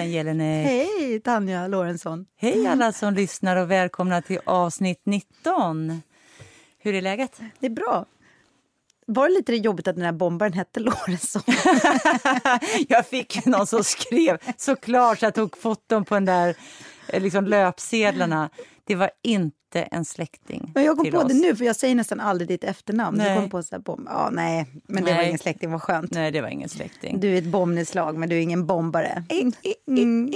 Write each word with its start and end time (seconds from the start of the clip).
Ellen 0.00 0.12
Jelinek! 0.12 0.66
Hej 0.66 1.20
Tanja 1.20 1.66
Lorentzon! 1.66 2.26
Hej 2.36 2.66
alla 2.66 2.92
som 2.92 3.14
lyssnar 3.14 3.56
och 3.56 3.70
välkomna 3.70 4.22
till 4.22 4.38
avsnitt 4.44 5.02
19. 5.04 6.02
Hur 6.78 6.94
är 6.94 7.02
läget? 7.02 7.40
Det 7.58 7.66
är 7.66 7.70
bra. 7.70 8.06
Var 9.06 9.28
det 9.28 9.34
lite 9.34 9.54
jobbigt 9.54 9.88
att 9.88 9.94
den 9.94 10.04
här 10.04 10.12
bombaren 10.12 10.52
hette 10.52 10.80
Lorentzon? 10.80 11.42
jag 12.88 13.06
fick 13.06 13.46
någon 13.46 13.66
som 13.66 13.84
skrev 13.84 14.38
såklart 14.56 15.18
så 15.18 15.24
jag 15.24 15.34
tog 15.34 15.56
foton 15.56 16.04
på 16.04 16.14
den 16.14 16.24
där 16.24 16.54
eh, 17.08 17.22
liksom, 17.22 17.44
löpsedlarna. 17.44 18.50
Det 18.84 18.94
var 18.94 19.10
inte 19.22 19.56
inte 19.76 19.96
en 19.96 20.04
släkting 20.04 20.70
men 20.74 20.84
Jag 20.84 20.96
kom 20.96 21.10
på 21.10 21.18
oss. 21.18 21.28
det 21.28 21.34
nu, 21.34 21.56
för 21.56 21.64
jag 21.64 21.76
säger 21.76 21.94
nästan 21.94 22.20
aldrig 22.20 22.48
ditt 22.48 22.64
efternamn. 22.64 23.18
Nej. 23.18 23.28
Jag 23.28 23.36
kom 23.40 23.50
på 23.50 23.62
så 23.62 23.74
här, 23.74 23.82
bom. 23.82 24.08
Ja, 24.10 24.28
nej, 24.32 24.66
men 24.86 25.04
det 25.04 25.10
Nej. 25.10 25.18
var 25.18 25.24
ingen 25.24 25.38
släkting, 25.38 25.70
vad 25.70 25.82
skönt. 25.82 26.10
Nej, 26.10 26.30
det 26.30 26.40
var 26.40 26.48
ingen 26.48 26.68
släkting. 26.68 27.20
Du 27.20 27.34
är 27.34 27.38
ett 27.38 27.44
bombnedslag, 27.44 28.16
men 28.18 28.28
du 28.28 28.36
är 28.36 28.40
ingen 28.40 28.66
bombare. 28.66 29.24
Mm. 29.28 29.52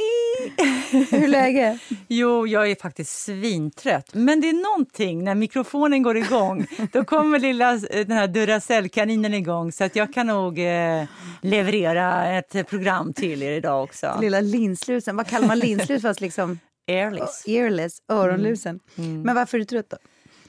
Hur 1.10 1.24
är 1.24 1.28
läget? 1.28 1.80
Jo, 2.08 2.46
jag 2.46 2.70
är 2.70 2.74
faktiskt 2.82 3.22
svintrött. 3.24 4.14
Men 4.14 4.40
det 4.40 4.48
är 4.48 4.72
någonting, 4.72 5.24
när 5.24 5.34
mikrofonen 5.34 6.02
går 6.02 6.16
igång, 6.16 6.66
då 6.92 7.04
kommer 7.04 7.38
lilla 7.38 7.74
eh, 7.74 7.80
den 8.06 8.10
här 8.10 8.26
Duracell-kaninen 8.28 9.34
igång 9.34 9.72
så 9.72 9.84
att 9.84 9.96
jag 9.96 10.14
kan 10.14 10.26
nog 10.26 10.58
eh, 10.58 11.04
leverera 11.40 12.26
ett 12.38 12.68
program 12.68 13.12
till 13.12 13.42
er 13.42 13.52
idag 13.52 13.84
också. 13.84 14.18
Lilla 14.20 14.40
linslusen. 14.40 15.16
Vad 15.16 15.26
kallar 15.26 15.46
man 15.46 15.58
linslus 15.58 16.02
fast 16.02 16.20
liksom 16.20 16.58
Airless. 16.86 17.44
earless, 17.46 18.02
öronlusen? 18.08 18.80
Mm. 18.96 19.22
Men 19.22 19.34
varför 19.34 19.56
är 19.56 19.58
du 19.58 19.64
trött 19.64 19.90
då? 19.90 19.96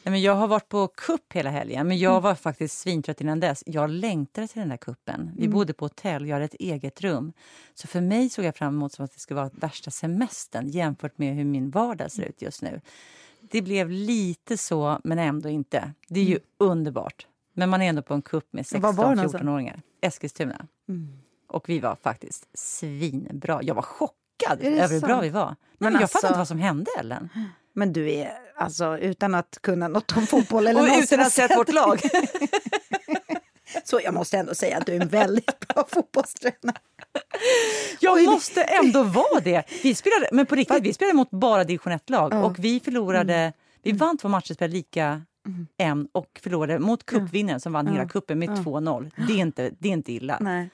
Nej, 0.04 0.12
men 0.12 0.22
jag 0.22 0.36
har 0.36 0.48
varit 0.48 0.70
på 0.70 0.88
kupp 0.88 1.34
hela 1.34 1.50
helgen, 1.50 1.88
men 1.88 1.98
Mm. 1.98 2.04
jag 2.04 2.22
var 2.22 2.36
faktiskt 2.36 2.80
svintrött 2.80 3.22
innan 3.22 3.40
dess. 3.40 3.64
Jag 3.66 3.90
längtade 3.90 4.48
till 4.48 4.60
den 4.60 4.70
där 4.70 4.78
kuppen. 4.78 5.32
Vi 5.38 5.46
Mm. 5.46 5.54
bodde 5.54 5.74
på 5.74 5.86
hotell, 5.86 6.28
jag 6.28 6.34
hade 6.36 6.46
ett 6.46 6.54
eget 6.54 7.02
rum. 7.02 7.34
Så 7.74 7.88
för 7.88 8.02
mig 8.02 8.30
såg 8.30 8.46
jag 8.46 8.56
fram 8.56 8.74
emot 8.76 8.94
som 8.94 9.06
att 9.06 9.14
det 9.14 9.20
skulle 9.20 9.36
vara 9.40 9.50
värsta 9.54 9.92
semestern 9.92 10.68
jämfört 10.68 11.18
med 11.18 11.36
hur 11.36 11.44
min 11.46 11.70
vardag 11.70 12.12
ser 12.12 12.24
ut 12.24 12.42
just 12.42 12.62
nu. 12.62 12.82
Det 13.42 13.62
blev 13.62 13.90
lite 13.90 14.58
så, 14.58 15.00
men 15.04 15.20
ändå 15.20 15.50
inte. 15.50 15.94
Det 16.08 16.20
är 16.20 16.24
ju 16.24 16.40
underbart. 16.58 17.28
Men 17.54 17.70
man 17.70 17.82
är 17.82 17.90
ändå 17.90 18.02
på 18.02 18.14
en 18.14 18.22
kupp 18.22 18.54
med 18.54 18.66
Mm. 18.74 18.82
Var 18.82 18.94
var 18.94 19.04
det 19.10 19.16
någonstans? 19.16 19.34
16-14-åringar. 19.44 19.82
Eskilstuna. 20.02 20.68
Mm. 20.90 21.18
Och 21.48 21.70
vi 21.70 21.80
var 21.80 21.96
faktiskt 22.04 22.48
svinbra. 22.54 23.64
Jag 23.64 23.76
var 23.76 23.82
chockad 23.82 24.16
Det 24.60 24.68
över 24.68 24.94
hur 24.94 25.02
bra 25.02 25.22
vi 25.22 25.30
var. 25.30 25.46
Men 25.46 25.56
men 25.80 25.94
jag 25.94 26.02
alltså- 26.02 26.18
fattar 26.18 26.28
inte 26.28 26.38
vad 26.38 26.48
som 26.48 26.60
hände, 26.60 26.92
Ellen. 27.00 27.30
Men 27.74 27.94
du 27.94 28.12
är, 28.12 28.32
alltså 28.58 28.98
utan 28.98 29.36
att 29.36 29.58
kunna 29.62 29.88
något 29.88 30.18
om 30.18 30.28
fotboll 30.28 30.68
eller 30.68 30.82
Och 30.98 31.04
utan 31.04 31.20
att 31.20 31.26
ha 31.26 31.30
sett 31.30 31.58
vårt 31.58 31.74
lag. 31.74 32.00
Så 33.84 34.00
jag 34.04 34.14
måste 34.14 34.38
ändå 34.38 34.56
säga 34.56 34.78
att 34.78 34.86
du 34.86 34.96
är 34.96 35.02
en 35.02 35.08
väldigt 35.08 35.60
bra 35.68 35.86
fotbollstränare. 35.90 36.78
Jag 38.00 38.14
Oj, 38.16 38.26
måste 38.26 38.64
ändå 38.64 39.04
vara 39.04 39.40
det. 39.44 39.64
Vi 39.84 39.96
spelade, 39.96 40.30
men 40.32 40.46
på 40.46 40.56
riktigt, 40.56 40.84
vi 40.84 40.94
spelade 40.94 41.16
mot 41.18 41.32
bara 41.32 41.64
division 41.64 41.94
1-lag 41.94 42.34
Ja. 42.34 42.44
och 42.44 42.60
vi 42.60 42.80
förlorade. 42.80 43.54
Vi 43.84 43.92
vann 43.92 44.18
två 44.18 44.28
matcher, 44.28 44.54
spelade 44.54 44.74
lika 44.74 45.22
en 45.78 46.08
och 46.12 46.40
förlorade 46.44 46.80
mot 46.80 47.06
cupvinnaren 47.06 47.60
som 47.60 47.74
vann 47.74 47.88
hela 47.88 48.08
cupen 48.08 48.40
med 48.40 48.50
2-0. 48.50 49.12
Det 49.28 49.34
är 49.34 49.38
inte, 49.38 49.72
det 49.80 49.88
är 49.88 49.94
inte 49.94 50.12
illa. 50.12 50.38
Nej. 50.42 50.70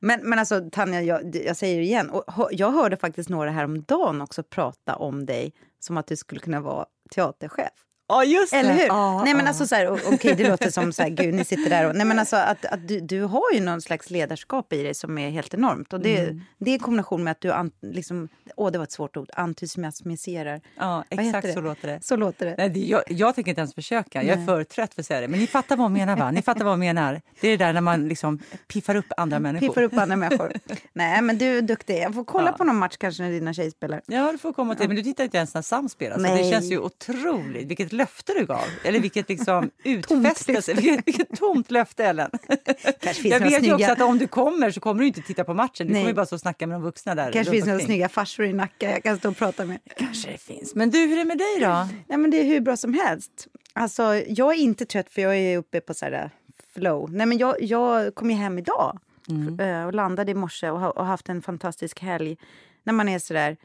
Men, 0.00 0.20
men 0.22 0.38
alltså 0.38 0.68
Tanja, 0.72 1.02
jag, 1.02 1.36
jag 1.36 1.56
säger 1.56 1.78
det 1.78 1.84
igen. 1.84 2.10
Och, 2.10 2.48
jag 2.50 2.70
hörde 2.70 2.96
faktiskt 2.96 3.28
några 3.28 3.50
häromdagen 3.50 4.20
också 4.20 4.42
prata 4.42 4.96
om 4.96 5.26
dig 5.26 5.52
som 5.78 5.96
att 5.96 6.06
du 6.06 6.16
skulle 6.16 6.40
kunna 6.40 6.60
vara 6.60 6.86
teaterchef. 7.10 7.72
Ja, 8.08 8.24
just 8.24 8.50
det. 8.52 8.56
Eller 8.58 8.72
hur? 8.74 8.86
Ja, 8.86 9.24
nej 9.24 9.34
men 9.34 9.44
ja. 9.44 9.48
alltså 9.48 9.66
så 9.66 9.74
här, 9.74 9.90
o- 9.92 9.98
okej 10.12 10.34
det 10.34 10.48
låter 10.48 10.70
som 10.70 10.92
så 10.92 11.02
här, 11.02 11.08
gud 11.10 11.34
ni 11.34 11.44
sitter 11.44 11.70
där 11.70 11.88
och, 11.88 11.96
nej 11.96 12.06
men 12.06 12.18
alltså 12.18 12.36
att, 12.36 12.64
att 12.64 12.88
du, 12.88 13.00
du 13.00 13.22
har 13.22 13.52
ju 13.54 13.60
någon 13.60 13.80
slags 13.80 14.10
ledarskap 14.10 14.72
i 14.72 14.82
dig 14.82 14.94
som 14.94 15.18
är 15.18 15.30
helt 15.30 15.54
enormt. 15.54 15.92
Och 15.92 16.00
det, 16.00 16.16
Mm. 16.20 16.40
det 16.58 16.70
är 16.70 16.74
i 16.74 16.78
kombination 16.78 17.24
med 17.24 17.30
att 17.30 17.40
du, 17.40 17.52
an, 17.52 17.70
liksom, 17.82 18.28
åh 18.56 18.70
det 18.70 18.78
var 18.78 18.82
ett 18.84 18.92
svårt 18.92 19.16
ord, 19.16 19.30
entusiasmiserar. 19.34 20.60
ja, 20.78 21.04
exakt 21.10 21.46
det? 21.46 21.52
så 21.52 21.60
låter 21.60 21.88
det. 21.88 22.04
Så 22.04 22.16
låter 22.16 22.46
det. 22.46 22.54
Nej, 22.58 22.68
det 22.70 22.80
jag, 22.80 23.02
jag 23.08 23.34
tänker 23.34 23.50
inte 23.50 23.60
ens 23.60 23.74
försöka. 23.74 24.22
Jag 24.22 24.32
är 24.32 24.36
Nej. 24.36 24.46
för 24.46 24.64
trött 24.64 24.94
för 24.94 25.02
att 25.02 25.06
säga 25.06 25.20
det. 25.20 25.28
Men 25.28 25.40
ni 25.40 25.46
fattar 25.46 25.76
vad 25.76 25.84
jag 25.84 25.90
menar, 25.92 26.16
va? 26.16 26.30
Ni 26.30 26.42
fattar 26.42 26.64
vad 26.64 26.72
jag 26.72 26.78
menar. 26.78 27.20
Det 27.40 27.48
är 27.48 27.58
det 27.58 27.64
där 27.64 27.72
när 27.72 27.80
man 27.80 28.08
liksom 28.08 28.38
piffar 28.68 28.94
upp 28.94 29.06
andra 29.16 29.38
människor. 29.38 29.68
Piffar 29.68 29.82
upp 29.82 29.98
andra 29.98 30.16
människor. 30.16 30.52
Nej 30.92 31.22
men 31.22 31.38
du 31.38 31.58
är 31.58 31.62
duktig. 31.62 31.98
Jag 32.02 32.14
får 32.14 32.24
kolla 32.24 32.46
Ja. 32.50 32.52
på 32.56 32.64
någon 32.64 32.76
match 32.76 32.96
kanske 32.98 33.22
när 33.22 33.30
dina 33.30 33.54
tjejer 33.54 33.70
spelar. 33.70 34.02
Ja, 34.06 34.32
du 34.32 34.38
får 34.38 34.52
komma 34.52 34.74
till. 34.74 34.86
Men 34.88 34.96
du 34.96 35.02
tittar 35.02 35.24
inte 35.24 35.36
ens 35.36 35.54
när 35.54 35.62
Sam 35.62 35.88
spelar. 35.88 36.16
Så 36.16 36.22
det 36.22 36.28
Nej. 36.34 36.50
känns 36.52 36.70
ju 36.72 36.78
otroligt. 36.78 37.66
Vilket 37.70 37.92
löfte 37.96 38.32
du 38.38 38.46
gav. 38.46 38.64
Eller 38.84 39.00
vilket 39.00 39.28
liksom 39.28 39.70
utfästelse. 39.84 40.74
Vilket, 40.74 41.02
vilket 41.06 41.38
tomt 41.38 41.70
löfte, 41.70 42.04
Ellen. 42.04 42.30
Kanske 43.00 43.22
finns 43.22 43.32
Jag 43.32 43.40
vet 43.40 43.52
ju 43.52 43.56
också 43.56 43.66
snygga, 43.76 43.92
att 43.92 44.00
om 44.00 44.18
du 44.18 44.26
kommer 44.26 44.70
så 44.70 44.80
kommer 44.80 45.00
du 45.00 45.06
inte 45.06 45.22
titta 45.22 45.44
på 45.44 45.54
matchen. 45.54 45.86
Du 45.86 45.92
Nej. 45.92 46.02
kommer 46.02 46.10
ju 46.10 46.14
bara 46.14 46.26
och 46.32 46.40
snacka 46.40 46.66
med 46.66 46.74
de 46.74 46.82
vuxna 46.82 47.14
där. 47.14 47.32
kanske 47.32 47.50
finns 47.52 47.66
några 47.66 47.80
snygga 47.80 48.08
farsor 48.08 48.46
i 48.46 48.52
Nacka 48.52 48.90
jag 48.90 49.02
kan 49.02 49.18
stå 49.18 49.28
och 49.28 49.36
prata 49.36 49.64
med. 49.64 49.78
Kanske 49.96 50.30
det 50.30 50.38
finns. 50.38 50.74
Men 50.74 50.90
du, 50.90 50.98
hur 50.98 51.12
är 51.12 51.16
det 51.16 51.24
med 51.24 51.38
dig 51.38 51.56
då? 51.60 51.88
Nej 52.08 52.18
men 52.18 52.30
det 52.30 52.36
är 52.40 52.44
hur 52.44 52.60
bra 52.60 52.76
som 52.76 52.94
helst. 52.94 53.46
Alltså 53.72 54.02
jag 54.28 54.54
är 54.54 54.58
inte 54.58 54.84
trött 54.86 55.10
för 55.10 55.22
jag 55.22 55.36
är 55.36 55.58
uppe 55.58 55.80
på 55.80 55.94
så 55.94 56.04
här 56.04 56.12
äh, 56.12 56.30
flow. 56.74 57.12
Nej 57.12 57.26
men 57.26 57.38
jag, 57.38 57.62
jag 57.62 58.14
kom 58.14 58.30
ju 58.30 58.36
hem 58.36 58.58
idag 58.58 58.98
Mm. 59.28 59.60
eh, 59.60 59.86
och 59.86 59.94
landade 59.94 60.30
i 60.30 60.34
morse 60.34 60.70
och, 60.70 60.80
ha- 60.80 60.90
och 60.90 61.06
haft 61.06 61.28
en 61.28 61.42
fantastisk 61.42 62.00
helg. 62.00 62.36
När 62.84 62.92
man 62.92 63.08
är 63.08 63.18
så 63.18 63.34
där 63.34 63.56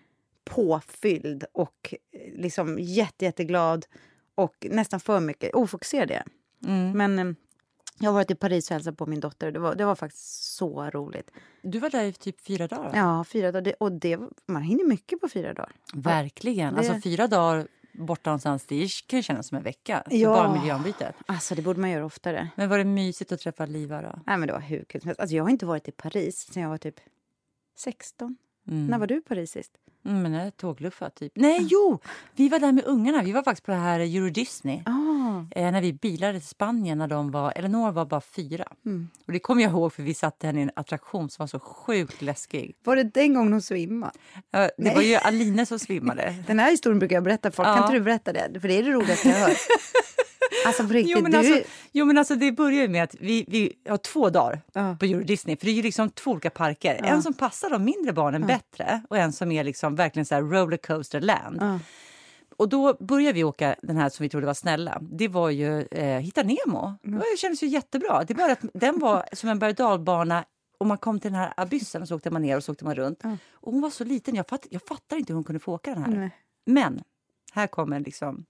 påfylld 0.45 1.43
och 1.53 1.93
eh, 2.13 2.41
liksom 2.41 2.77
jätte, 2.79 3.25
jätteglad 3.25 3.85
och 4.43 4.67
nästan 4.69 4.99
för 4.99 5.19
mycket 5.19 5.53
ofokuserad 5.55 6.11
jag. 6.11 6.23
Mm. 6.71 6.91
Men 6.97 7.19
eh, 7.29 7.35
jag 7.99 8.09
har 8.09 8.13
varit 8.13 8.31
i 8.31 8.35
Paris 8.35 8.69
och 8.71 8.73
hälsat 8.75 8.97
på 8.97 9.05
min 9.05 9.19
dotter. 9.19 9.51
Det 9.51 9.59
var, 9.59 9.75
det 9.75 9.85
var 9.85 9.95
faktiskt 9.95 10.53
så 10.55 10.89
roligt. 10.89 11.31
Du 11.63 11.79
var 11.79 11.89
där 11.89 12.03
i 12.03 12.13
typ 12.13 12.41
fyra 12.41 12.67
dagar. 12.67 12.91
Ja, 12.95 13.23
fyra 13.23 13.51
dagar. 13.51 13.75
Och 13.79 13.91
det, 13.91 14.19
man 14.45 14.61
hinner 14.61 14.83
mycket 14.85 15.21
på 15.21 15.29
fyra 15.29 15.53
dagar. 15.53 15.71
Verkligen. 15.93 16.73
Det- 16.73 16.79
Alltså 16.79 17.01
fyra 17.01 17.27
dagar 17.27 17.67
borta 17.93 18.29
någonstans, 18.29 18.65
det 18.65 18.87
kan 19.07 19.19
ju 19.19 19.23
kännas 19.23 19.47
som 19.47 19.57
en 19.57 19.63
vecka. 19.63 20.03
Ja. 20.09 20.29
bara 20.29 20.61
miljöombytet. 20.61 21.15
Alltså 21.25 21.55
det 21.55 21.61
borde 21.61 21.79
man 21.79 21.89
göra 21.89 22.05
oftare. 22.05 22.49
Men 22.55 22.69
var 22.69 22.77
det 22.77 22.83
mysigt 22.85 23.31
att 23.31 23.39
träffa 23.39 23.65
Liva 23.65 24.01
då? 24.01 24.19
Nej, 24.27 24.37
men 24.37 24.47
det 24.47 24.53
var 24.53 24.59
hur 24.59 24.83
kul 24.83 25.01
som 25.01 25.07
helst. 25.07 25.19
Alltså, 25.21 25.35
jag 25.35 25.43
har 25.43 25.49
inte 25.49 25.65
varit 25.65 25.87
i 25.87 25.91
Paris 25.91 26.47
sen 26.53 26.63
jag 26.63 26.69
var 26.69 26.77
typ 26.77 26.95
16. 27.77 28.37
Mm. 28.67 28.87
När 28.87 28.97
var 28.99 29.07
du 29.07 29.17
i 29.17 29.21
Paris 29.21 29.51
sist? 29.51 29.71
Mm, 30.05 30.21
men 30.21 30.33
jag 30.33 30.57
tågluffa 30.57 31.09
typ. 31.09 31.31
Nej, 31.35 31.67
jo! 31.71 31.99
Vi 32.35 32.49
var 32.49 32.59
där 32.59 32.71
med 32.71 32.83
ungarna. 32.85 33.21
Vi 33.23 33.31
var 33.31 33.43
faktiskt 33.43 33.65
på 33.65 33.71
det 33.71 33.77
här 33.77 33.99
Euro 33.99 34.29
Disney. 34.29 34.81
Ah, 34.85 35.11
Eh, 35.55 35.71
när 35.71 35.81
vi 35.81 35.93
bilade 35.93 36.39
till 36.39 36.47
Spanien 36.47 36.97
när 36.97 37.07
de 37.07 37.31
var, 37.31 37.53
Eleanor 37.55 37.91
var 37.91 38.05
bara 38.05 38.21
fyra. 38.21 38.65
Mm. 38.85 39.09
Och 39.27 39.33
det 39.33 39.39
kommer 39.39 39.63
jag 39.63 39.71
ihåg 39.71 39.93
för 39.93 40.03
vi 40.03 40.13
satte 40.13 40.47
henne 40.47 40.59
i 40.59 40.63
en 40.63 40.71
attraktion 40.75 41.29
som 41.29 41.43
var 41.43 41.47
så 41.47 41.59
sjukt 41.59 42.21
läskig. 42.21 42.75
var 42.83 42.95
det 42.95 43.03
den 43.03 43.33
gången 43.33 43.51
hon 43.51 43.61
svimmade? 43.61 44.11
Eh, 44.35 44.41
det 44.51 44.71
Nej. 44.77 44.95
var 44.95 45.01
ju 45.01 45.15
Aline 45.15 45.65
som 45.65 45.79
svimmade. 45.79 46.35
Den 46.47 46.59
här 46.59 46.71
historien 46.71 46.99
brukar 46.99 47.15
jag 47.15 47.23
berätta 47.23 47.51
för 47.51 47.55
folk. 47.55 47.67
Ja. 47.67 47.73
Kan 47.73 47.83
inte 47.83 47.93
du 47.93 47.99
berätta 48.01 48.33
det? 48.33 48.59
För 48.61 48.67
det 48.67 48.73
är 48.77 48.83
det 48.83 48.91
roligaste 48.91 49.29
jag 49.29 49.37
hört. 49.39 49.57
Alltså 50.65 50.83
på 50.87 50.89
riktigt, 50.93 51.15
Jo 51.17 51.21
men, 51.21 51.31
du... 51.31 51.37
alltså, 51.37 51.61
jo 51.91 52.05
men 52.05 52.17
alltså 52.17 52.35
det 52.35 52.51
börjar 52.51 52.81
ju 52.81 52.87
med 52.87 53.03
att 53.03 53.15
vi, 53.19 53.45
vi 53.47 53.73
har 53.89 53.97
två 53.97 54.29
dagar 54.29 54.61
Ja. 54.73 54.95
på 54.99 55.05
Euro 55.05 55.23
Disney. 55.23 55.57
För 55.57 55.65
det 55.65 55.71
är 55.71 55.75
ju 55.75 55.81
liksom 55.81 56.09
två 56.09 56.31
olika 56.31 56.49
parker. 56.49 56.99
En 57.03 57.23
som 57.23 57.33
passar 57.33 57.69
de 57.69 57.83
mindre 57.83 58.13
barnen 58.13 58.47
bättre 58.47 59.01
och 59.09 59.17
en 59.17 59.33
som 59.33 59.51
är 59.51 59.63
liksom 59.63 59.95
verkligen 59.95 60.25
så 60.25 60.35
här 60.35 60.41
rollercoaster 60.41 61.21
land. 61.21 61.79
Och 62.57 62.69
då 62.69 62.97
började 62.99 63.33
vi 63.33 63.43
åka 63.43 63.75
den 63.81 63.97
här 63.97 64.09
som 64.09 64.23
vi 64.23 64.29
trodde 64.29 64.45
var 64.45 64.53
snälla. 64.53 64.99
Det 65.01 65.27
var 65.27 65.49
ju 65.49 65.81
eh, 65.81 66.19
Hitta 66.19 66.43
Nemo. 66.43 66.93
Mm. 67.05 67.19
Det 67.19 67.37
kändes 67.37 67.63
ju 67.63 67.67
jättebra. 67.67 68.23
Det 68.23 68.33
bara 68.33 68.51
att 68.51 68.65
den 68.73 68.99
var 68.99 69.25
som 69.33 69.49
en 69.49 69.59
berg 69.59 69.83
och 69.83 70.45
och 70.77 70.87
man 70.87 70.97
kom 70.97 71.19
till 71.19 71.31
den 71.31 71.39
här 71.39 71.53
abyssen 71.57 72.01
och 72.01 72.07
så 72.07 72.15
åkte 72.15 72.29
man 72.29 72.41
ner 72.41 72.57
och 72.57 72.63
så 72.63 72.71
åkte 72.71 72.85
man 72.85 72.95
runt. 72.95 73.19
Ja. 73.23 73.37
Och 73.53 73.71
hon 73.73 73.81
var 73.81 73.89
så 73.89 74.03
liten, 74.03 74.35
jag, 74.35 74.47
fatt, 74.47 74.67
jag 74.69 74.81
fattar 74.87 75.17
inte 75.17 75.33
hur 75.33 75.35
hon 75.35 75.43
kunde 75.43 75.59
få 75.59 75.73
åka 75.73 75.93
den 75.93 76.03
här. 76.03 76.11
Nej. 76.11 76.29
Men 76.65 77.01
här 77.51 77.67
kommer 77.67 77.99
liksom... 77.99 78.45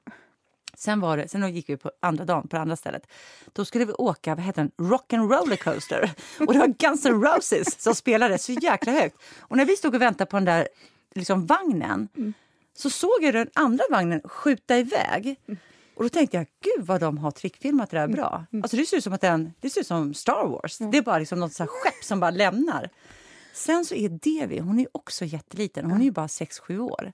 Sen, 0.74 1.00
var 1.00 1.18
det, 1.18 1.28
sen 1.28 1.56
gick 1.56 1.70
vi 1.70 1.78
på 1.78 1.92
andra 2.00 2.26
dagen 2.26 2.48
på 2.48 2.58
andra 2.58 2.76
stället. 2.76 3.08
Då 3.54 3.66
skulle 3.66 3.86
vi 3.86 3.94
åka 3.94 4.36
vad 4.36 4.46
heter 4.46 4.62
den? 4.62 4.88
Rock 4.88 5.14
and 5.14 5.32
roller 5.32 5.56
coaster. 5.56 6.12
Och 6.40 6.54
det 6.54 6.60
var 6.60 6.68
Guns 6.68 7.06
N' 7.06 7.24
Roses 7.24 7.82
som 7.82 7.96
spelade 7.96 8.38
så 8.38 8.52
jäkla 8.52 8.92
högt. 8.92 9.18
Och 9.40 9.58
när 9.58 9.66
vi 9.66 9.76
stod 9.76 9.96
och 9.96 10.02
väntade 10.02 10.30
på 10.30 10.38
den 10.38 10.46
där 10.46 10.68
liksom, 11.16 11.46
vagnen 11.46 12.08
så 12.78 12.90
såg 12.90 13.18
jag 13.22 13.34
den 13.34 13.50
andra 13.54 13.84
vagnen 13.92 14.22
skjuta 14.26 14.78
iväg. 14.78 15.36
Och 15.96 16.04
då 16.04 16.10
tänkte 16.10 16.38
jag, 16.38 16.46
gud 16.64 16.86
vad 16.86 17.02
de 17.02 17.18
har 17.18 17.32
trickfilmat 17.32 17.90
det 17.90 17.98
där 17.98 18.08
bra. 18.08 18.46
Alltså 18.64 18.78
det 18.78 18.86
ser 18.86 18.98
ut 18.98 19.04
som 19.04 19.14
att 19.14 19.22
den, 19.22 19.54
det 19.60 19.70
ser 19.70 19.82
ut 19.82 19.88
som 19.88 20.14
Star 20.14 20.48
Wars. 20.48 20.78
Det 20.78 20.98
är 20.98 21.02
bara 21.02 21.20
liksom 21.20 21.40
något 21.40 21.54
så 21.54 21.66
skepp 21.68 22.04
som 22.04 22.20
bara 22.20 22.32
lämnar. 22.32 22.90
Sen 23.54 23.86
så 23.86 23.96
är 23.96 24.10
Devi, 24.10 24.60
hon 24.60 24.80
är 24.80 24.88
också 24.92 25.26
jätteliten, 25.26 25.86
hon 25.92 26.00
är 26.02 26.06
ju 26.06 26.12
bara 26.12 26.28
6-7 26.28 26.80
år. 26.80 27.12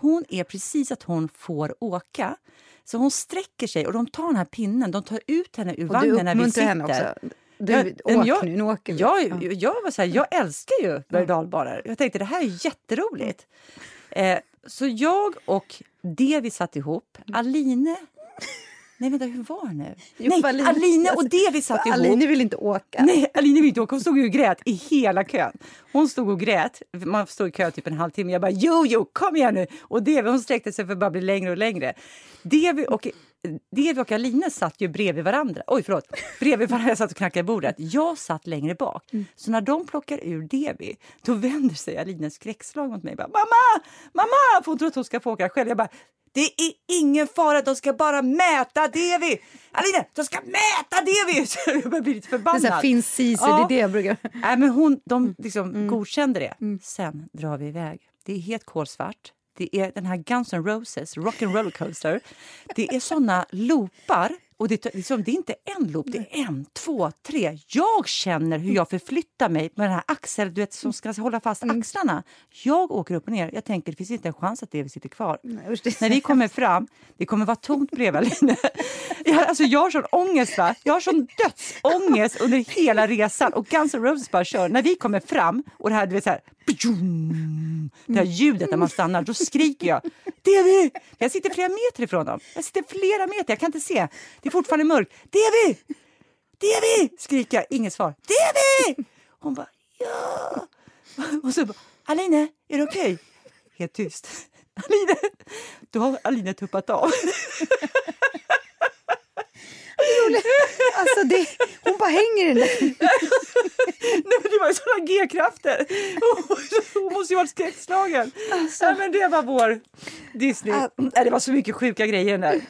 Hon 0.00 0.24
är 0.28 0.44
precis 0.44 0.92
att 0.92 1.02
hon 1.02 1.28
får 1.28 1.74
åka. 1.80 2.36
Så 2.84 2.98
hon 2.98 3.10
sträcker 3.10 3.66
sig 3.66 3.86
och 3.86 3.92
de 3.92 4.06
tar 4.06 4.26
den 4.26 4.36
här 4.36 4.44
pinnen, 4.44 4.90
de 4.90 5.02
tar 5.02 5.20
ut 5.26 5.56
henne 5.56 5.74
ur 5.78 5.86
Och 5.88 5.94
vagnen 5.94 6.24
när 6.24 6.34
vi 6.34 6.44
sitter. 6.50 6.62
henne 6.66 6.84
också. 6.84 7.14
Du, 7.58 7.72
Ja, 8.04 8.20
åk 8.20 8.26
jag- 8.26 8.44
nu, 8.44 8.56
nu 8.56 8.62
åker 8.62 8.92
vi. 8.92 8.98
Jag, 9.00 9.52
jag, 9.52 9.74
var 9.84 9.90
så 9.90 10.02
här, 10.02 10.08
jag 10.08 10.26
älskar 10.34 10.74
ju 10.82 11.02
berg 11.08 11.26
och. 11.32 11.82
Jag 11.84 11.98
tänkte 11.98 12.18
det 12.18 12.24
här 12.24 12.40
är 12.42 12.64
jätteroligt. 12.66 13.46
Eh, 14.10 14.38
så 14.66 14.86
jag 14.86 15.34
och 15.44 15.82
Devi 16.02 16.50
satt 16.50 16.76
ihop. 16.76 17.18
Aline 17.32 17.96
Nej, 18.98 19.10
vänta, 19.10 19.24
hur 19.26 19.42
var 19.42 19.68
det 19.68 19.74
nu? 19.74 19.94
Jo, 20.18 20.30
Nej, 20.30 20.42
Aline- 20.42 20.66
Aline 20.68 21.08
och 21.16 21.28
Devi 21.28 21.62
satt 21.62 21.86
ihop. 21.86 21.98
Aline 21.98 22.28
vill 22.28 22.40
inte 22.40 22.56
åka. 22.56 23.02
Nej, 23.02 23.26
Aline 23.34 23.54
ville 23.54 23.68
inte 23.68 23.80
åka. 23.80 23.94
Hon 23.94 24.00
stod 24.00 24.18
ju 24.18 24.24
och 24.24 24.30
grät 24.32 24.58
i 24.64 24.72
hela 24.72 25.24
kön. 25.24 25.52
Hon 25.92 26.08
stod 26.08 26.28
och 26.30 26.40
grät. 26.40 26.82
Man 27.04 27.26
stod 27.26 27.48
i 27.48 27.50
kö 27.50 27.70
typ 27.70 27.86
en 27.86 27.92
halvtimme. 27.92 28.32
Jag 28.32 28.40
bara, 28.40 28.50
jo, 28.50 28.84
jo, 28.86 29.04
kom 29.12 29.36
igen 29.36 29.54
nu! 29.54 29.66
Och 29.80 30.02
Devi 30.02 30.30
hon 30.30 30.40
sträckte 30.40 30.72
sig 30.72 30.86
för 30.86 30.92
att 30.92 30.98
bara 30.98 31.10
bli 31.10 31.20
längre 31.20 31.50
och 31.50 31.56
längre. 31.56 31.94
Devi 32.42 32.86
och, 32.88 33.08
Devi 33.76 34.00
och 34.00 34.12
Aline 34.12 34.50
satt 34.50 34.80
ju 34.80 34.88
bredvid 34.88 35.24
varandra. 35.24 35.62
Oj, 35.66 35.82
förlåt. 35.82 36.04
Bredvid 36.40 36.68
varandra. 36.68 36.96
Satt 36.96 37.10
och 37.10 37.16
knackade 37.16 37.40
i 37.40 37.42
bordet. 37.42 37.74
Jag 37.78 38.18
satt 38.18 38.46
längre 38.46 38.74
bak. 38.74 39.02
Så 39.36 39.50
när 39.50 39.60
de 39.60 39.86
plockar 39.86 40.20
ur 40.24 40.42
Devi, 40.48 40.96
då 41.22 41.34
vänder 41.34 41.74
sig 41.74 41.98
Aline 41.98 42.30
skräckslag 42.30 42.90
mot 42.90 43.02
mig. 43.02 43.16
Bara, 43.16 43.28
mamma! 43.28 43.84
Mamma! 44.14 44.64
För 44.64 44.70
hon 44.70 44.78
tror 44.78 44.88
att 44.88 44.94
hon 44.94 45.04
ska 45.04 45.20
få 45.20 45.32
åka 45.32 45.48
själv. 45.48 45.68
Jag 45.68 45.76
bara, 45.76 45.88
det 46.32 46.40
är 46.40 46.72
ingen 47.00 47.26
fara, 47.26 47.62
de 47.62 47.76
ska 47.76 47.92
bara 47.92 48.22
mäta 48.22 48.88
Devi! 48.88 49.38
Aline, 49.72 50.04
de 50.12 50.24
ska 50.24 50.38
mäta 50.40 51.04
Devi! 51.04 51.46
Så 51.46 51.58
jag 51.66 51.82
börjar 51.90 52.02
bli 52.02 52.14
lite 52.14 52.28
Det 52.30 52.34
är 52.34 52.38
förbannad. 52.38 52.64
här, 52.64 52.80
finns 52.80 53.14
Sisu, 53.14 53.44
Ja. 53.44 53.56
det 53.56 53.62
är 53.64 53.68
det 53.76 53.80
jag 53.82 53.90
brukar... 53.90 54.16
Nej, 54.34 54.56
men 54.56 54.70
hon, 54.70 55.00
de 55.04 55.34
liksom 55.38 55.88
godkände 55.88 56.40
det. 56.40 56.54
Sen 56.82 57.28
drar 57.32 57.58
vi 57.58 57.66
iväg. 57.66 58.00
Det 58.24 58.32
är 58.32 58.38
helt 58.38 58.64
kolsvart. 58.64 59.32
Det 59.56 59.76
är 59.76 59.92
den 59.94 60.06
här 60.06 60.16
Guns 60.16 60.52
N' 60.52 60.64
Roses 60.64 61.16
Rock 61.16 61.42
and 61.42 61.54
Roller 61.54 61.70
Coaster. 61.70 62.20
Det 62.74 62.94
är 62.94 63.00
såna 63.00 63.46
loopar. 63.50 64.32
Och 64.58 64.68
det, 64.68 64.86
är 64.86 64.96
liksom, 64.96 65.22
det 65.22 65.30
är 65.30 65.34
inte 65.34 65.54
en 65.78 65.92
loop, 65.92 66.06
det 66.08 66.18
är 66.18 66.26
en, 66.30 66.66
två, 66.72 67.10
tre. 67.26 67.58
Jag 67.66 68.08
känner 68.08 68.58
hur 68.58 68.74
jag 68.74 68.90
förflyttar 68.90 69.48
mig 69.48 69.70
med 69.74 69.86
den 69.86 69.92
här 69.92 70.02
axeln 70.06 70.54
du 70.54 70.60
vet, 70.60 70.72
som 70.72 70.92
ska 70.92 71.12
hålla 71.12 71.40
fast 71.40 71.62
axlarna. 71.62 72.22
Jag 72.62 72.90
åker 72.90 73.14
upp 73.14 73.26
och 73.26 73.32
ner. 73.32 73.50
Jag 73.52 73.64
tänker 73.64 73.92
det 73.92 73.96
finns 73.96 74.10
inte 74.10 74.28
en 74.28 74.34
chans 74.34 74.62
att 74.62 74.70
det 74.70 74.88
sitter 74.88 75.08
kvar. 75.08 75.38
usch, 75.44 75.86
är 75.86 76.02
När 76.02 76.10
vi 76.10 76.20
kommer 76.20 76.48
fram, 76.48 76.88
det 77.16 77.26
kommer 77.26 77.46
vara 77.46 77.56
tomt 77.56 77.90
bredvid 77.90 78.16
Aline. 78.16 78.56
Jag, 79.24 79.38
alltså, 79.48 79.64
jag 79.64 79.80
har 79.80 79.90
sån 79.90 80.04
ångest, 80.12 80.58
va? 80.58 80.74
Jag 80.82 80.92
har 80.92 81.00
sån 81.00 81.28
dödsångest 81.38 82.40
under 82.40 82.58
hela 82.58 83.06
resan. 83.06 83.52
Och 83.52 83.66
Guns 83.66 83.94
N' 83.94 84.02
Roses 84.02 84.30
bara 84.30 84.44
kör. 84.44 84.68
När 84.68 84.82
vi 84.82 84.94
kommer 84.94 85.20
fram 85.20 85.64
och 85.78 85.88
det 85.88 85.94
här, 85.96 86.06
du 86.06 86.14
vet, 86.14 86.24
så 86.24 86.30
här, 86.30 86.40
det 88.06 88.14
här 88.14 88.24
ljudet 88.24 88.70
när 88.70 88.78
man 88.78 88.88
stannar, 88.88 89.22
då 89.22 89.34
skriker 89.34 89.86
jag 89.86 90.02
Devi! 90.42 90.90
Jag 91.18 91.30
sitter 91.30 91.50
flera 91.50 91.68
meter 91.68 92.02
ifrån 92.02 92.26
dem. 92.26 92.40
Jag 92.54 92.64
sitter 92.64 92.82
flera 92.88 93.26
meter, 93.26 93.52
jag 93.52 93.60
kan 93.60 93.66
inte 93.66 93.80
se. 93.80 94.08
Det 94.42 94.48
är 94.48 94.50
fortfarande 94.50 94.84
mörkt. 94.84 95.12
Devi! 95.30 95.78
Devi! 96.58 97.16
skriker 97.18 97.56
jag. 97.56 97.66
Inget 97.70 97.92
svar. 97.92 98.14
Devi! 98.26 99.04
Hon 99.40 99.54
bara 99.54 99.68
ja. 99.98 100.66
Och 101.42 101.54
så 101.54 101.66
bara, 101.66 101.76
Aline, 102.04 102.48
är 102.68 102.78
det 102.78 102.82
okej? 102.82 103.18
Helt 103.78 103.92
tyst. 103.92 104.28
Aline, 104.74 105.16
då 105.90 106.00
har 106.00 106.18
Aline 106.24 106.54
tuppat 106.54 106.90
av. 106.90 107.10
Alltså 111.00 111.24
det, 111.24 111.46
hon 111.84 111.98
bara 111.98 112.10
hänger 112.10 112.44
i 112.44 112.48
den 112.48 112.56
där. 112.56 112.80
Nej, 114.24 114.38
men 114.42 114.50
det 114.52 114.58
var 114.60 114.68
ju 114.68 114.74
såna 114.74 115.06
G-krafter. 115.06 115.86
Hon 116.94 117.12
måste 117.12 117.32
ju 117.32 117.36
varit 117.36 117.50
skräckslagen. 117.50 118.30
Nej, 118.80 118.94
men 118.98 119.12
det 119.12 119.28
var 119.28 119.42
vår 119.42 119.80
Disney. 120.32 120.74
Nej, 120.96 121.24
det 121.24 121.30
var 121.30 121.38
så 121.38 121.52
mycket 121.52 121.74
sjuka 121.74 122.06
grejer 122.06 122.32
den 122.32 122.40
där. 122.40 122.60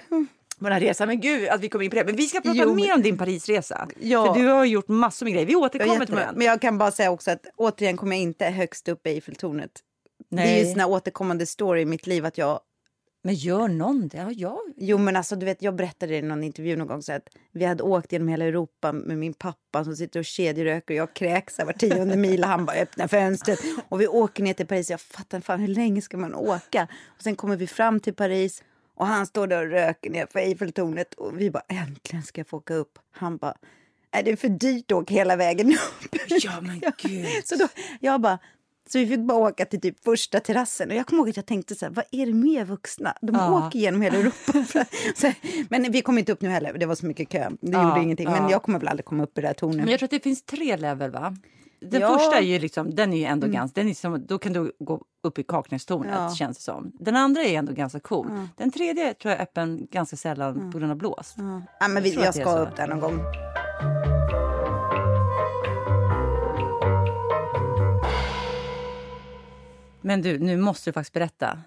På 0.59 0.65
den 0.65 0.73
här 0.73 0.81
resan. 0.81 1.09
Men 1.09 1.21
gud 1.21 1.49
att 1.49 1.61
vi 1.61 1.69
kom 1.69 1.83
in 1.83 1.91
på 1.91 1.97
det. 1.97 2.05
Men 2.05 2.17
vi 2.17 2.27
ska 2.27 2.41
prata 2.41 2.59
Jo, 2.59 2.75
mer 2.75 2.95
om 2.95 3.03
din 3.03 3.19
Parisresa. 3.19 3.89
Ja. 4.01 4.35
För 4.35 4.41
du 4.41 4.47
har 4.47 4.65
gjort 4.65 4.89
massor 4.89 5.27
med 5.27 5.33
grejer. 5.33 5.47
Vi 5.47 5.57
återkommer 5.57 6.07
till 6.07 6.15
den. 6.15 6.35
Men 6.35 6.47
jag 6.47 6.61
kan 6.61 6.79
bara 6.79 6.91
säga 6.91 7.11
också 7.11 7.31
att 7.31 7.47
återigen 7.57 7.97
kommer 7.97 8.17
jag 8.17 8.23
inte 8.23 8.45
högst 8.45 8.89
upp 8.89 9.07
i 9.07 9.11
Eiffeltornet. 9.11 9.71
Det 10.31 10.43
är 10.43 10.59
ju 10.59 10.65
Nej. 10.65 10.73
en 10.73 10.81
återkommande 10.81 11.47
story 11.47 11.81
i 11.81 11.85
mitt 11.85 12.07
liv 12.07 12.27
att 12.27 12.39
jag 12.39 12.61
Men 13.27 13.35
gör 13.35 13.69
någon 13.69 14.09
det? 14.09 14.17
Ja, 14.19 14.31
jag... 14.33 14.59
Jo 14.77 14.99
men 14.99 15.17
alltså 15.17 15.37
du 15.37 15.47
vet 15.47 15.63
jag 15.63 15.75
berättade 15.75 16.17
i 16.17 16.23
någon 16.23 16.45
intervju 16.45 16.77
någon 16.77 16.87
gång 16.87 17.03
så 17.03 17.13
att 17.13 17.29
vi 17.53 17.65
hade 17.65 17.83
åkt 17.83 18.13
genom 18.13 18.29
hela 18.29 18.45
Europa 18.45 18.93
med 18.93 19.19
min 19.19 19.35
pappa 19.35 19.85
som 19.85 19.97
sitter 19.97 20.21
och 20.21 20.25
kedjeröker 20.25 20.95
och 20.95 20.99
jag 20.99 21.15
kräks 21.15 21.59
var 21.59 21.73
tionde 21.73 22.17
mil 22.17 22.43
och 22.43 22.49
han 22.49 22.67
bara 22.67 22.77
öppnar 22.77 23.09
fönstret 23.09 23.59
och 23.89 24.01
vi 24.01 24.07
åker 24.07 24.43
ner 24.43 24.55
till 24.55 24.67
Paris. 24.67 24.91
Jag 24.91 25.01
fattar 25.01 25.41
fan 25.41 25.61
hur 25.61 25.69
länge 25.69 26.03
ska 26.03 26.17
man 26.17 26.35
åka? 26.35 26.89
Och 27.07 27.23
sen 27.23 27.37
kommer 27.37 27.57
vi 27.57 27.67
fram 27.67 28.01
till 28.01 28.15
Paris 28.15 28.63
och 28.95 29.07
han 29.07 29.27
står 29.27 29.47
där 29.47 29.63
och 29.63 29.71
röker 29.71 30.11
ner 30.11 30.27
för 30.27 30.39
Eiffeltornet 30.39 31.15
och 31.15 31.41
vi 31.41 31.51
bara 31.51 31.65
äntligen 31.69 32.23
ska 32.23 32.41
jag 32.41 32.49
få 32.49 32.57
åka 32.57 32.75
upp. 32.75 32.99
Han 33.11 33.37
bara 33.37 33.55
är 34.11 34.23
det 34.23 34.37
för 34.37 34.49
dyrt 34.49 34.93
att 34.93 34.99
åka 34.99 35.15
hela 35.15 35.37
vägen 35.37 35.71
upp? 35.71 36.17
Ja, 36.29 36.61
men 36.61 36.81
gud. 36.99 37.27
Så 37.45 37.57
då, 37.57 37.69
jag 38.01 38.21
bara, 38.21 38.39
så 38.89 38.99
vi 38.99 39.07
fick 39.07 39.21
bara 39.21 39.39
åka 39.39 39.65
till 39.65 39.81
typ 39.81 40.05
första 40.05 40.41
terrassen. 40.41 40.91
Och 40.91 40.97
jag 40.97 41.07
kommer 41.07 41.21
ihåg 41.21 41.29
att 41.29 41.37
jag 41.37 41.47
tänkte 41.47 41.75
så 41.75 41.85
här, 41.87 41.93
vad 41.93 42.05
är 42.11 42.27
det 42.27 42.35
med 42.35 42.67
vuxna? 42.67 43.15
De 43.23 43.35
Ja. 43.37 43.67
åker 43.67 43.79
genom 43.79 44.03
hela 44.03 44.19
Europa. 44.19 44.53
så, 45.17 45.33
men 45.71 45.93
vi 45.93 46.03
kom 46.03 46.19
inte 46.19 46.33
upp 46.33 46.41
nu 46.41 46.49
heller, 46.49 46.73
det 46.79 46.87
var 46.87 46.95
så 46.95 47.07
mycket 47.07 47.29
kö. 47.29 47.49
Det 47.61 47.71
Ja, 47.73 47.89
gjorde 47.89 48.03
ingenting. 48.03 48.27
Men 48.31 48.43
ja. 48.43 48.51
jag 48.51 48.63
kommer 48.63 48.79
väl 48.79 48.89
aldrig 48.89 49.05
komma 49.05 49.23
upp 49.23 49.39
i 49.39 49.41
det 49.41 49.47
här 49.47 49.55
tornet. 49.55 49.77
Men 49.77 49.89
jag 49.89 49.99
tror 50.01 50.07
att 50.07 50.11
det 50.11 50.21
finns 50.23 50.43
tre 50.43 50.77
level, 50.77 51.11
va? 51.11 51.37
Den 51.81 52.01
Ja. 52.01 52.19
första 52.19 52.39
är 52.39 52.43
ju 52.43 52.59
liksom, 52.59 52.95
den 52.95 53.13
är 53.13 53.17
ju 53.19 53.25
ändå 53.25 53.47
ganska, 53.47 53.81
den 53.81 53.91
är 53.91 53.95
som, 53.95 54.27
då 54.27 54.39
kan 54.39 54.53
du 54.53 54.73
gå 54.79 55.03
upp 55.23 55.39
i 55.39 55.43
Kaknästornet 55.43 56.15
Ja. 56.15 56.35
känns 56.35 56.57
det 56.57 56.63
som. 56.63 56.93
Den 57.01 57.17
andra 57.17 57.43
är 57.43 57.59
ändå 57.59 57.73
ganska 57.73 58.01
cool. 58.01 58.27
Den 58.57 58.71
tredje 58.71 59.15
tror 59.15 59.31
jag 59.33 59.39
är 59.39 59.43
öppen 59.43 59.87
ganska 59.91 60.17
sällan 60.17 60.73
på 60.73 60.79
grund 60.79 60.93
av 60.93 60.99
blåst. 60.99 61.35
ja, 61.81 61.89
men 61.89 62.03
vi, 62.03 62.15
jag 62.15 62.25
är 62.27 62.33
ska 62.33 62.59
upp 62.59 62.77
där 62.77 62.87
någon 62.89 63.01
gång. 63.01 63.19
Men 70.07 70.23
du, 70.23 70.39
nu 70.39 70.57
måste 70.57 70.91
du 70.91 70.93
faktiskt 70.93 71.13
berätta. 71.13 71.59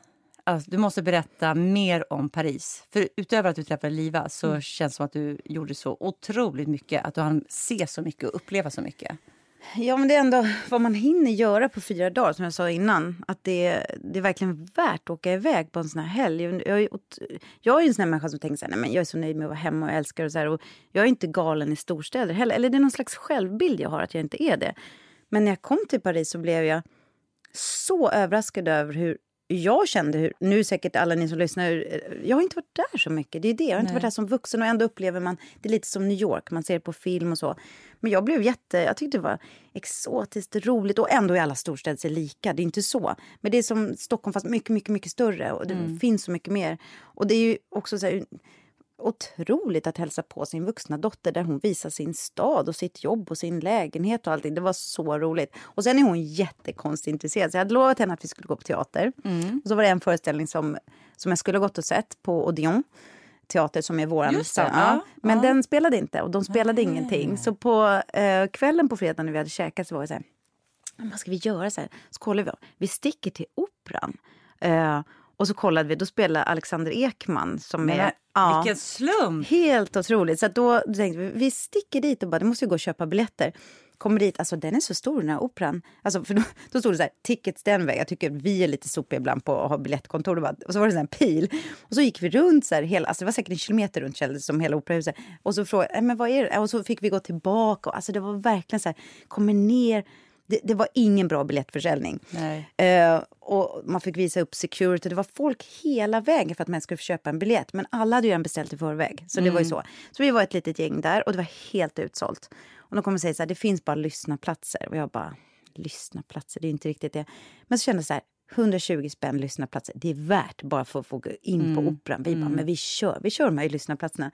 Alltså, 0.44 0.72
du 0.72 0.78
måste 0.78 1.02
berätta 1.02 1.56
mer 1.56 2.14
om 2.14 2.30
Paris. 2.30 2.84
För 2.94 3.10
utöver 3.18 3.50
att 3.50 3.56
du 3.56 3.64
träffade 3.64 3.94
Liva 3.94 4.30
så 4.30 4.48
Mm. 4.48 4.62
känns 4.62 4.94
det 4.94 4.96
som 4.96 5.06
att 5.06 5.14
du 5.14 5.38
gjorde 5.46 5.76
så 5.76 5.98
otroligt 6.00 6.68
mycket. 6.68 7.06
Att 7.06 7.16
du 7.16 7.22
hann 7.22 7.46
se 7.50 7.88
så 7.88 8.02
mycket 8.02 8.30
och 8.30 8.36
uppleva 8.36 8.70
så 8.70 8.82
mycket. 8.82 9.18
Ja, 9.76 9.98
men 9.98 10.08
det 10.08 10.16
är 10.16 10.20
ändå 10.20 10.48
vad 10.70 10.82
man 10.82 10.94
hinner 10.94 11.32
göra 11.32 11.70
på 11.70 11.82
fyra 11.82 12.10
dagar, 12.10 12.34
som 12.34 12.44
jag 12.44 12.54
sa 12.54 12.70
innan. 12.70 13.24
Att 13.28 13.44
det, 13.44 13.86
det 14.04 14.20
är 14.20 14.24
verkligen 14.24 14.66
värt 14.66 15.02
att 15.04 15.10
åka 15.10 15.34
iväg 15.34 15.72
på 15.72 15.80
en 15.80 15.90
sån 15.90 16.02
här 16.02 16.10
helg. 16.10 16.44
Jag 16.44 16.82
är, 16.82 16.90
jag 17.62 17.84
är 17.84 17.88
en 17.88 17.94
sån 17.94 18.04
här 18.04 18.10
människa 18.10 18.30
som 18.30 18.40
tänker 18.40 18.58
så 18.58 18.66
här, 18.66 18.70
nej, 18.72 18.80
men 18.80 18.92
jag 18.94 19.02
är 19.02 19.06
så 19.06 19.18
nöjd 19.18 19.36
med 19.36 19.46
att 19.46 19.50
vara 19.50 19.60
hemma 19.60 19.86
och 19.86 19.92
jag 19.92 19.98
älskar 19.98 20.26
och 20.26 20.32
så 20.32 20.40
här. 20.40 20.48
Och 20.48 20.62
jag 20.92 21.04
är 21.04 21.08
inte 21.08 21.28
galen 21.28 21.72
i 21.72 21.76
storstäder 21.76 22.34
heller. 22.34 22.56
Eller 22.56 22.70
det 22.70 22.78
är 22.78 22.82
någon 22.82 22.92
slags 22.92 23.16
självbild 23.16 23.80
jag 23.80 23.90
har 23.90 24.02
att 24.02 24.14
jag 24.14 24.22
inte 24.22 24.44
är 24.44 24.58
det. 24.58 24.74
Men 25.30 25.46
när 25.46 25.52
jag 25.52 25.62
kom 25.62 25.80
till 25.90 26.02
Paris 26.02 26.30
så 26.30 26.38
blev 26.38 26.64
jag 26.64 26.82
så 27.54 28.10
överraskad 28.10 28.68
över 28.68 28.94
hur 28.94 29.18
jag 29.52 29.88
kände 29.88 30.18
hur, 30.18 30.34
nu 30.40 30.64
säkert 30.64 30.96
alla 30.96 31.16
ni 31.16 31.28
som 31.28 31.38
lyssnar, 31.38 31.72
eh, 31.72 32.00
jag 32.24 32.38
har 32.38 32.44
inte 32.44 32.56
varit 32.56 32.76
där 32.92 32.98
så 32.98 33.10
mycket. 33.10 33.42
Det 33.42 33.48
är 33.48 33.54
det, 33.54 33.64
jag 33.64 33.76
har 33.76 33.80
inte 33.80 33.94
Nej. 33.94 33.94
varit 33.94 34.02
där 34.02 34.10
som 34.10 34.26
vuxen 34.26 34.62
och 34.62 34.68
ändå 34.68 34.86
upplever 34.86 35.20
man, 35.20 35.38
det 35.62 35.70
är 35.70 35.72
lite 35.72 35.88
som 35.88 36.08
New 36.08 36.18
York, 36.18 36.52
man 36.52 36.64
ser 36.64 36.74
det 36.74 36.80
på 36.80 36.94
film 36.94 37.32
och 37.32 37.38
så. 37.38 37.56
Men 38.00 38.12
jag 38.12 38.24
blev 38.24 38.42
jätte, 38.42 38.78
jag 38.78 38.98
tyckte 38.98 39.18
det 39.18 39.22
var 39.22 39.40
exotiskt 39.74 40.56
roligt 40.56 41.00
och 41.00 41.12
ändå 41.12 41.34
är 41.34 41.42
alla 41.42 41.56
storstäder 41.56 41.98
sig 41.98 42.12
lika, 42.12 42.54
det 42.54 42.62
är 42.62 42.64
inte 42.64 42.84
så. 42.84 43.16
Men 43.42 43.52
det 43.52 43.58
är 43.58 43.64
som 43.64 43.96
Stockholm 43.98 44.34
fast 44.34 44.46
mycket, 44.46 44.70
mycket, 44.70 44.90
mycket 44.90 45.12
större 45.12 45.52
och 45.52 45.68
det 45.68 45.98
finns 46.02 46.24
så 46.24 46.32
mycket 46.32 46.54
mer. 46.54 46.78
Och 47.00 47.28
det 47.28 47.34
är 47.34 47.42
ju 47.42 47.58
också 47.70 48.00
så 48.00 48.06
här, 48.06 48.24
otroligt 49.02 49.88
att 49.88 49.98
hälsa 49.98 50.24
på 50.24 50.46
sin 50.46 50.66
vuxna 50.66 50.98
dotter 50.98 51.32
där 51.32 51.44
hon 51.44 51.60
visar 51.60 51.90
sin 51.90 52.14
stad 52.14 52.70
och 52.70 52.76
sitt 52.76 53.04
jobb 53.04 53.32
och 53.32 53.38
sin 53.38 53.60
lägenhet 53.60 54.28
och 54.28 54.34
allting. 54.34 54.56
Det 54.56 54.62
var 54.62 54.74
så 54.74 55.18
roligt. 55.18 55.56
Och 55.62 55.84
sen 55.84 56.00
är 56.00 56.04
hon 56.04 56.22
jättekonstintresserad. 56.22 57.52
Så 57.52 57.58
jag 57.58 57.62
hade 57.62 57.74
lovat 57.74 58.00
henne 58.00 58.14
att 58.14 58.24
vi 58.24 58.28
skulle 58.28 58.48
gå 58.48 58.56
på 58.56 58.62
teater. 58.64 59.12
Och 59.64 59.70
så 59.70 59.76
var 59.76 59.84
det 59.84 59.90
en 59.90 60.00
föreställning 60.00 60.48
som, 60.48 60.78
som 61.18 61.32
jag 61.32 61.40
skulle 61.40 61.58
ha 61.58 61.66
gått 61.66 61.78
och 61.78 61.86
sett 61.86 62.22
på 62.22 62.48
Odeon 62.48 62.84
teater 63.48 63.82
som 63.82 64.00
är 64.00 64.06
våran. 64.06 64.34
Just 64.34 64.56
det, 64.56 64.72
ja. 64.74 65.06
Men 65.16 65.38
ja. 65.38 65.44
den 65.44 65.64
spelade 65.64 65.98
inte 65.98 66.22
och 66.22 66.32
de 66.32 66.44
spelade 66.44 66.82
ingenting. 66.82 67.38
Så 67.38 67.56
på 67.56 68.02
eh, 68.14 68.48
kvällen 68.48 68.90
på 68.90 68.98
fredag 68.98 69.24
när 69.24 69.32
vi 69.32 69.38
hade 69.38 69.50
käkat 69.50 69.88
så 69.88 69.96
var 69.96 70.02
jag 70.02 70.08
så 70.08 70.14
här, 70.14 70.24
"Men 70.96 71.10
vad 71.10 71.20
ska 71.20 71.32
vi 71.32 71.38
göra? 71.38 71.70
Så, 71.70 71.82
här? 71.82 71.90
vi, 72.34 72.52
vi 72.78 72.88
sticker 72.88 73.32
till 73.32 73.46
Operan. 73.56 74.18
Eh, 74.60 75.02
och 75.40 75.48
så 75.48 75.54
kollade 75.54 75.90
vi, 75.90 75.96
då 75.96 76.06
spelade 76.06 76.44
Alexander 76.44 76.92
Ekman 76.92 77.60
som 77.60 77.86
Men, 77.86 78.00
är... 78.00 78.12
ja. 78.34 78.62
Vilken 78.64 78.78
slump! 78.80 79.48
Helt 79.48 79.98
otroligt. 79.98 80.40
Så 80.40 80.48
då, 80.48 80.82
då 80.88 80.94
tänkte 80.94 81.20
vi, 81.20 81.32
vi 81.34 81.52
sticker 81.52 82.02
dit 82.02 82.24
och 82.24 82.30
bara, 82.30 82.40
det 82.40 82.46
måste 82.46 82.66
ju 82.66 82.70
gå 82.70 82.76
och 82.76 82.80
köpa 82.80 83.06
biljetter. 83.06 83.54
Kommer 83.98 84.20
dit, 84.20 84.40
alltså 84.40 84.56
den 84.56 84.76
är 84.76 84.80
så 84.80 84.94
stor 84.94 85.22
den 85.22 85.30
här 85.30 85.40
operan. 85.40 85.82
Alltså, 86.02 86.24
för 86.24 86.34
då, 86.34 86.42
då 86.72 86.80
stod 86.80 86.94
det 86.94 86.98
så 86.98 87.04
här, 87.04 87.12
tickets 87.22 87.64
den 87.64 87.86
vägen. 87.86 87.98
Jag 88.00 88.08
tycker 88.08 88.30
vi 88.30 88.64
är 88.64 88.68
lite 88.68 88.90
sopiga 88.90 89.18
ibland 89.20 89.46
på 89.46 89.62
att 89.62 89.70
ha 89.70 89.78
biljettkontor. 89.78 90.36
Och, 90.36 90.42
bara, 90.42 90.56
och 90.68 90.74
så 90.74 90.80
var 90.80 90.88
det 90.88 91.00
en 91.00 91.08
pil. 91.08 91.50
Och 91.82 91.94
så 91.96 92.02
gick 92.02 92.22
vi 92.22 92.30
runt 92.30 92.66
så 92.66 92.76
här, 92.76 92.82
hela, 92.84 93.08
alltså 93.08 93.22
det 93.22 93.26
var 93.26 93.32
säkert 93.32 93.52
en 93.52 93.58
kilometer 93.58 94.02
runt 94.02 94.18
kändes 94.18 94.46
som 94.46 94.60
hela 94.60 94.76
operahuset. 94.76 95.16
Och 95.44 95.56
så 95.56 95.66
frågade 95.66 95.94
"Nej, 95.94 96.02
men 96.02 96.18
vad 96.18 96.30
är 96.30 96.44
det? 96.44 96.60
Och 96.60 96.70
så 96.70 96.84
fick 96.84 97.04
vi 97.04 97.10
gå 97.10 97.20
tillbaka. 97.20 97.90
Och, 97.90 97.96
alltså 97.96 98.12
det 98.12 98.20
var 98.20 98.34
verkligen 98.34 98.80
så 98.80 98.90
här, 98.90 98.96
kommer 99.28 99.54
ner. 99.54 100.04
Det, 100.50 100.60
det 100.64 100.74
var 100.74 100.88
ingen 100.94 101.28
bra 101.28 101.44
biljettförsäljning. 101.44 102.20
Eh, 102.78 103.24
och 103.40 103.82
man 103.86 104.02
fick 104.02 104.18
visa 104.18 104.42
upp 104.42 104.56
security. 104.56 105.10
Det 105.10 105.16
var 105.16 105.26
folk 105.34 105.64
hela 105.84 106.22
vägen 106.22 106.56
för 106.56 106.64
att 106.64 106.68
man 106.68 106.82
skulle 106.82 106.98
köpa 106.98 107.30
en 107.30 107.40
biljett. 107.40 107.74
Men 107.74 107.86
alla 107.90 108.16
hade 108.16 108.28
ju 108.28 108.32
redan 108.32 108.44
beställt 108.44 108.74
i 108.74 108.78
förväg. 108.78 109.26
Så 109.28 109.42
det 109.42 109.50
var 109.50 109.60
ju 109.60 109.66
så. 109.66 109.84
Så 110.12 110.24
vi 110.24 110.32
var 110.32 110.44
ett 110.44 110.54
litet 110.54 110.80
gäng 110.80 111.02
där 111.02 111.26
och 111.26 111.32
det 111.32 111.38
var 111.38 111.72
helt 111.74 112.00
utsålt. 112.00 112.50
Och 112.78 112.96
de 112.96 113.04
kommer 113.04 113.18
säga 113.18 113.34
så 113.34 113.44
här, 113.44 113.48
det 113.48 113.56
finns 113.56 113.86
bara 113.86 113.96
lyssnaplatser. 113.96 114.90
Och 114.90 114.98
jag 114.98 115.10
bara, 115.10 115.36
lyssnaplatser, 115.76 116.62
det 116.62 116.68
är 116.68 116.70
inte 116.70 116.90
riktigt 116.90 117.14
det. 117.14 117.26
Men 117.68 117.80
så 117.80 117.84
kände 117.84 118.00
jag 118.00 118.06
så 118.06 118.14
här, 118.14 118.24
120 118.56 119.10
spänn 119.10 119.38
lyssnarplatser. 119.38 119.96
Det 119.98 120.10
är 120.10 120.14
värt 120.14 120.64
bara 120.64 120.86
för 120.86 121.00
att 121.00 121.08
få 121.08 121.18
gå 121.18 121.30
in 121.42 121.76
på 121.76 121.82
Operan. 121.82 122.24
Vi 122.24 122.36
bara, 122.36 122.50
men 122.50 122.66
vi 122.66 122.76
kör, 122.76 123.20
vi 123.24 123.30
kör 123.30 123.46
de 123.46 123.58
här 123.58 123.70
lyssnarplatserna. 123.70 124.32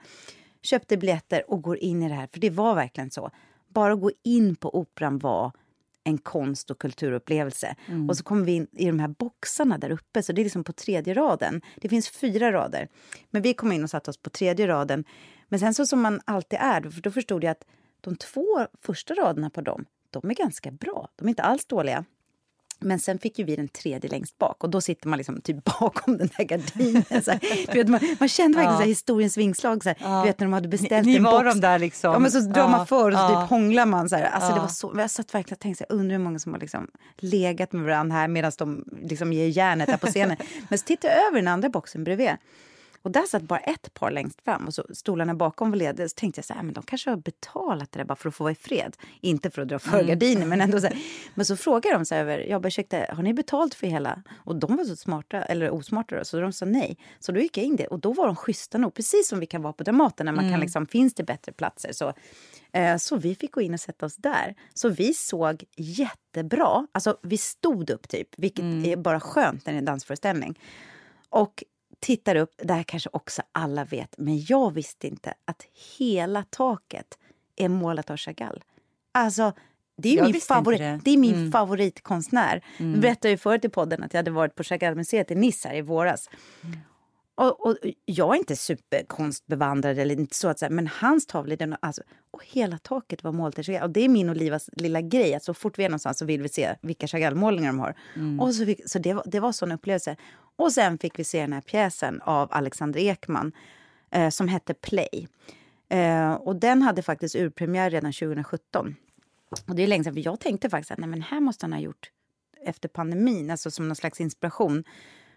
Köpte 0.62 0.96
biljetter 0.96 1.50
och 1.50 1.62
går 1.62 1.78
in 1.78 2.02
i 2.02 2.08
det 2.08 2.14
här. 2.14 2.28
För 2.32 2.40
det 2.40 2.50
var 2.50 2.74
verkligen 2.74 3.10
så. 3.10 3.30
Bara 3.68 3.92
att 3.92 4.00
gå 4.00 4.10
in 4.22 4.56
på 4.56 4.78
Operan 4.78 5.18
var 5.18 5.52
en 6.06 6.18
konst 6.18 6.70
och 6.70 6.78
kulturupplevelse. 6.78 7.76
Mm. 7.86 8.08
Och 8.08 8.16
så 8.16 8.24
kommer 8.24 8.44
vi 8.44 8.52
in 8.52 8.66
i 8.72 8.86
de 8.86 8.98
här 8.98 9.08
boxarna 9.08 9.78
där 9.78 9.90
uppe, 9.90 10.22
så 10.22 10.32
det 10.32 10.42
är 10.42 10.44
liksom 10.44 10.64
på 10.64 10.72
tredje 10.72 11.14
raden. 11.14 11.62
Det 11.76 11.88
finns 11.88 12.08
fyra 12.08 12.52
rader. 12.52 12.88
Men 13.30 13.42
vi 13.42 13.54
kom 13.54 13.72
in 13.72 13.84
och 13.84 13.90
satte 13.90 14.10
oss 14.10 14.22
på 14.22 14.30
tredje 14.30 14.68
raden. 14.68 15.04
Men 15.48 15.60
sen 15.60 15.74
så 15.74 15.86
som 15.86 16.00
man 16.00 16.20
alltid 16.24 16.58
är, 16.62 17.00
då 17.02 17.10
förstod 17.10 17.44
jag 17.44 17.50
att 17.50 17.64
de 18.00 18.16
två 18.16 18.66
första 18.82 19.14
raderna 19.14 19.50
på 19.50 19.60
dem, 19.60 19.84
de 20.10 20.30
är 20.30 20.34
ganska 20.34 20.70
bra. 20.70 21.08
De 21.16 21.24
är 21.24 21.28
inte 21.28 21.42
alls 21.42 21.66
dåliga. 21.66 22.04
Men 22.78 22.98
sen 22.98 23.18
fick 23.18 23.38
ju 23.38 23.44
vi 23.44 23.56
den 23.56 23.68
tredje 23.68 24.10
längst 24.10 24.38
bak 24.38 24.64
och 24.64 24.70
då 24.70 24.80
sitter 24.80 25.08
man 25.08 25.16
liksom 25.16 25.40
typ 25.40 25.64
bakom 25.80 26.18
den 26.18 26.28
där 26.36 26.44
gardinen. 26.44 27.22
Så 27.22 27.30
här. 27.30 27.40
Du 27.72 27.78
vet, 27.78 27.88
man, 27.88 28.16
man 28.20 28.28
kände 28.28 28.56
verkligen 28.56 28.72
Ja. 28.72 28.76
så 28.76 28.82
här 28.82 28.88
historiens 28.88 29.36
vingslag. 29.36 29.82
Så 29.82 29.88
här. 29.88 29.96
Ja. 30.00 30.20
Du 30.20 30.26
vet 30.26 30.40
när 30.40 30.46
de 30.46 30.52
hade 30.52 30.68
beställt 30.68 31.06
Ni- 31.06 31.12
ni 31.12 31.16
en 31.16 31.22
var 31.24 31.44
box. 31.44 31.54
de 31.54 31.60
där 31.60 31.78
liksom. 31.78 32.12
Ja, 32.12 32.18
men 32.18 32.30
så 32.30 32.40
drar 32.40 32.62
Ja, 32.62 32.68
man 32.68 32.86
för 32.86 33.10
och 33.12 33.18
så 33.18 33.28
typ 33.28 33.50
hånglar 33.50 33.86
man. 33.86 34.08
Så 34.08 34.16
här. 34.16 34.24
Alltså, 34.24 34.54
det 34.54 34.60
var 34.60 34.68
så, 34.68 34.94
jag 34.96 35.10
satt 35.10 35.34
verkligen 35.34 35.54
och 35.54 35.60
tänkte, 35.60 35.86
här, 35.88 35.96
undrar 35.96 36.16
hur 36.16 36.24
många 36.24 36.38
som 36.38 36.52
har 36.52 36.60
liksom 36.60 36.88
legat 37.18 37.72
med 37.72 37.84
varandra 37.84 38.16
här 38.16 38.28
medan 38.28 38.52
de 38.58 38.84
liksom 39.02 39.32
ger 39.32 39.46
järnet 39.48 39.86
där 39.86 39.96
på 39.96 40.06
scenen. 40.06 40.36
men 40.68 40.78
så 40.78 40.84
tittade 40.84 41.14
jag 41.14 41.26
över 41.26 41.36
den 41.36 41.48
andra 41.48 41.68
boxen 41.68 42.04
bredvid. 42.04 42.30
Och 43.06 43.12
där 43.12 43.22
satt 43.26 43.42
bara 43.42 43.58
ett 43.58 43.94
par 43.94 44.10
längst 44.10 44.42
fram 44.42 44.66
och 44.66 44.74
så 44.74 44.84
stolarna 44.94 45.34
bakom 45.34 45.70
var 45.70 45.76
lediga. 45.78 46.08
Så 46.08 46.14
tänkte 46.14 46.38
jag 46.38 46.44
så 46.44 46.54
här, 46.54 46.62
men 46.62 46.74
de 46.74 46.82
kanske 46.84 47.10
har 47.10 47.16
betalat 47.16 47.92
det 47.92 47.98
där 47.98 48.04
bara 48.04 48.16
för 48.16 48.28
att 48.28 48.34
få 48.34 48.44
vara 48.44 48.52
i 48.52 48.54
fred. 48.54 48.96
Inte 49.20 49.50
för 49.50 49.62
att 49.62 49.68
dra 49.68 49.78
för 49.78 50.02
gardiner, 50.04 50.46
men 50.46 50.60
ändå 50.60 50.80
så 50.80 50.86
här. 50.86 50.98
Men 51.34 51.46
så 51.46 51.56
frågade 51.56 51.96
de 51.96 52.04
så 52.04 52.14
här 52.14 52.22
över, 52.22 52.38
jag 52.38 52.62
bara 52.62 52.68
ursäkta, 52.68 52.96
har 53.08 53.22
ni 53.22 53.34
betalt 53.34 53.74
för 53.74 53.86
hela? 53.86 54.22
Och 54.44 54.56
de 54.56 54.76
var 54.76 54.84
så 54.84 54.96
smarta, 54.96 55.42
eller 55.42 55.70
osmarta 55.70 56.16
då, 56.18 56.24
så 56.24 56.40
de 56.40 56.52
sa 56.52 56.64
nej. 56.64 56.98
Så 57.18 57.32
då 57.32 57.40
gick 57.40 57.58
jag 57.58 57.64
in 57.66 57.76
det 57.76 57.86
och 57.86 58.00
då 58.00 58.12
var 58.12 58.26
de 58.26 58.36
schyssta 58.36 58.78
nog, 58.78 58.94
precis 58.94 59.28
som 59.28 59.40
vi 59.40 59.46
kan 59.46 59.62
vara 59.62 59.72
på 59.72 59.84
Dramaten 59.84 60.26
när 60.26 60.32
man 60.32 60.50
kan 60.50 60.60
liksom, 60.60 60.86
finns 60.86 61.14
det 61.14 61.24
bättre 61.24 61.52
platser 61.52 61.92
så. 61.92 62.12
Eh, 62.72 62.96
Så 62.96 63.16
vi 63.16 63.34
fick 63.34 63.52
gå 63.52 63.60
in 63.60 63.74
och 63.74 63.80
sätta 63.80 64.06
oss 64.06 64.16
där. 64.16 64.54
Så 64.74 64.88
vi 64.88 65.14
såg 65.14 65.64
jättebra, 65.76 66.86
alltså 66.92 67.16
vi 67.22 67.38
stod 67.38 67.90
upp 67.90 68.08
typ, 68.08 68.28
vilket 68.36 68.64
är 68.64 68.96
bara 68.96 69.20
skönt 69.20 69.66
när 69.66 69.72
det 69.72 69.76
är 69.76 69.78
en 69.78 69.84
dansföreställning. 69.84 70.58
Och 71.30 71.64
tittar 72.00 72.36
upp, 72.36 72.50
det 72.56 72.74
här 72.74 72.82
kanske 72.82 73.10
också 73.12 73.42
alla 73.52 73.84
vet, 73.84 74.14
men 74.18 74.44
jag 74.48 74.70
visste 74.74 75.06
inte 75.08 75.34
att 75.44 75.62
hela 75.98 76.42
taket 76.50 77.18
är 77.56 77.68
målat 77.68 78.10
av 78.10 78.16
Chagall. 78.16 78.64
Alltså, 79.12 79.52
det 79.98 80.08
är 80.08 80.16
Jag 80.16 80.24
min, 80.32 80.40
favorit, 80.40 80.78
det. 80.78 81.00
det. 81.04 81.10
är 81.10 81.16
min 81.18 81.34
Mm. 81.34 81.52
favoritkonstnär. 81.52 82.64
Jag 82.78 83.00
berättade 83.00 83.30
ju 83.30 83.36
förut 83.38 83.64
i 83.64 83.68
podden 83.68 84.02
att 84.02 84.12
jag 84.14 84.18
hade 84.18 84.30
varit 84.30 84.54
på 84.54 84.62
Chagallmuseet 84.64 85.30
i 85.30 85.34
Nice 85.34 85.68
här 85.68 85.76
i 85.76 85.80
våras. 85.80 86.30
Och, 87.34 87.66
och 87.66 87.76
jag 88.04 88.34
är 88.34 88.38
inte 88.38 88.56
superkonstbevandrad 88.56 89.98
eller 89.98 90.20
inte 90.20 90.36
så 90.36 90.48
att 90.48 90.58
säga, 90.58 90.70
men 90.70 90.86
hans 90.86 91.26
tavlor, 91.26 91.56
den, 91.56 91.76
alltså, 91.80 92.02
och 92.30 92.42
hela 92.46 92.78
taket 92.78 93.24
var 93.24 93.32
målat 93.32 93.58
av 93.58 93.62
Chagall. 93.64 93.82
Och 93.82 93.90
det 93.90 94.00
är 94.00 94.08
min 94.08 94.28
och 94.28 94.36
Livas 94.36 94.70
lilla 94.72 95.00
grej, 95.00 95.34
att 95.34 95.44
så 95.44 95.54
fort 95.54 95.78
vi 95.78 95.84
är 95.84 95.88
någonstans 95.88 96.18
så 96.18 96.24
vill 96.24 96.42
vi 96.42 96.48
se 96.48 96.74
vilka 96.82 97.06
Chagall-målningar 97.06 97.68
de 97.72 97.78
har. 97.78 97.94
Och 98.40 98.54
så 98.54 98.64
fick, 98.66 98.90
så 98.90 98.98
det 98.98 99.12
var, 99.14 99.22
det 99.26 99.40
var 99.40 99.52
sån 99.52 99.72
upplevelse. 99.72 100.16
Och 100.56 100.72
sen 100.72 100.98
fick 100.98 101.18
vi 101.18 101.24
se 101.24 101.40
den 101.40 101.52
här 101.52 101.60
pjäsen 101.60 102.20
av 102.22 102.48
Alexander 102.50 103.00
Ekman 103.00 103.52
eh, 104.10 104.30
som 104.30 104.48
hette 104.48 104.74
Play. 104.74 105.28
Eh, 105.88 106.32
och 106.32 106.56
den 106.56 106.82
hade 106.82 107.02
faktiskt 107.02 107.36
urpremiär 107.36 107.90
redan 107.90 108.12
2017. 108.12 108.96
Och 109.66 109.74
det 109.74 109.82
är 109.82 109.86
länge 109.86 110.04
sedan, 110.04 110.14
för 110.14 110.20
jag 110.24 110.40
tänkte 110.40 110.70
faktiskt 110.70 110.90
att 110.90 110.98
nej, 110.98 111.08
men 111.08 111.22
här 111.22 111.40
måste 111.40 111.64
han 111.64 111.72
ha 111.72 111.80
gjort 111.80 112.10
efter 112.64 112.88
pandemin, 112.88 113.50
alltså 113.50 113.70
som 113.70 113.88
någon 113.88 113.96
slags 113.96 114.20
inspiration. 114.20 114.84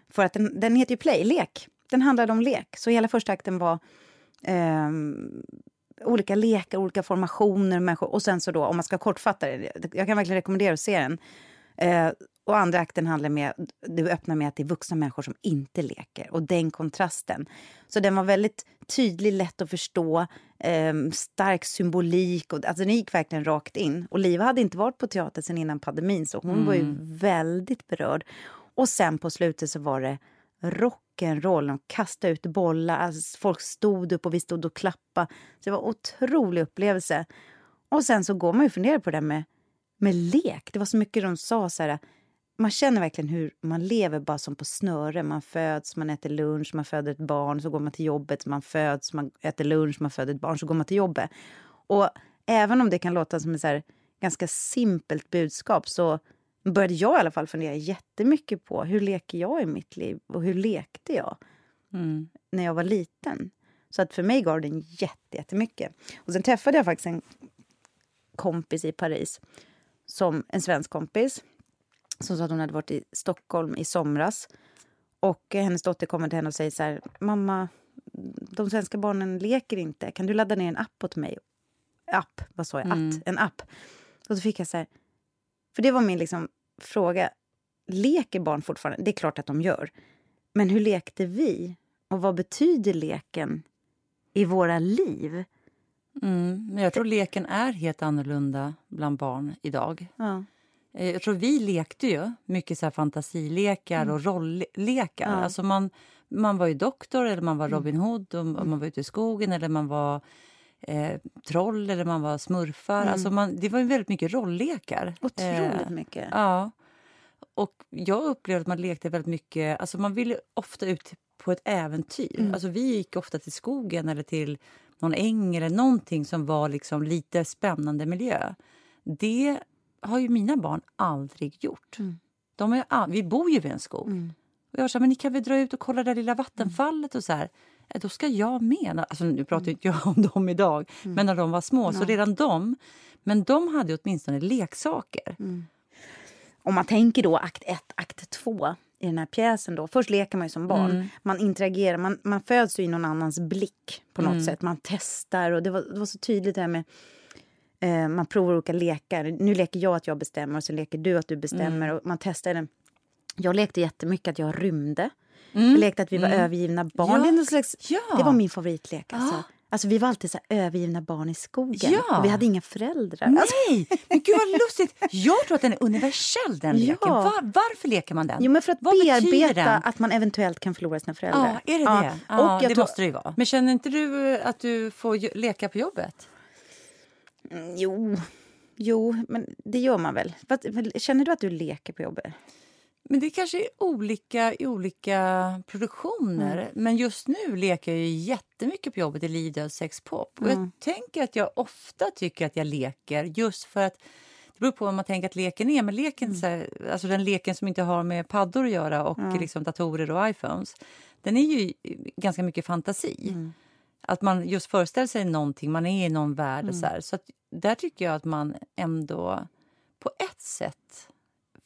För 0.08 0.24
att 0.24 0.32
den, 0.32 0.60
den 0.60 0.76
heter 0.76 0.92
ju 0.92 0.96
Play, 0.96 1.24
lek. 1.24 1.68
Den 1.90 2.02
handlade 2.02 2.32
om 2.32 2.40
lek. 2.40 2.76
Så 2.76 2.90
hela 2.90 3.08
första 3.08 3.32
akten 3.32 3.58
var 3.58 3.78
eh, 4.42 4.90
olika 6.04 6.34
lekar, 6.34 6.78
olika 6.78 7.02
formationer, 7.02 7.80
människor. 7.80 8.12
Och 8.12 8.22
sen 8.22 8.40
så 8.40 8.52
då, 8.52 8.64
om 8.64 8.76
man 8.76 8.84
ska 8.84 8.98
kortfatta 8.98 9.46
det, 9.46 9.72
jag 9.92 10.06
kan 10.06 10.16
verkligen 10.16 10.36
rekommendera 10.36 10.72
att 10.72 10.80
se 10.80 10.98
den. 11.00 11.18
Eh, 11.80 12.10
och 12.44 12.58
andra 12.58 12.78
akten 12.78 13.06
handlar 13.06 13.28
med, 13.28 13.52
det 13.86 14.02
öppnar 14.02 14.34
med 14.34 14.48
att 14.48 14.56
det 14.56 14.62
är 14.62 14.66
vuxna 14.66 14.96
människor 14.96 15.22
som 15.22 15.34
inte 15.42 15.82
leker. 15.82 16.28
Och 16.30 16.42
den 16.42 16.70
kontrasten. 16.70 17.46
Så 17.88 18.00
den 18.00 18.16
var 18.16 18.24
väldigt 18.24 18.66
tydlig, 18.96 19.32
lätt 19.32 19.62
att 19.62 19.70
förstå, 19.70 20.26
eh, 20.58 20.94
stark 21.12 21.64
symbolik. 21.64 22.52
Och, 22.52 22.66
alltså 22.66 22.84
den 22.84 22.94
gick 22.94 23.14
verkligen 23.14 23.44
rakt 23.44 23.76
in. 23.76 24.06
Och 24.10 24.18
Liva 24.18 24.44
hade 24.44 24.60
inte 24.60 24.76
varit 24.76 24.98
på 24.98 25.06
teater 25.06 25.42
sen 25.42 25.58
innan 25.58 25.80
pandemin 25.80 26.26
så 26.26 26.40
hon 26.42 26.66
var 26.66 26.74
ju 26.74 26.96
väldigt 27.00 27.86
berörd. 27.86 28.24
Och 28.74 28.88
sen 28.88 29.18
på 29.18 29.30
slutet 29.30 29.70
så 29.70 29.80
var 29.80 30.00
det 30.00 30.18
rock'n'roll. 30.62 31.66
De 31.66 31.78
kastade 31.86 32.32
ut 32.32 32.46
bollar, 32.46 32.98
alltså 32.98 33.38
folk 33.38 33.60
stod 33.60 34.12
upp 34.12 34.26
och 34.26 34.34
vi 34.34 34.40
stod 34.40 34.64
och 34.64 34.76
klappade. 34.76 35.26
Så 35.30 35.60
det 35.64 35.70
var 35.70 35.78
en 35.78 35.84
otrolig 35.84 36.62
upplevelse. 36.62 37.26
Och 37.88 38.04
sen 38.04 38.24
så 38.24 38.34
går 38.34 38.52
man 38.52 38.62
ju 38.62 38.66
och 38.66 38.72
funderar 38.72 38.98
på 38.98 39.10
det 39.10 39.20
med, 39.20 39.44
med 40.00 40.14
lek. 40.14 40.70
Det 40.72 40.78
var 40.78 40.86
så 40.86 40.96
mycket 40.96 41.22
de 41.22 41.36
sa 41.36 41.70
så 41.70 41.82
här. 41.82 41.98
Man 42.58 42.70
känner 42.70 43.00
verkligen 43.00 43.28
hur 43.28 43.50
man 43.60 43.86
lever 43.86 44.20
bara 44.20 44.38
som 44.38 44.56
på 44.56 44.64
snöre. 44.64 45.22
Man 45.22 45.42
föds, 45.42 45.96
man 45.96 46.10
äter 46.10 46.30
lunch, 46.30 46.70
man 46.74 46.84
föder 46.84 47.12
ett 47.12 47.18
barn, 47.18 47.60
så 47.60 47.70
går 47.70 47.80
man 47.80 47.92
till 47.92 48.04
jobbet, 48.04 48.46
man 48.46 48.62
föds, 48.62 49.12
man 49.12 49.30
äter 49.40 49.64
lunch, 49.64 50.00
man 50.00 50.10
föder 50.10 50.34
ett 50.34 50.40
barn, 50.40 50.58
så 50.58 50.66
går 50.66 50.74
man 50.74 50.86
till 50.86 50.96
jobbet. 50.96 51.30
Och 51.86 52.08
även 52.46 52.80
om 52.80 52.90
det 52.90 52.98
kan 52.98 53.14
låta 53.14 53.40
som 53.40 53.54
ett 53.54 53.60
så 53.60 53.66
här 53.66 53.82
ganska 54.20 54.48
simpelt 54.48 55.30
budskap 55.30 55.88
så 55.88 56.18
började 56.64 56.94
jag 56.94 57.16
i 57.16 57.20
alla 57.20 57.30
fall 57.30 57.46
fundera 57.46 57.74
jättemycket 57.74 58.64
på 58.64 58.84
hur 58.84 59.00
leker 59.00 59.38
jag 59.38 59.62
i 59.62 59.66
mitt 59.66 59.96
liv 59.96 60.18
och 60.26 60.42
hur 60.42 60.54
lekte 60.54 61.12
jag 61.12 61.36
Mm. 61.92 62.28
när 62.52 62.64
jag 62.64 62.74
var 62.74 62.84
liten. 62.84 63.50
Så 63.90 64.02
att 64.02 64.14
för 64.14 64.22
mig 64.22 64.42
gav 64.42 64.60
den 64.60 64.80
jätte- 64.80 65.36
jättemycket. 65.36 65.92
Och 66.18 66.32
sen 66.32 66.42
träffade 66.42 66.76
jag 66.76 66.84
faktiskt 66.84 67.06
en 67.06 67.22
kompis 68.36 68.84
i 68.84 68.92
Paris, 68.92 69.40
som 70.10 70.44
en 70.48 70.60
svensk 70.60 70.90
kompis, 70.90 71.44
som 72.20 72.36
sa 72.36 72.44
att 72.44 72.50
hon 72.50 72.60
hade 72.60 72.72
varit 72.72 72.90
i 72.90 73.04
Stockholm 73.12 73.76
i 73.76 73.84
somras. 73.84 74.48
Och 75.20 75.44
hennes 75.54 75.82
dotter 75.82 76.06
kommer 76.06 76.28
till 76.28 76.36
henne 76.36 76.48
och 76.48 76.54
säger 76.54 76.70
så 76.70 76.82
här, 76.82 77.00
mamma, 77.20 77.68
de 78.50 78.70
svenska 78.70 78.98
barnen 78.98 79.38
leker 79.38 79.76
inte. 79.76 80.10
Kan 80.10 80.26
du 80.26 80.34
ladda 80.34 80.54
ner 80.54 80.68
en 80.68 80.76
app 80.76 81.04
åt 81.04 81.16
mig? 81.16 81.38
App, 82.12 82.40
vad 82.54 82.66
sa 82.66 82.78
jag? 82.78 82.92
Att, 82.92 83.22
en 83.26 83.38
app. 83.38 83.62
Och 84.28 84.36
så 84.36 84.42
fick 84.42 84.60
jag 84.60 84.66
så 84.66 84.76
här, 84.76 84.86
för 85.76 85.82
det 85.82 85.90
var 85.90 86.00
min 86.00 86.18
liksom 86.18 86.48
fråga. 86.80 87.30
Leker 87.86 88.40
barn 88.40 88.62
fortfarande? 88.62 89.02
Det 89.02 89.10
är 89.10 89.12
klart 89.12 89.38
att 89.38 89.46
de 89.46 89.62
gör. 89.62 89.90
Men 90.52 90.68
hur 90.68 90.80
lekte 90.80 91.26
vi? 91.26 91.76
Och 92.08 92.22
vad 92.22 92.34
betyder 92.34 92.94
leken 92.94 93.62
i 94.32 94.44
våra 94.44 94.78
liv? 94.78 95.44
Mm. 96.22 96.68
Men 96.72 96.84
jag 96.84 96.92
tror 96.92 97.04
leken 97.04 97.46
är 97.46 97.72
helt 97.72 98.02
annorlunda 98.02 98.74
bland 98.88 99.18
barn 99.18 99.54
idag. 99.62 100.06
Ja. 100.16 100.44
Eh, 100.94 101.10
Jag 101.10 101.22
tror 101.22 101.34
vi 101.34 101.58
lekte 101.58 102.06
ju 102.06 102.32
mycket 102.44 102.78
så 102.78 102.90
fantasilekar 102.90 104.10
och 104.10 104.24
rolllekar. 104.24 105.26
Mm. 105.26 105.38
Ja. 105.38 105.44
Alltså 105.44 105.62
man, 105.62 105.90
man 106.28 106.56
var 106.58 106.66
ju 106.66 106.74
doktor 106.74 107.24
eller 107.26 107.42
man 107.42 107.58
var 107.58 107.66
Mm. 107.66 107.78
Robin 107.78 107.96
Hood 107.96 108.34
och 108.34 108.46
man 108.46 108.78
var 108.78 108.86
ute 108.86 109.00
i 109.00 109.04
skogen 109.04 109.52
eller 109.52 109.68
man 109.68 109.88
var 109.88 110.20
eh, 110.80 111.20
troll 111.48 111.90
eller 111.90 112.04
man 112.04 112.22
var 112.22 112.38
smurfar. 112.38 113.06
Alltså 113.06 113.30
man, 113.30 113.56
det 113.60 113.68
var 113.68 113.78
ju 113.78 113.84
väldigt 113.84 114.08
mycket 114.08 114.32
rolllekar. 114.32 115.02
Mm. 115.02 115.14
Otroligt 115.20 115.86
Eh, 115.86 115.90
mycket. 115.90 116.28
Ja. 116.30 116.70
Och 117.54 117.72
jag 117.90 118.24
upplevde 118.24 118.60
att 118.60 118.66
man 118.66 118.80
lekte 118.80 119.08
väldigt 119.08 119.26
mycket... 119.30 119.80
Alltså 119.80 119.98
man 119.98 120.14
ville 120.14 120.40
ofta 120.54 120.86
ut 120.86 121.12
på 121.38 121.52
ett 121.52 121.60
äventyr. 121.64 122.40
Mm. 122.40 122.54
Alltså 122.54 122.68
vi 122.68 122.80
gick 122.80 123.16
ofta 123.16 123.38
till 123.38 123.52
skogen 123.52 124.08
eller 124.08 124.22
till 124.22 124.58
någon 125.02 125.14
äng 125.14 125.56
eller 125.56 125.70
någonting 125.70 126.24
som 126.24 126.46
var 126.46 126.68
liksom 126.68 127.02
lite 127.02 127.44
spännande 127.44 128.06
miljö. 128.06 128.54
Det 129.04 129.58
har 130.02 130.18
ju 130.18 130.28
mina 130.28 130.56
barn 130.56 130.80
aldrig 130.96 131.64
gjort. 131.64 131.98
Mm. 131.98 132.18
De 132.56 132.72
är, 132.72 132.84
all- 132.88 133.10
vi 133.10 133.22
bor 133.22 133.50
ju 133.50 133.60
vid 133.60 133.72
en 133.72 133.78
skog. 133.78 134.08
Och 134.72 134.78
jag 134.78 134.90
sa, 134.90 134.98
men 134.98 135.08
ni 135.08 135.14
kan 135.14 135.32
väl 135.32 135.42
dra 135.42 135.58
ut 135.58 135.72
och 135.74 135.80
kolla 135.80 136.04
det 136.04 136.14
lilla 136.14 136.34
vattenfallet 136.34 137.14
och 137.14 137.24
så 137.24 137.32
här. 137.32 137.48
"Eh, 137.88 138.00
Då 138.00 138.08
ska 138.08 138.26
jag 138.26 138.62
med. 138.62 139.04
Alltså, 139.10 139.24
nu 139.24 139.44
pratar 139.44 139.66
ju 139.66 139.72
inte 139.72 139.88
jag 139.88 140.06
om 140.06 140.22
dem 140.22 140.48
idag, 140.48 140.90
men 141.02 141.26
när 141.26 141.34
de 141.34 141.50
var 141.50 141.60
små. 141.60 141.92
Så 141.92 142.04
redan 142.04 142.34
de, 142.34 142.76
men 143.22 143.42
de 143.42 143.74
hade 143.74 143.98
åtminstone 144.02 144.40
leksaker. 144.40 145.36
Om 146.62 146.74
man 146.74 146.84
tänker 146.84 147.22
då 147.22 147.36
akt 147.36 147.62
1, 147.66 147.92
akt 147.94 148.30
2 148.30 148.74
i 149.00 149.06
den 149.06 149.18
här 149.18 149.26
pjäsen 149.26 149.74
då. 149.74 149.86
Först 149.88 150.10
leker 150.10 150.38
man 150.38 150.44
ju 150.46 150.50
som 150.50 150.66
barn. 150.68 151.08
Man 151.22 151.38
interagerar, 151.40 151.96
man, 151.96 152.18
man 152.22 152.40
föds 152.42 152.78
ju 152.78 152.82
i 152.82 152.88
någon 152.88 153.04
annans 153.04 153.40
blick 153.40 154.02
på 154.14 154.22
något 154.22 154.44
sätt. 154.44 154.62
Man 154.62 154.76
testar 154.82 155.50
och 155.52 155.62
det 155.62 155.70
var, 155.70 155.82
det 155.92 155.98
var 155.98 156.06
så 156.06 156.18
tydligt 156.18 156.54
det 156.54 156.60
här 156.60 156.68
med 156.68 156.84
eh, 157.80 158.08
man 158.08 158.26
provar 158.26 158.54
olika 158.54 158.72
lekar. 158.72 159.24
Nu 159.24 159.54
leker 159.54 159.80
jag 159.80 159.96
att 159.96 160.06
jag 160.06 160.18
bestämmer 160.18 160.56
och 160.56 160.64
sen 160.64 160.76
leker 160.76 160.98
du 160.98 161.18
att 161.18 161.28
du 161.28 161.36
bestämmer. 161.36 161.92
Och 161.94 162.00
man 162.04 162.18
testar 162.18 162.54
den. 162.54 162.68
Jag 163.36 163.56
lekte 163.56 163.80
jättemycket 163.80 164.28
att 164.32 164.38
jag 164.38 164.62
rymde. 164.64 165.10
Jag 165.52 165.78
lekte 165.78 166.02
att 166.02 166.12
vi 166.12 166.18
var 166.18 166.28
övergivna 166.28 166.84
barn. 166.84 167.24
Ja. 167.24 167.30
Det, 167.32 167.46
slags, 167.46 167.76
Ja. 167.90 168.16
det 168.16 168.22
var 168.24 168.32
min 168.32 168.50
favoritlek. 168.50 169.12
Alltså. 169.12 169.44
Alltså 169.72 169.88
vi 169.88 169.98
var 169.98 170.08
alltid 170.08 170.30
så 170.30 170.38
här 170.48 170.58
övergivna 170.66 171.00
barn 171.00 171.28
i 171.28 171.34
skogen. 171.34 171.92
Ja. 171.92 172.18
Och 172.18 172.24
vi 172.24 172.28
hade 172.28 172.44
inga 172.44 172.60
föräldrar. 172.60 173.26
Alltså, 173.28 173.54
Nej, 173.68 173.86
men 174.08 174.20
gud 174.20 174.36
vad 174.38 174.48
lustigt. 174.60 174.94
Jag 175.10 175.46
tror 175.46 175.54
att 175.54 175.62
den 175.62 175.72
är 175.72 175.78
universell 175.82 176.58
den 176.58 176.78
Ja. 176.78 176.86
leken. 176.86 177.08
Var, 177.10 177.42
varför 177.42 177.88
leker 177.88 178.14
man 178.14 178.26
den? 178.26 178.36
jo, 178.44 178.50
men 178.50 178.62
för 178.62 178.72
att 178.72 178.78
Vad 178.80 178.94
bearbeta 179.04 179.70
att 179.76 179.98
man 179.98 180.12
eventuellt 180.12 180.60
kan 180.60 180.74
förlora 180.74 181.00
sina 181.00 181.14
föräldrar. 181.14 181.60
Ja, 181.66 181.74
är 181.74 181.78
det 181.78 181.84
Ja. 181.84 182.00
det? 182.00 182.12
Ja, 182.28 182.56
Och 182.56 182.62
det 182.62 182.68
tror- 182.68 182.82
måste 182.84 183.02
det 183.02 183.06
ju 183.06 183.12
vara. 183.12 183.34
Men 183.36 183.46
känner 183.46 183.72
inte 183.72 183.88
du 183.88 184.34
eh, 184.34 184.46
att 184.46 184.58
du 184.60 184.90
får 184.90 185.36
leka 185.36 185.68
på 185.68 185.78
jobbet? 185.78 186.28
Mm, 187.50 187.76
Jo, 187.76 188.16
jo, 188.76 189.24
men 189.28 189.46
det 189.64 189.78
gör 189.78 189.98
man 189.98 190.14
väl. 190.14 190.32
Känner 190.96 191.24
du 191.24 191.32
att 191.32 191.40
du 191.40 191.50
leker 191.50 191.92
på 191.92 192.02
jobbet? 192.02 192.32
Men 193.12 193.20
det 193.20 193.30
kanske 193.30 193.58
är 193.60 193.68
olika 193.78 194.54
i 194.58 194.66
olika 194.66 195.62
produktioner. 195.66 196.56
Mm. 196.58 196.72
Men 196.74 196.96
just 196.96 197.28
nu 197.28 197.56
leker 197.56 197.92
jag 197.92 198.00
ju 198.00 198.08
jättemycket 198.08 198.94
på 198.94 199.00
jobbet 199.00 199.22
i 199.22 199.28
Lidö 199.28 199.68
sex 199.68 200.00
pop. 200.00 200.38
Och 200.40 200.46
Mm. 200.46 200.58
jag 200.62 200.70
tänker 200.94 201.22
att 201.22 201.36
jag 201.36 201.50
ofta 201.56 202.10
tycker 202.10 202.46
att 202.46 202.56
jag 202.56 202.66
leker 202.66 203.24
just 203.24 203.64
för 203.64 203.80
att 203.82 203.94
det 204.54 204.58
beror 204.60 204.72
på 204.72 204.84
vad 204.84 204.94
man 204.94 205.04
tänker 205.04 205.28
att 205.28 205.36
leken 205.36 205.70
är. 205.70 205.82
Men 205.82 205.94
leken, 205.94 206.28
Mm. 206.28 206.40
så 206.40 206.46
här, 206.46 206.88
alltså 206.92 207.08
den 207.08 207.24
leken 207.24 207.54
som 207.54 207.68
inte 207.68 207.82
har 207.82 208.02
med 208.02 208.28
paddor 208.28 208.64
att 208.64 208.70
göra 208.70 209.04
och 209.04 209.40
liksom 209.40 209.62
datorer 209.62 210.10
och 210.10 210.28
iPhones. 210.28 210.74
Den 211.22 211.36
är 211.36 211.40
ju 211.42 211.72
ganska 212.16 212.42
mycket 212.42 212.66
fantasi. 212.66 213.28
Mm. 213.28 213.52
Att 214.00 214.22
man 214.22 214.48
just 214.48 214.66
föreställer 214.70 215.06
sig 215.06 215.24
någonting, 215.24 215.72
man 215.72 215.86
är 215.86 216.06
i 216.06 216.08
någon 216.08 216.34
värld. 216.34 216.64
Mm. 216.64 216.74
Så 216.74 216.86
här. 216.86 217.00
så 217.00 217.16
att 217.16 217.22
där 217.50 217.74
tycker 217.74 218.04
jag 218.04 218.14
att 218.14 218.24
man 218.24 218.54
ändå 218.76 219.46
på 220.00 220.10
ett 220.18 220.40
sätt 220.40 221.08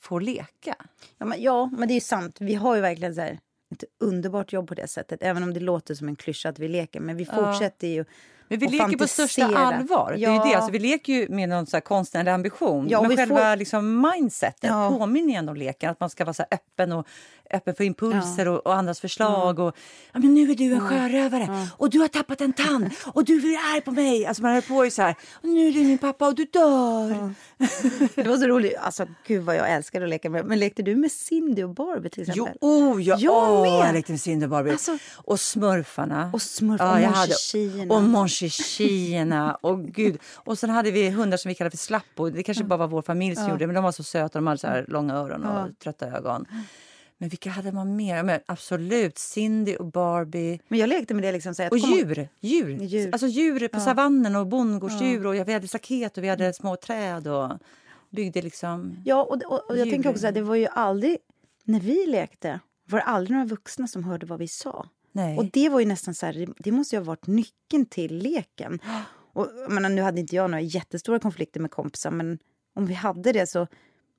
får 0.04 0.20
leka. 0.20 0.74
Ja, 1.18 1.26
men, 1.26 1.42
ja, 1.42 1.70
men 1.72 1.88
det 1.88 1.94
är 1.94 2.00
sant. 2.00 2.36
Vi 2.40 2.54
har 2.54 2.74
ju 2.74 2.80
verkligen 2.80 3.14
så 3.14 3.20
här, 3.20 3.38
ett 3.70 3.84
underbart 4.00 4.52
jobb 4.52 4.68
på 4.68 4.74
det 4.74 4.88
sättet. 4.88 5.22
Även 5.22 5.42
om 5.42 5.54
det 5.54 5.60
låter 5.60 5.94
som 5.94 6.08
en 6.08 6.16
klyscha 6.16 6.48
att 6.48 6.58
vi 6.58 6.68
leker. 6.68 7.00
Men 7.00 7.16
vi 7.16 7.24
fortsätter 7.24 7.88
ju 7.88 8.04
Men 8.48 8.58
vi 8.58 8.66
och 8.66 8.70
leker 8.72 8.96
på 8.98 9.06
största 9.08 9.44
allvar. 9.56 10.10
Det 10.12 10.16
är 10.16 10.18
Ja. 10.18 10.44
ju 10.44 10.50
det. 10.50 10.56
Alltså, 10.56 10.70
vi 10.72 10.78
leker 10.78 11.12
ju 11.12 11.28
med 11.28 11.48
någon 11.48 11.66
så 11.66 11.80
konstnärlig 11.80 12.30
ambition. 12.30 12.86
Ja, 12.88 12.98
och 12.98 13.06
men 13.08 13.16
själva 13.16 13.36
får- 13.50 13.56
liksom 13.56 14.00
mindsetet 14.14 14.70
Ja. 14.70 14.90
påminner 14.98 15.38
ändå 15.38 15.50
om 15.52 15.56
leken. 15.56 15.90
Att 15.90 16.00
man 16.00 16.10
ska 16.10 16.24
vara 16.24 16.34
så 16.34 16.42
öppen 16.50 16.92
och 16.92 17.06
öppen 17.50 17.74
för 17.74 17.84
impulser 17.84 18.48
och, 18.48 18.66
och 18.66 18.74
andras 18.74 19.00
förslag. 19.00 19.58
Och, 19.58 19.76
ja, 20.12 20.18
men 20.18 20.34
nu 20.34 20.50
är 20.50 20.54
du 20.54 20.72
en 20.72 20.80
sjörövare 20.88 21.68
och 21.76 21.90
du 21.90 21.98
har 22.00 22.08
tappat 22.08 22.40
en 22.40 22.52
tand 22.52 22.90
och 23.06 23.24
du 23.24 23.52
är 23.54 23.74
arg 23.74 23.80
på 23.80 23.90
mig. 23.90 24.26
Alltså 24.26 24.42
man 24.42 24.52
höll 24.52 24.62
på 24.62 24.84
ju 24.84 24.90
så 24.90 25.02
här. 25.02 25.14
Och 25.32 25.48
nu 25.48 25.68
är 25.68 25.72
du 25.72 25.80
min 25.80 25.98
pappa 25.98 26.26
och 26.26 26.34
du 26.34 26.44
dör. 26.44 27.34
Det 28.14 28.22
var 28.28 28.36
så 28.36 28.46
roligt. 28.46 28.76
Alltså, 28.80 29.06
gud 29.26 29.42
vad 29.44 29.56
jag 29.56 29.70
älskar 29.72 30.02
att 30.02 30.08
leka 30.08 30.30
med. 30.30 30.44
Men 30.44 30.58
lekte 30.58 30.82
du 30.82 30.96
med 30.96 31.12
Cindy 31.12 31.62
och 31.62 31.70
Barbie 31.74 32.08
till 32.10 32.24
Jo, 32.26 32.44
exempel? 32.44 32.58
oh, 32.60 33.02
jag, 33.02 33.18
Jag 33.20 33.60
åh, 33.60 33.68
jag 33.84 33.92
lekte 33.94 34.12
med 34.12 34.20
Cindy 34.20 34.46
och 34.46 34.50
Barbie. 34.50 34.70
Alltså- 34.72 34.98
och 35.14 35.40
smurfarna. 35.40 36.30
Och 36.32 36.38
smurf- 36.38 36.92
och 36.94 37.00
jag 37.00 37.08
hade- 37.10 37.28
monchichierna. 37.28 37.94
Och 37.94 38.02
monchichierna. 38.42 39.54
och 39.60 39.84
gud. 39.86 40.18
Och 40.34 40.58
sen 40.58 40.70
hade 40.70 40.90
vi 40.90 41.10
hundar 41.10 41.36
som 41.36 41.48
vi 41.48 41.54
kallade 41.54 41.70
för 41.76 41.84
slappor. 41.84 42.30
Det 42.30 42.42
kanske 42.42 42.64
bara 42.64 42.76
var 42.76 42.88
vår 42.88 43.02
familj 43.02 43.36
som 43.36 43.48
gjorde 43.48 43.58
det. 43.58 43.66
Men 43.66 43.74
de 43.74 43.84
var 43.84 43.92
så 43.92 44.02
söta. 44.02 44.38
De 44.38 44.46
hade 44.46 44.58
så 44.58 44.82
långa 44.88 45.14
öron 45.14 45.44
och 45.44 45.78
trötta 45.78 46.06
ögon. 46.06 46.46
Men 47.18 47.28
vilka 47.28 47.50
hade 47.50 47.72
man 47.72 47.96
mer? 47.96 48.22
Men 48.22 48.40
absolut, 48.46 49.18
Cindy 49.18 49.76
och 49.76 49.86
Barbie. 49.86 50.60
Men 50.68 50.78
jag 50.78 50.88
lekte 50.88 51.14
med 51.14 51.22
det 51.24 51.32
liksom. 51.32 51.54
Så 51.54 51.62
att 51.62 51.72
Och 51.72 51.78
djur. 51.78 52.28
djur. 52.40 52.78
Djur. 52.82 53.12
Alltså 53.12 53.26
djur 53.26 53.68
på 53.68 53.80
savannen 53.80 54.36
och 54.36 54.46
bondgårdsdjur. 54.46 55.26
Och 55.26 55.34
vi 55.34 55.52
hade 55.52 55.68
staket 55.68 56.18
och 56.18 56.24
vi 56.24 56.28
hade 56.28 56.52
små 56.52 56.76
träd. 56.76 57.28
Och 57.28 57.50
byggde 58.10 58.42
liksom... 58.42 58.96
Ja, 59.04 59.22
och, 59.22 59.42
och, 59.42 59.70
och 59.70 59.78
jag 59.78 59.86
Djur. 59.86 59.92
tänker 59.92 60.10
också 60.10 60.26
att 60.26 60.34
det 60.34 60.42
var 60.42 60.54
ju 60.54 60.66
aldrig... 60.66 61.18
När 61.64 61.80
vi 61.80 62.06
lekte 62.06 62.60
var 62.88 62.98
det 62.98 63.04
aldrig 63.04 63.30
några 63.36 63.46
vuxna 63.46 63.86
som 63.86 64.04
hörde 64.04 64.26
vad 64.26 64.38
vi 64.38 64.48
sa. 64.48 64.86
Nej. 65.16 65.38
Och 65.38 65.44
det 65.44 65.68
var 65.68 65.80
ju 65.80 65.86
nästan 65.86 66.14
så 66.14 66.26
här, 66.26 66.48
det- 66.58 66.72
måste 66.72 66.96
ju 66.96 67.00
ha 67.00 67.04
varit 67.06 67.26
nyckeln 67.26 67.86
till 67.86 68.18
leken. 68.18 68.78
Och, 69.36 69.48
menar, 69.68 69.88
nu 69.88 70.02
hade 70.02 70.20
inte 70.20 70.36
jag 70.36 70.50
några 70.50 70.60
jättestora 70.60 71.18
konflikter 71.18 71.60
med 71.60 71.70
kompisar, 71.70 72.10
men 72.10 72.38
om 72.74 72.86
vi 72.86 72.94
hade 72.94 73.32
det 73.32 73.46
så... 73.46 73.66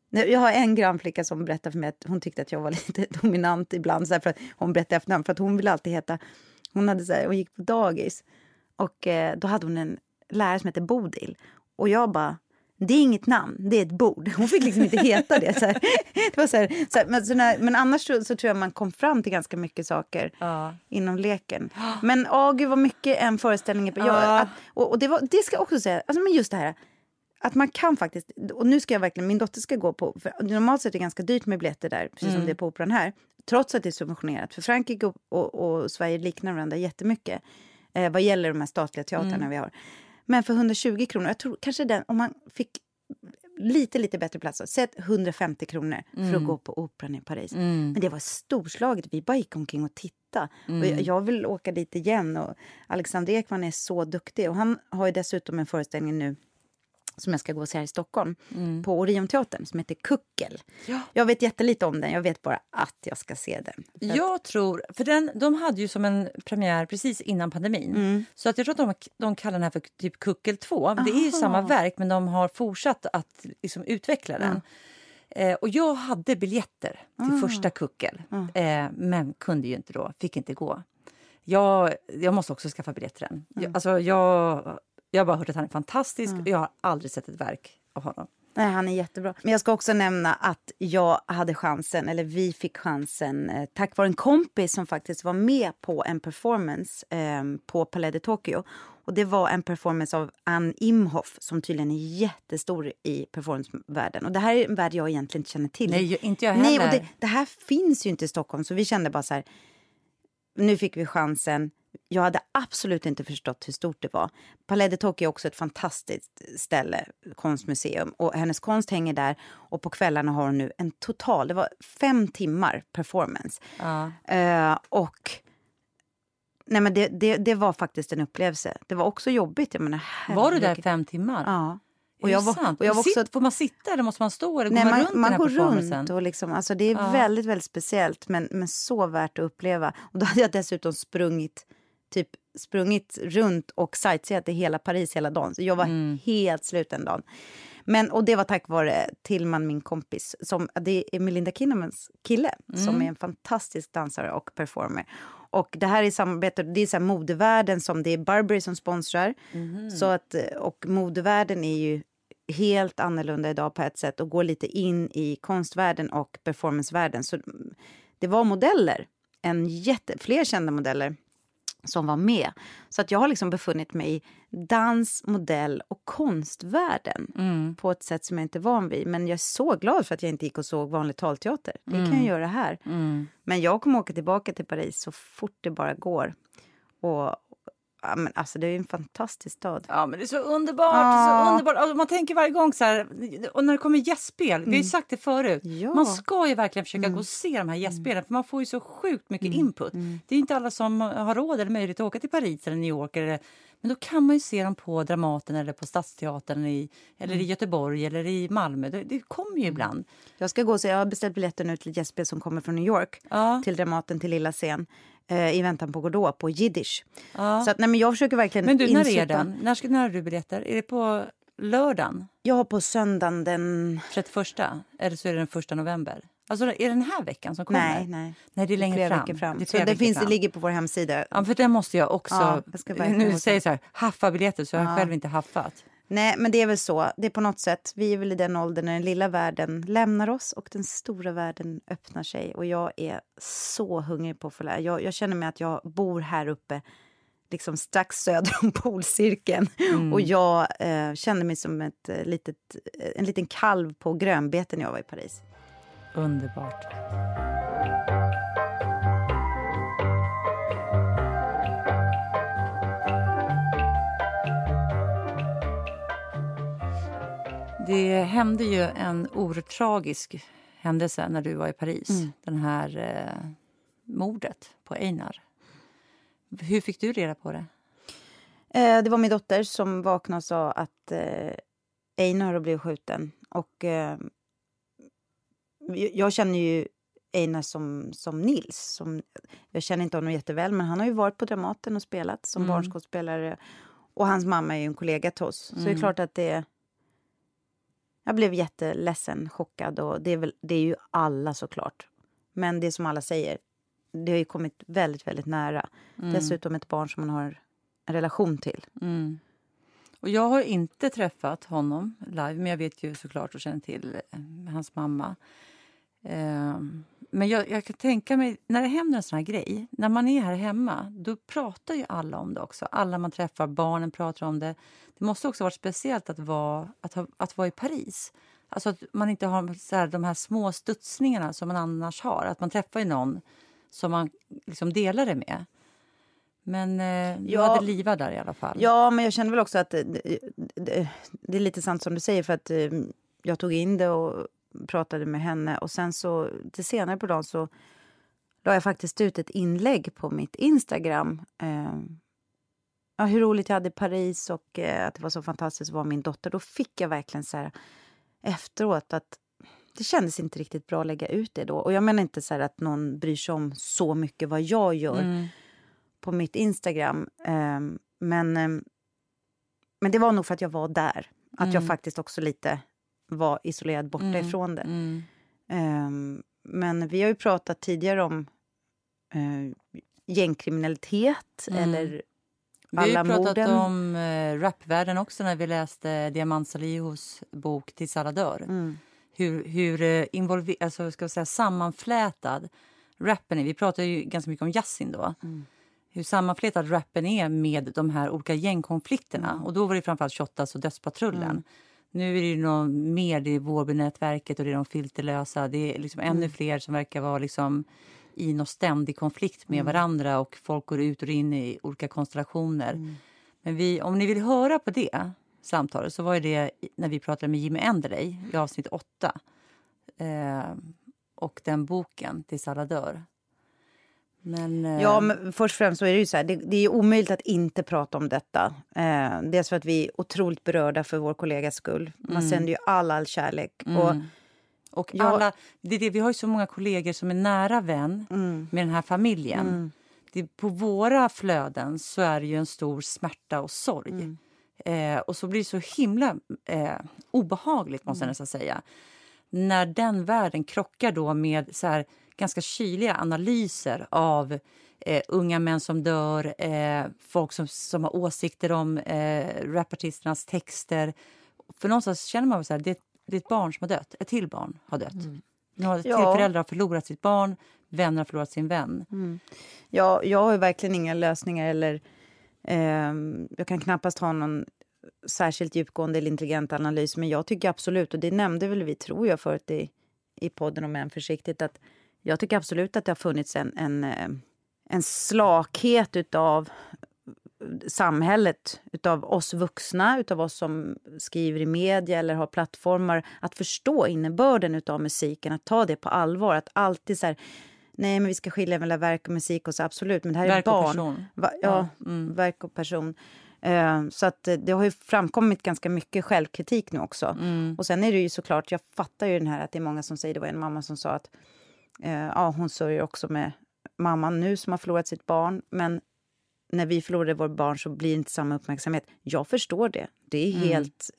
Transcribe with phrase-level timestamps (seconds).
[0.09, 3.05] Jag har en grannflicka som berättade för mig att hon tyckte att jag var lite
[3.21, 4.07] dominant ibland.
[4.07, 6.19] Så här, för att hon berättade efternamn, för att hon ville alltid heta...
[6.73, 8.23] Hon, hade så här, hon gick på dagis
[8.75, 9.97] och eh, då hade hon en
[10.29, 11.37] lärare som hette Bodil.
[11.75, 12.37] Och jag bara,
[12.77, 14.29] det är inget namn, det är ett bord.
[14.37, 15.59] Hon fick liksom inte heta det.
[15.59, 15.73] Så här.
[16.13, 18.57] Det var så här, så här, men, så när, men annars så, så tror jag
[18.57, 20.75] man kom fram till ganska mycket saker Ja.
[20.89, 21.69] inom leken.
[22.01, 24.39] Men åh gud vad mycket en föreställning är Ja.
[24.39, 26.75] att, och, och det, var, det ska jag också säga, alltså, men just det här
[27.39, 30.81] att man kan faktiskt, och nu ska jag verkligen, min dotter ska gå på, normalt
[30.81, 33.13] sett är det ganska dyrt med biljetter där, precis som det är på operan här,
[33.49, 34.53] trots att det är subventionerat.
[34.53, 37.41] För Frankrike och, och, och Sverige liknar varandra jättemycket
[37.93, 39.71] eh, vad gäller de här statliga teatrarna vi har.
[40.25, 42.69] Men för 120 kronor, jag tror kanske den, om man fick
[43.57, 47.51] lite, lite bättre plats, sätt 150 kronor för att gå på operan i Paris.
[47.93, 50.49] Men det var storslaget, vi bara gick omkring och tittade.
[50.67, 52.55] Och jag, jag vill åka dit igen och
[52.87, 54.49] Alexander Ekman är så duktig.
[54.49, 56.35] Och han har ju dessutom en föreställning nu
[57.17, 58.35] som jag ska gå och se här i Stockholm
[58.85, 60.61] på Orionteatern som heter Kuckel.
[60.85, 60.99] Ja.
[61.13, 63.83] Jag vet jättelite om den, jag vet bara att jag ska se den.
[63.99, 67.95] För att- Jag tror, för den, de hade ju som en premiär precis innan pandemin.
[67.95, 68.25] Mm.
[68.35, 70.93] Så att jag tror att de, de kallar den här för typ Kuckel 2.
[70.93, 71.39] Det är ju Aha.
[71.39, 74.61] samma verk men de har fortsatt att liksom utveckla den.
[75.29, 77.47] Eh, och jag hade biljetter till Ah.
[77.47, 78.21] första Kuckel
[78.53, 80.83] eh, men kunde ju inte då, fick inte gå.
[81.43, 83.45] Jag, jag måste också skaffa biljetter den.
[83.55, 84.79] Jag, alltså, jag,
[85.11, 87.79] jag har bara hört att han är fantastisk och jag har aldrig sett ett verk
[87.93, 88.27] av honom.
[88.57, 89.33] Nej, han är jättebra.
[89.43, 93.97] Men jag ska också nämna att jag hade chansen, eller vi fick chansen eh, tack
[93.97, 98.63] vare en kompis som faktiskt var med på en performance eh, på Palais de Tokyo.
[99.05, 104.25] Och det var en performance av Ann Imhoff som tydligen är jättestor i performancevärlden.
[104.25, 105.91] Och det här är en värld jag egentligen inte känner till.
[105.91, 106.85] Nej, inte jag Nej, heller.
[106.85, 109.43] och det, det här finns ju inte i Stockholm så vi kände bara så här,
[110.55, 111.71] nu fick vi chansen.
[112.07, 114.29] Jag hade absolut inte förstått hur stort det var.
[114.67, 118.09] Palais de Tokyo är också ett fantastiskt ställe, konstmuseum.
[118.17, 121.69] Och hennes konst hänger där och på kvällarna har hon nu en total, det var
[121.99, 123.61] fem timmar performance.
[123.79, 124.11] Ja.
[124.35, 125.31] Eh, och
[126.65, 128.77] nej men det, det, det var faktiskt en upplevelse.
[128.87, 129.73] Det var också jobbigt.
[129.73, 131.43] Jag menar, Var du där fem timmar?
[131.45, 131.79] Ja.
[132.25, 134.59] Och jag var, och jag var också Sitt, får man sitta eller måste man stå?
[134.59, 137.11] Eller går Nej, man, man, runt man går runt och liksom, alltså det är Ja.
[137.11, 139.93] väldigt, väldigt speciellt men, men så värt att uppleva.
[140.13, 141.65] Och då hade jag dessutom sprungit
[142.13, 145.55] typ sprungit runt och sightseeat i hela Paris hela dagen.
[145.55, 146.19] Så jag var Mm.
[146.25, 147.21] helt slut den dagen.
[147.85, 150.35] Men, och det var tack vare Tillman, min kompis.
[150.41, 152.85] Som, det är Melinda Kinnamans kille Mm.
[152.85, 155.05] som är en fantastisk dansare och performer.
[155.51, 159.33] Och det här är samarbete, det är så modevärlden som det är Burberry som sponsrar.
[159.51, 159.91] Mhm.
[159.91, 162.01] Så att, och modevärlden är ju
[162.47, 167.23] helt annorlunda idag på ett sätt och går lite in i konstvärlden och performancevärlden.
[167.23, 167.73] Så mm,
[168.19, 169.07] det var modeller,
[169.41, 171.15] en jätte, fler kända modeller
[171.83, 172.51] som var med.
[172.89, 177.75] Så att jag har liksom befunnit mig i dans, modell och konstvärlden Mm.
[177.75, 179.07] på ett sätt som jag inte är van vid.
[179.07, 181.73] Men jag är så glad för att jag inte gick och såg vanlig talteater.
[181.85, 182.77] Det kan jag göra här.
[182.85, 183.27] Mm.
[183.43, 186.33] Men jag kommer åka tillbaka till Paris så fort det bara går.
[187.01, 187.35] Och,
[188.09, 189.85] ja, men alltså, det är en fantastisk stad.
[189.87, 190.95] Ja, men det är så underbart.
[190.95, 191.45] Ja.
[191.45, 191.75] Så underbart.
[191.77, 193.07] Alltså, man tänker varje gång så här,
[193.53, 195.93] och när det kommer gästspel, vi har ju sagt det förut, Ja.
[195.93, 198.65] man ska ju verkligen försöka gå och se de här gästspelen för man får ju
[198.65, 199.93] så sjukt mycket input.
[200.27, 202.89] Det är inte alla som har råd eller möjlighet att åka till Paris eller New
[202.89, 203.39] York eller
[203.81, 207.43] men då kan man ju se dem på Dramaten eller på Stadsteatern i, eller i
[207.43, 208.89] Göteborg eller i Malmö.
[208.89, 210.05] Det, det kommer ju ibland.
[210.37, 212.75] Jag ska gå se, jag har beställt biljetter nu till ett gästspel som kommer från
[212.75, 213.21] New York.
[213.29, 213.61] Ja.
[213.63, 214.85] Till Dramaten, till Lilla scen.
[215.27, 217.05] Eh, I väntan på Godot, på jiddisch.
[217.35, 217.61] Ja.
[217.65, 219.59] Så att, nej, men jag försöker verkligen Men du, när är den?
[219.61, 220.67] När, ska, när har du biljetter?
[220.67, 221.25] Är det på
[221.57, 222.27] lördagen?
[222.41, 223.99] Jag har på söndagen den...
[224.13, 224.47] 31?
[224.99, 226.21] Eller så är det den 1 november?
[226.47, 227.79] Alltså är det den här veckan som kommer?
[227.79, 228.33] Nej, nej.
[228.53, 229.19] Nej, det är längre fram.
[229.19, 229.59] veckor fram.
[229.59, 230.29] Det så det, finns, det fram.
[230.29, 231.25] ligger på vår hemsida.
[231.31, 232.35] Ja, för den måste jag också...
[232.35, 235.73] Ja, jag nu säger så här, haffa biljetter, så jag har själv inte haffat.
[236.07, 237.11] Nej, men det är väl så.
[237.17, 237.93] Det är på något sätt.
[237.95, 241.31] Vi är väl i den åldern när den lilla världen lämnar oss och den stora
[241.31, 242.55] världen öppnar sig.
[242.55, 244.79] Och jag är så hungrig på att få lära.
[244.79, 246.81] Jag, jag känner mig att jag bor här uppe
[247.51, 249.67] liksom strax söder om polcirkeln.
[249.77, 250.13] Mm.
[250.13, 252.75] Och jag eh, kände mig som ett, eh, litet,
[253.15, 255.41] en liten kalv på grönbete när jag var i Paris.
[256.15, 256.85] Underbart.
[267.87, 270.45] Det hände ju en oerhört tragisk
[270.77, 272.09] händelse när du var i Paris.
[272.43, 273.49] Den här eh,
[274.03, 275.41] mordet på Einar.
[276.59, 277.65] Hur fick du reda på det?
[278.69, 281.53] Eh, det var min dotter som vaknade och sa att eh,
[282.17, 283.31] Einar har blivit skjuten.
[283.49, 284.17] Och eh,
[286.13, 286.87] jag känner ju
[287.33, 288.77] Einar som, som Nils.
[288.77, 289.21] Som,
[289.71, 292.67] jag känner inte honom jätteväl, men han har ju varit på Dramaten och spelat som
[292.67, 293.57] barnskådespelare.
[294.13, 295.57] Och hans mamma är ju en kollega till oss.
[295.57, 296.63] Så det är klart att det...
[298.27, 299.99] Jag blev jätteledsen, chockad.
[299.99, 302.07] Och det är, väl, det är ju alla såklart.
[302.53, 303.57] Men det är som alla säger,
[304.11, 305.89] det har ju kommit väldigt, väldigt nära.
[306.15, 307.59] Dessutom ett barn som man har
[308.05, 308.85] en relation till.
[309.01, 309.39] Mm.
[310.19, 314.17] Och jag har inte träffat honom live, men jag vet ju såklart och känner till
[314.31, 314.39] eh,
[314.73, 315.35] hans mamma.
[316.25, 320.09] Ehm, men jag, jag kan tänka mig, när det händer en sån här grej, när
[320.09, 322.85] man är här hemma, då pratar ju alla om det också.
[322.91, 324.75] Alla man träffar, barnen pratar om det.
[325.17, 328.33] Det måste också varit speciellt att vara, att ha, att vara i Paris.
[328.69, 332.45] Alltså att man inte har så här, de här små studsningarna som man annars har.
[332.45, 333.41] Att man träffar ju någon
[333.89, 334.29] som man
[334.65, 335.65] liksom delar det med.
[336.63, 337.67] Men eh, du Ja.
[337.67, 338.77] hade Liva där i alla fall.
[338.79, 340.03] Ja, men jag känner väl också att det,
[340.75, 342.89] det, det är lite sant som du säger för att eh,
[343.43, 344.47] jag tog in det och
[344.87, 347.67] pratade med henne och sen så till senare på dagen så
[348.63, 351.41] la jag faktiskt ut ett inlägg på mitt Instagram.
[351.61, 351.99] Eh,
[353.17, 355.95] ja, hur roligt jag hade i Paris och eh, att det var så fantastiskt att
[355.95, 356.49] vara min dotter.
[356.49, 357.71] Då fick jag verkligen så här
[358.43, 359.39] efteråt att
[359.97, 361.77] det kändes inte riktigt bra att lägga ut det då.
[361.77, 364.95] Och jag menar inte så här att någon bryr sig om så mycket vad jag
[364.95, 365.47] gör Mm.
[366.21, 367.29] på mitt Instagram.
[367.43, 368.83] Ehm, men, ehm,
[370.01, 371.31] men det var nog för att jag var där.
[371.57, 372.79] Att jag faktiskt också lite
[373.27, 374.81] var isolerad borta ifrån det.
[374.81, 375.23] Mm.
[375.69, 378.47] Ehm, men vi har ju pratat tidigare om
[379.33, 379.71] eh,
[380.25, 382.21] gängkriminalitet eller
[382.91, 383.71] Vi har ju alla pratat morden.
[383.77, 388.61] om eh, rapvärlden också när vi läste Diamant Salihos bok Tills alla dör.
[388.61, 388.97] Mm.
[389.37, 392.69] Hur, hur eh, involver- alltså, ska jag säga, sammanflätad
[393.17, 393.63] rappen är.
[393.63, 395.33] Vi pratar ju ganska mycket om Yasin då.
[395.43, 395.65] Mm.
[396.09, 399.51] Hur sammanflätad rappen är med de här olika gängkonflikterna.
[399.51, 399.63] Mm.
[399.65, 401.63] Och då var det framförallt Shottaz och Dödspatrullen.
[402.15, 405.67] Nu är det ju något mer, det är Vårbynätverket och det är de filterlösa.
[405.67, 406.37] Det är liksom Mm.
[406.37, 407.83] ännu fler som verkar vara liksom
[408.33, 409.75] i någon ständig konflikt Mm.
[409.77, 412.93] med varandra och folk går ut och in i olika konstellationer.
[412.93, 413.15] Mm.
[413.61, 417.51] Men vi, om ni vill höra på det samtalet så var det när vi pratade
[417.51, 419.39] med Jimmy Enderley i avsnitt åtta.
[420.17, 420.73] Eh,
[421.35, 423.23] och den boken, Tills alla dör.
[424.47, 426.77] Men, eh, Ja, men först och främst så är det ju så här, det, det
[426.77, 428.73] är omöjligt att inte prata om detta.
[428.95, 432.11] Eh, dels för att vi är otroligt berörda för vår kollegas skull.
[432.17, 433.71] Man sänder ju all, all kärlek.
[433.85, 434.15] Och,
[434.99, 435.23] och Ja.
[435.25, 438.67] alla, det det, vi har ju så många kollegor som är nära vän Mm.
[438.71, 439.91] med den här familjen.
[440.33, 444.11] Det, på våra flöden så är det ju en stor smärta och sorg.
[444.11, 444.37] Mm.
[444.85, 446.89] Eh, och så blir det så himla eh,
[447.31, 448.81] obehagligt, måste jag nästan säga.
[449.49, 452.05] När den världen krockar då med så här
[452.37, 454.59] ganska kyliga analyser av
[454.99, 461.13] eh, unga män som dör, eh, folk som, som har åsikter om eh, rapartisternas texter.
[461.77, 464.47] För någonstans känner man här, det, det är ett barn som har dött, ett till
[464.47, 465.13] barn har dött.
[465.75, 466.33] Några till Ja.
[466.35, 467.55] föräldrar har förlorat sitt barn,
[467.89, 469.05] vänner har förlorat sin vän.
[469.89, 472.01] Ja, jag har verkligen inga lösningar eller
[472.63, 474.65] ehm, jag kan knappast ha någon
[475.27, 477.17] särskilt djupgående eller intelligent analys.
[477.17, 479.89] Men jag tycker absolut, och det nämnde väl vi tror jag förut i,
[480.35, 481.79] i podden om än försiktigt, att
[482.27, 484.29] jag tycker absolut att det har funnits en, en, eh,
[484.89, 486.69] en slakhet utav
[487.87, 494.07] samhället, utav oss vuxna, utav oss som skriver i media eller har plattformar, att förstå
[494.07, 497.35] innebörden utav musiken, att ta det på allvar, att alltid så här,
[497.91, 500.47] nej men vi ska skilja mellan verk och musik och så absolut, men det här
[500.47, 500.85] Verk är barn.
[500.95, 501.25] person.
[501.33, 502.35] Va, ja, Ja, mm.
[502.35, 503.15] verk och person.
[503.61, 507.25] Eh, så att eh, det har ju framkommit ganska mycket självkritik nu också.
[507.39, 507.75] Mm.
[507.77, 510.03] Och sen är det ju såklart, jag fattar ju den här att det är många
[510.03, 511.29] som säger, det var en mamma som sa att
[511.99, 513.51] ja, hon sörjer också med
[513.97, 515.61] mamman nu som har förlorat sitt barn.
[515.69, 516.01] Men
[516.73, 519.03] när vi förlorade vårt barn så blir det inte samma uppmärksamhet.
[519.23, 520.07] Jag förstår det.
[520.29, 520.67] Det är Mm.
[520.67, 521.09] helt,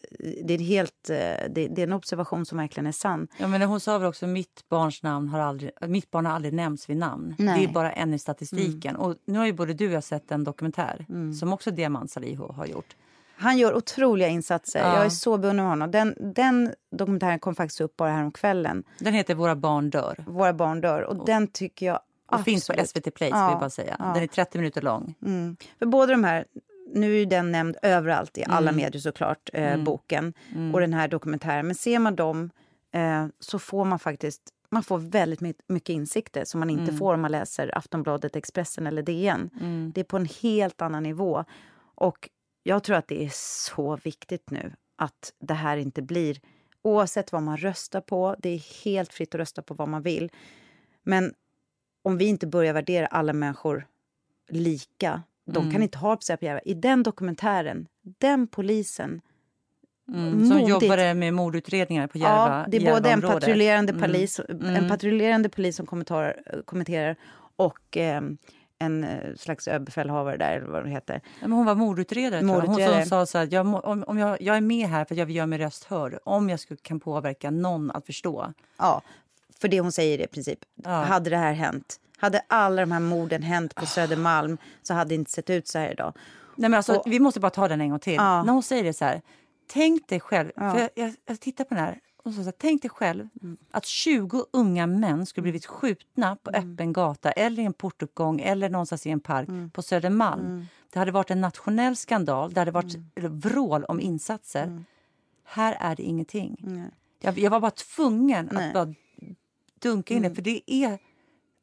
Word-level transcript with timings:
det 0.45 0.55
är 0.55 0.59
helt, 0.59 1.11
eh, 1.11 1.17
det, 1.51 1.69
det 1.69 1.79
är 1.79 1.87
en 1.87 1.93
observation 1.93 2.47
som 2.47 2.59
verkligen 2.59 2.87
är 2.87 2.93
sann. 2.93 3.29
Ja, 3.39 3.49
men 3.49 3.63
hon 3.63 3.81
sa 3.81 3.99
väl 3.99 4.09
också 4.09 4.27
mitt 4.27 4.65
barns 4.69 5.03
namn 5.03 5.29
har 5.29 5.39
aldrig, 5.41 5.71
mitt 5.89 6.11
barn 6.11 6.27
har 6.27 6.33
aldrig 6.33 6.55
nämnts 6.55 6.91
vid 6.91 6.97
namn. 6.97 7.35
Nej. 7.39 7.59
Det 7.59 7.65
är 7.71 7.73
bara 7.73 7.93
en 7.93 8.15
i 8.15 8.19
statistiken. 8.19 8.97
Och 8.97 9.17
nu 9.25 9.39
har 9.39 9.47
ju 9.47 9.53
både 9.53 9.75
du 9.75 9.87
och 9.87 9.93
jag 9.93 10.05
sett 10.05 10.31
en 10.31 10.45
dokumentär 10.45 11.07
som 11.39 11.53
också 11.53 11.71
Diamant 11.71 12.11
Salihu 12.11 12.45
har 12.53 12.67
gjort. 12.67 12.97
Han 13.39 13.59
gör 13.59 13.75
otroliga 13.75 14.29
insatser. 14.29 14.81
Ja. 14.81 14.95
Jag 14.97 15.05
är 15.05 15.09
så 15.09 15.39
beundrad 15.39 15.65
av 15.67 15.71
honom. 15.71 15.91
Den, 15.91 16.15
den 16.35 16.75
dokumentären 16.91 17.39
kom 17.39 17.55
faktiskt 17.55 17.81
upp 17.81 17.97
bara 17.97 18.11
häromkvällen. 18.11 18.85
Den 18.99 19.15
heter 19.15 19.35
Våra 19.35 19.57
barn 19.57 19.91
dör 19.91 20.25
Våra 20.27 20.53
barn 20.53 20.81
dör. 20.81 21.03
Och 21.03 21.27
den 21.27 21.47
tycker 21.49 21.87
jag 21.87 22.01
och 22.33 22.41
finns 22.41 22.67
på 22.67 22.73
absolut- 22.73 22.89
SVT 22.91 23.15
Play. 23.15 23.31
Ja, 23.31 23.49
vi 23.55 23.61
bara 23.61 23.71
säga. 23.71 23.97
ja. 23.99 24.05
Den 24.15 24.23
är 24.23 24.27
30 24.27 24.59
minuter 24.59 24.83
lång. 24.83 25.15
Mm. 25.23 25.57
För 25.79 25.87
båda 25.87 26.13
de 26.13 26.25
här, 26.25 26.45
nu 26.95 27.15
är 27.15 27.19
ju 27.19 27.25
den 27.25 27.53
nämnd 27.53 27.77
överallt 27.83 28.39
i 28.39 28.45
alla 28.45 28.71
Mm. 28.71 28.77
medier 28.77 29.01
såklart, 29.01 29.51
eh, 29.53 29.77
boken 29.85 30.33
och 30.75 30.81
den 30.81 30.93
här 30.95 31.09
dokumentären. 31.09 31.67
Men 31.67 31.75
ser 31.75 31.99
man 31.99 32.17
dem 32.17 32.51
eh, 32.93 33.27
så 33.41 33.59
får 33.59 33.85
man 33.85 33.99
faktiskt 33.99 34.43
man 34.71 34.83
får 34.83 34.99
väldigt 34.99 35.41
my- 35.41 35.55
mycket 35.69 35.89
insikter 35.89 36.45
som 36.45 36.61
man 36.61 36.71
inte 36.71 36.83
Mm. 36.83 36.97
får 36.99 37.15
om 37.15 37.21
man 37.21 37.31
läser 37.33 37.79
Aftonbladet, 37.79 38.37
Expressen 38.37 38.87
eller 38.87 39.03
DN. 39.03 39.51
Det 39.95 40.01
är 40.01 40.05
på 40.05 40.17
en 40.17 40.29
helt 40.43 40.83
annan 40.83 41.03
nivå. 41.03 41.45
Och 41.95 42.29
jag 42.67 42.83
tror 42.83 42.97
att 42.97 43.09
det 43.09 43.25
är 43.25 43.31
så 43.33 43.97
viktigt 43.97 44.51
nu 44.51 44.73
att 44.97 45.33
det 45.39 45.55
här 45.55 45.77
inte 45.77 46.03
blir... 46.03 46.41
Oavsett 46.83 47.33
vad 47.33 47.43
man 47.43 47.57
röstar 47.57 48.01
på, 48.01 48.37
det 48.39 48.49
är 48.49 48.85
helt 48.85 49.13
fritt 49.13 49.35
att 49.35 49.39
rösta 49.39 49.63
på 49.63 49.75
vad 49.75 49.89
man 49.89 50.03
vill. 50.03 50.31
Men 51.03 51.35
om 52.03 52.19
vi 52.19 52.25
inte 52.25 52.47
börjar 52.47 52.73
värdera 52.73 53.07
alla 53.07 53.33
människor 53.33 53.87
lika, 54.49 55.23
de 55.45 55.59
Mm. 55.59 55.73
kan 55.73 55.83
inte 55.83 55.99
ha 55.99 56.17
på 56.17 56.45
Järva. 56.45 56.61
I 56.61 56.75
den 56.75 57.03
dokumentären, 57.03 57.89
den 58.03 58.47
polisen... 58.47 59.21
Mm. 60.09 60.47
Som 60.47 60.61
jobbade 60.61 61.15
med 61.15 61.35
mordutredningar 61.35 62.07
på 62.07 62.19
Järva. 62.19 62.59
ja, 62.59 62.67
det 62.69 62.77
är 62.77 62.95
både 62.95 63.11
en 63.11 63.21
patrullerande, 63.21 63.93
Mm. 63.93 64.03
polis, 64.03 64.41
en 64.49 64.89
patrullerande 64.89 65.49
polis 65.49 65.77
som 65.77 65.87
kommenterar 66.65 67.17
och 67.57 67.97
eh, 67.97 68.21
en 68.79 69.05
eh, 69.05 69.35
slags 69.37 69.69
överbefälhavare 69.69 70.37
där, 70.37 70.57
eller 70.57 70.67
vad 70.67 70.85
det 70.85 70.91
heter. 70.91 71.21
Men 71.41 71.53
hon 71.53 71.67
var 71.67 71.75
mordutredare. 71.75 72.41
Hon 72.41 72.47
Mordutredare. 72.47 73.01
som 73.03 73.09
sa 73.09 73.27
så 73.27 73.39
här, 73.39 73.49
jag, 73.51 73.85
om, 73.85 74.05
om 74.07 74.19
jag, 74.19 74.43
jag 74.43 74.57
är 74.57 74.61
med 74.61 74.89
här 74.89 75.05
för 75.05 75.15
att 75.15 75.19
jag 75.19 75.27
vill 75.27 75.37
göra 75.37 75.47
min 75.47 75.59
röst 75.59 75.85
hörd. 75.85 76.19
Om 76.25 76.49
jag 76.51 76.61
skulle, 76.61 76.79
kan 76.83 77.01
påverka 77.01 77.51
någon 77.51 77.91
att 77.91 78.07
förstå. 78.07 78.53
Ja, 78.79 79.03
för 79.61 79.69
det 79.69 79.81
hon 79.81 79.93
säger 79.93 80.21
i 80.21 80.27
princip, 80.27 80.59
Ja. 80.85 80.91
hade 80.91 81.31
det 81.31 81.37
här 81.37 81.53
hänt, 81.53 82.01
hade 82.19 82.43
alla 82.49 82.83
de 82.83 82.93
här 82.93 83.01
morden 83.01 83.43
hänt 83.43 83.75
på 83.75 83.87
Södermalm 83.87 84.59
så 84.83 84.95
hade 84.95 85.09
det 85.09 85.15
inte 85.15 85.31
sett 85.31 85.51
ut 85.51 85.69
så 85.69 85.79
här 85.79 85.91
idag. 85.93 86.13
Nej, 86.57 86.71
men 86.71 86.77
alltså, 86.77 86.95
Och- 86.97 87.13
vi 87.13 87.21
måste 87.21 87.41
bara 87.41 87.51
ta 87.51 87.69
den 87.69 87.81
en 87.81 87.91
gång 87.91 87.99
till. 87.99 88.15
Ja. 88.15 88.43
När 88.43 88.53
hon 88.53 88.63
säger 88.63 88.85
det 88.85 88.93
så 88.93 89.05
här, 89.05 89.23
tänk 89.73 90.09
dig 90.09 90.21
själv, 90.21 90.51
Ja. 90.57 90.73
för 90.73 90.81
jag, 90.81 90.91
jag, 90.95 91.15
jag 91.27 91.41
tittar 91.41 91.65
på 91.65 91.75
den 91.75 91.85
här, 91.85 91.99
och 92.27 92.33
så, 92.33 92.41
så 92.41 92.45
här, 92.45 92.55
tänk 92.59 92.83
dig 92.83 92.91
själv 92.91 93.29
att 93.71 93.85
20 93.85 94.47
unga 94.51 94.87
män 94.87 95.27
skulle 95.27 95.43
blivit 95.43 95.67
skjutna 95.67 96.37
på 96.37 96.51
öppen 96.51 96.93
gata 96.93 97.33
eller 97.33 97.63
i 97.63 97.67
en 97.67 97.73
portuppgång 97.73 98.41
eller 98.41 98.71
någonstans 98.71 99.07
i 99.07 99.11
en 99.11 99.21
park 99.21 99.49
på 99.73 99.83
Södermalm. 99.83 100.67
Det 100.93 100.99
hade 100.99 101.11
varit 101.11 101.31
en 101.31 101.41
nationell 101.41 101.97
skandal, 101.97 102.53
det 102.53 102.61
hade 102.61 102.71
varit 102.71 102.97
vrål 103.15 103.85
om 103.85 104.01
insatser. 104.01 104.85
Här 105.45 105.77
är 105.81 105.97
det 105.97 106.03
ingenting. 106.03 106.83
Jag, 107.21 107.39
jag 107.39 107.51
var 107.51 107.61
bara 107.61 107.71
tvungen 107.71 108.49
Nej. 108.53 108.67
att 108.67 108.75
bara 108.75 108.95
dunka 109.79 110.15
in 110.15 110.23
det, 110.23 110.35
för 110.35 110.43
det 110.43 110.63
är... 110.67 110.99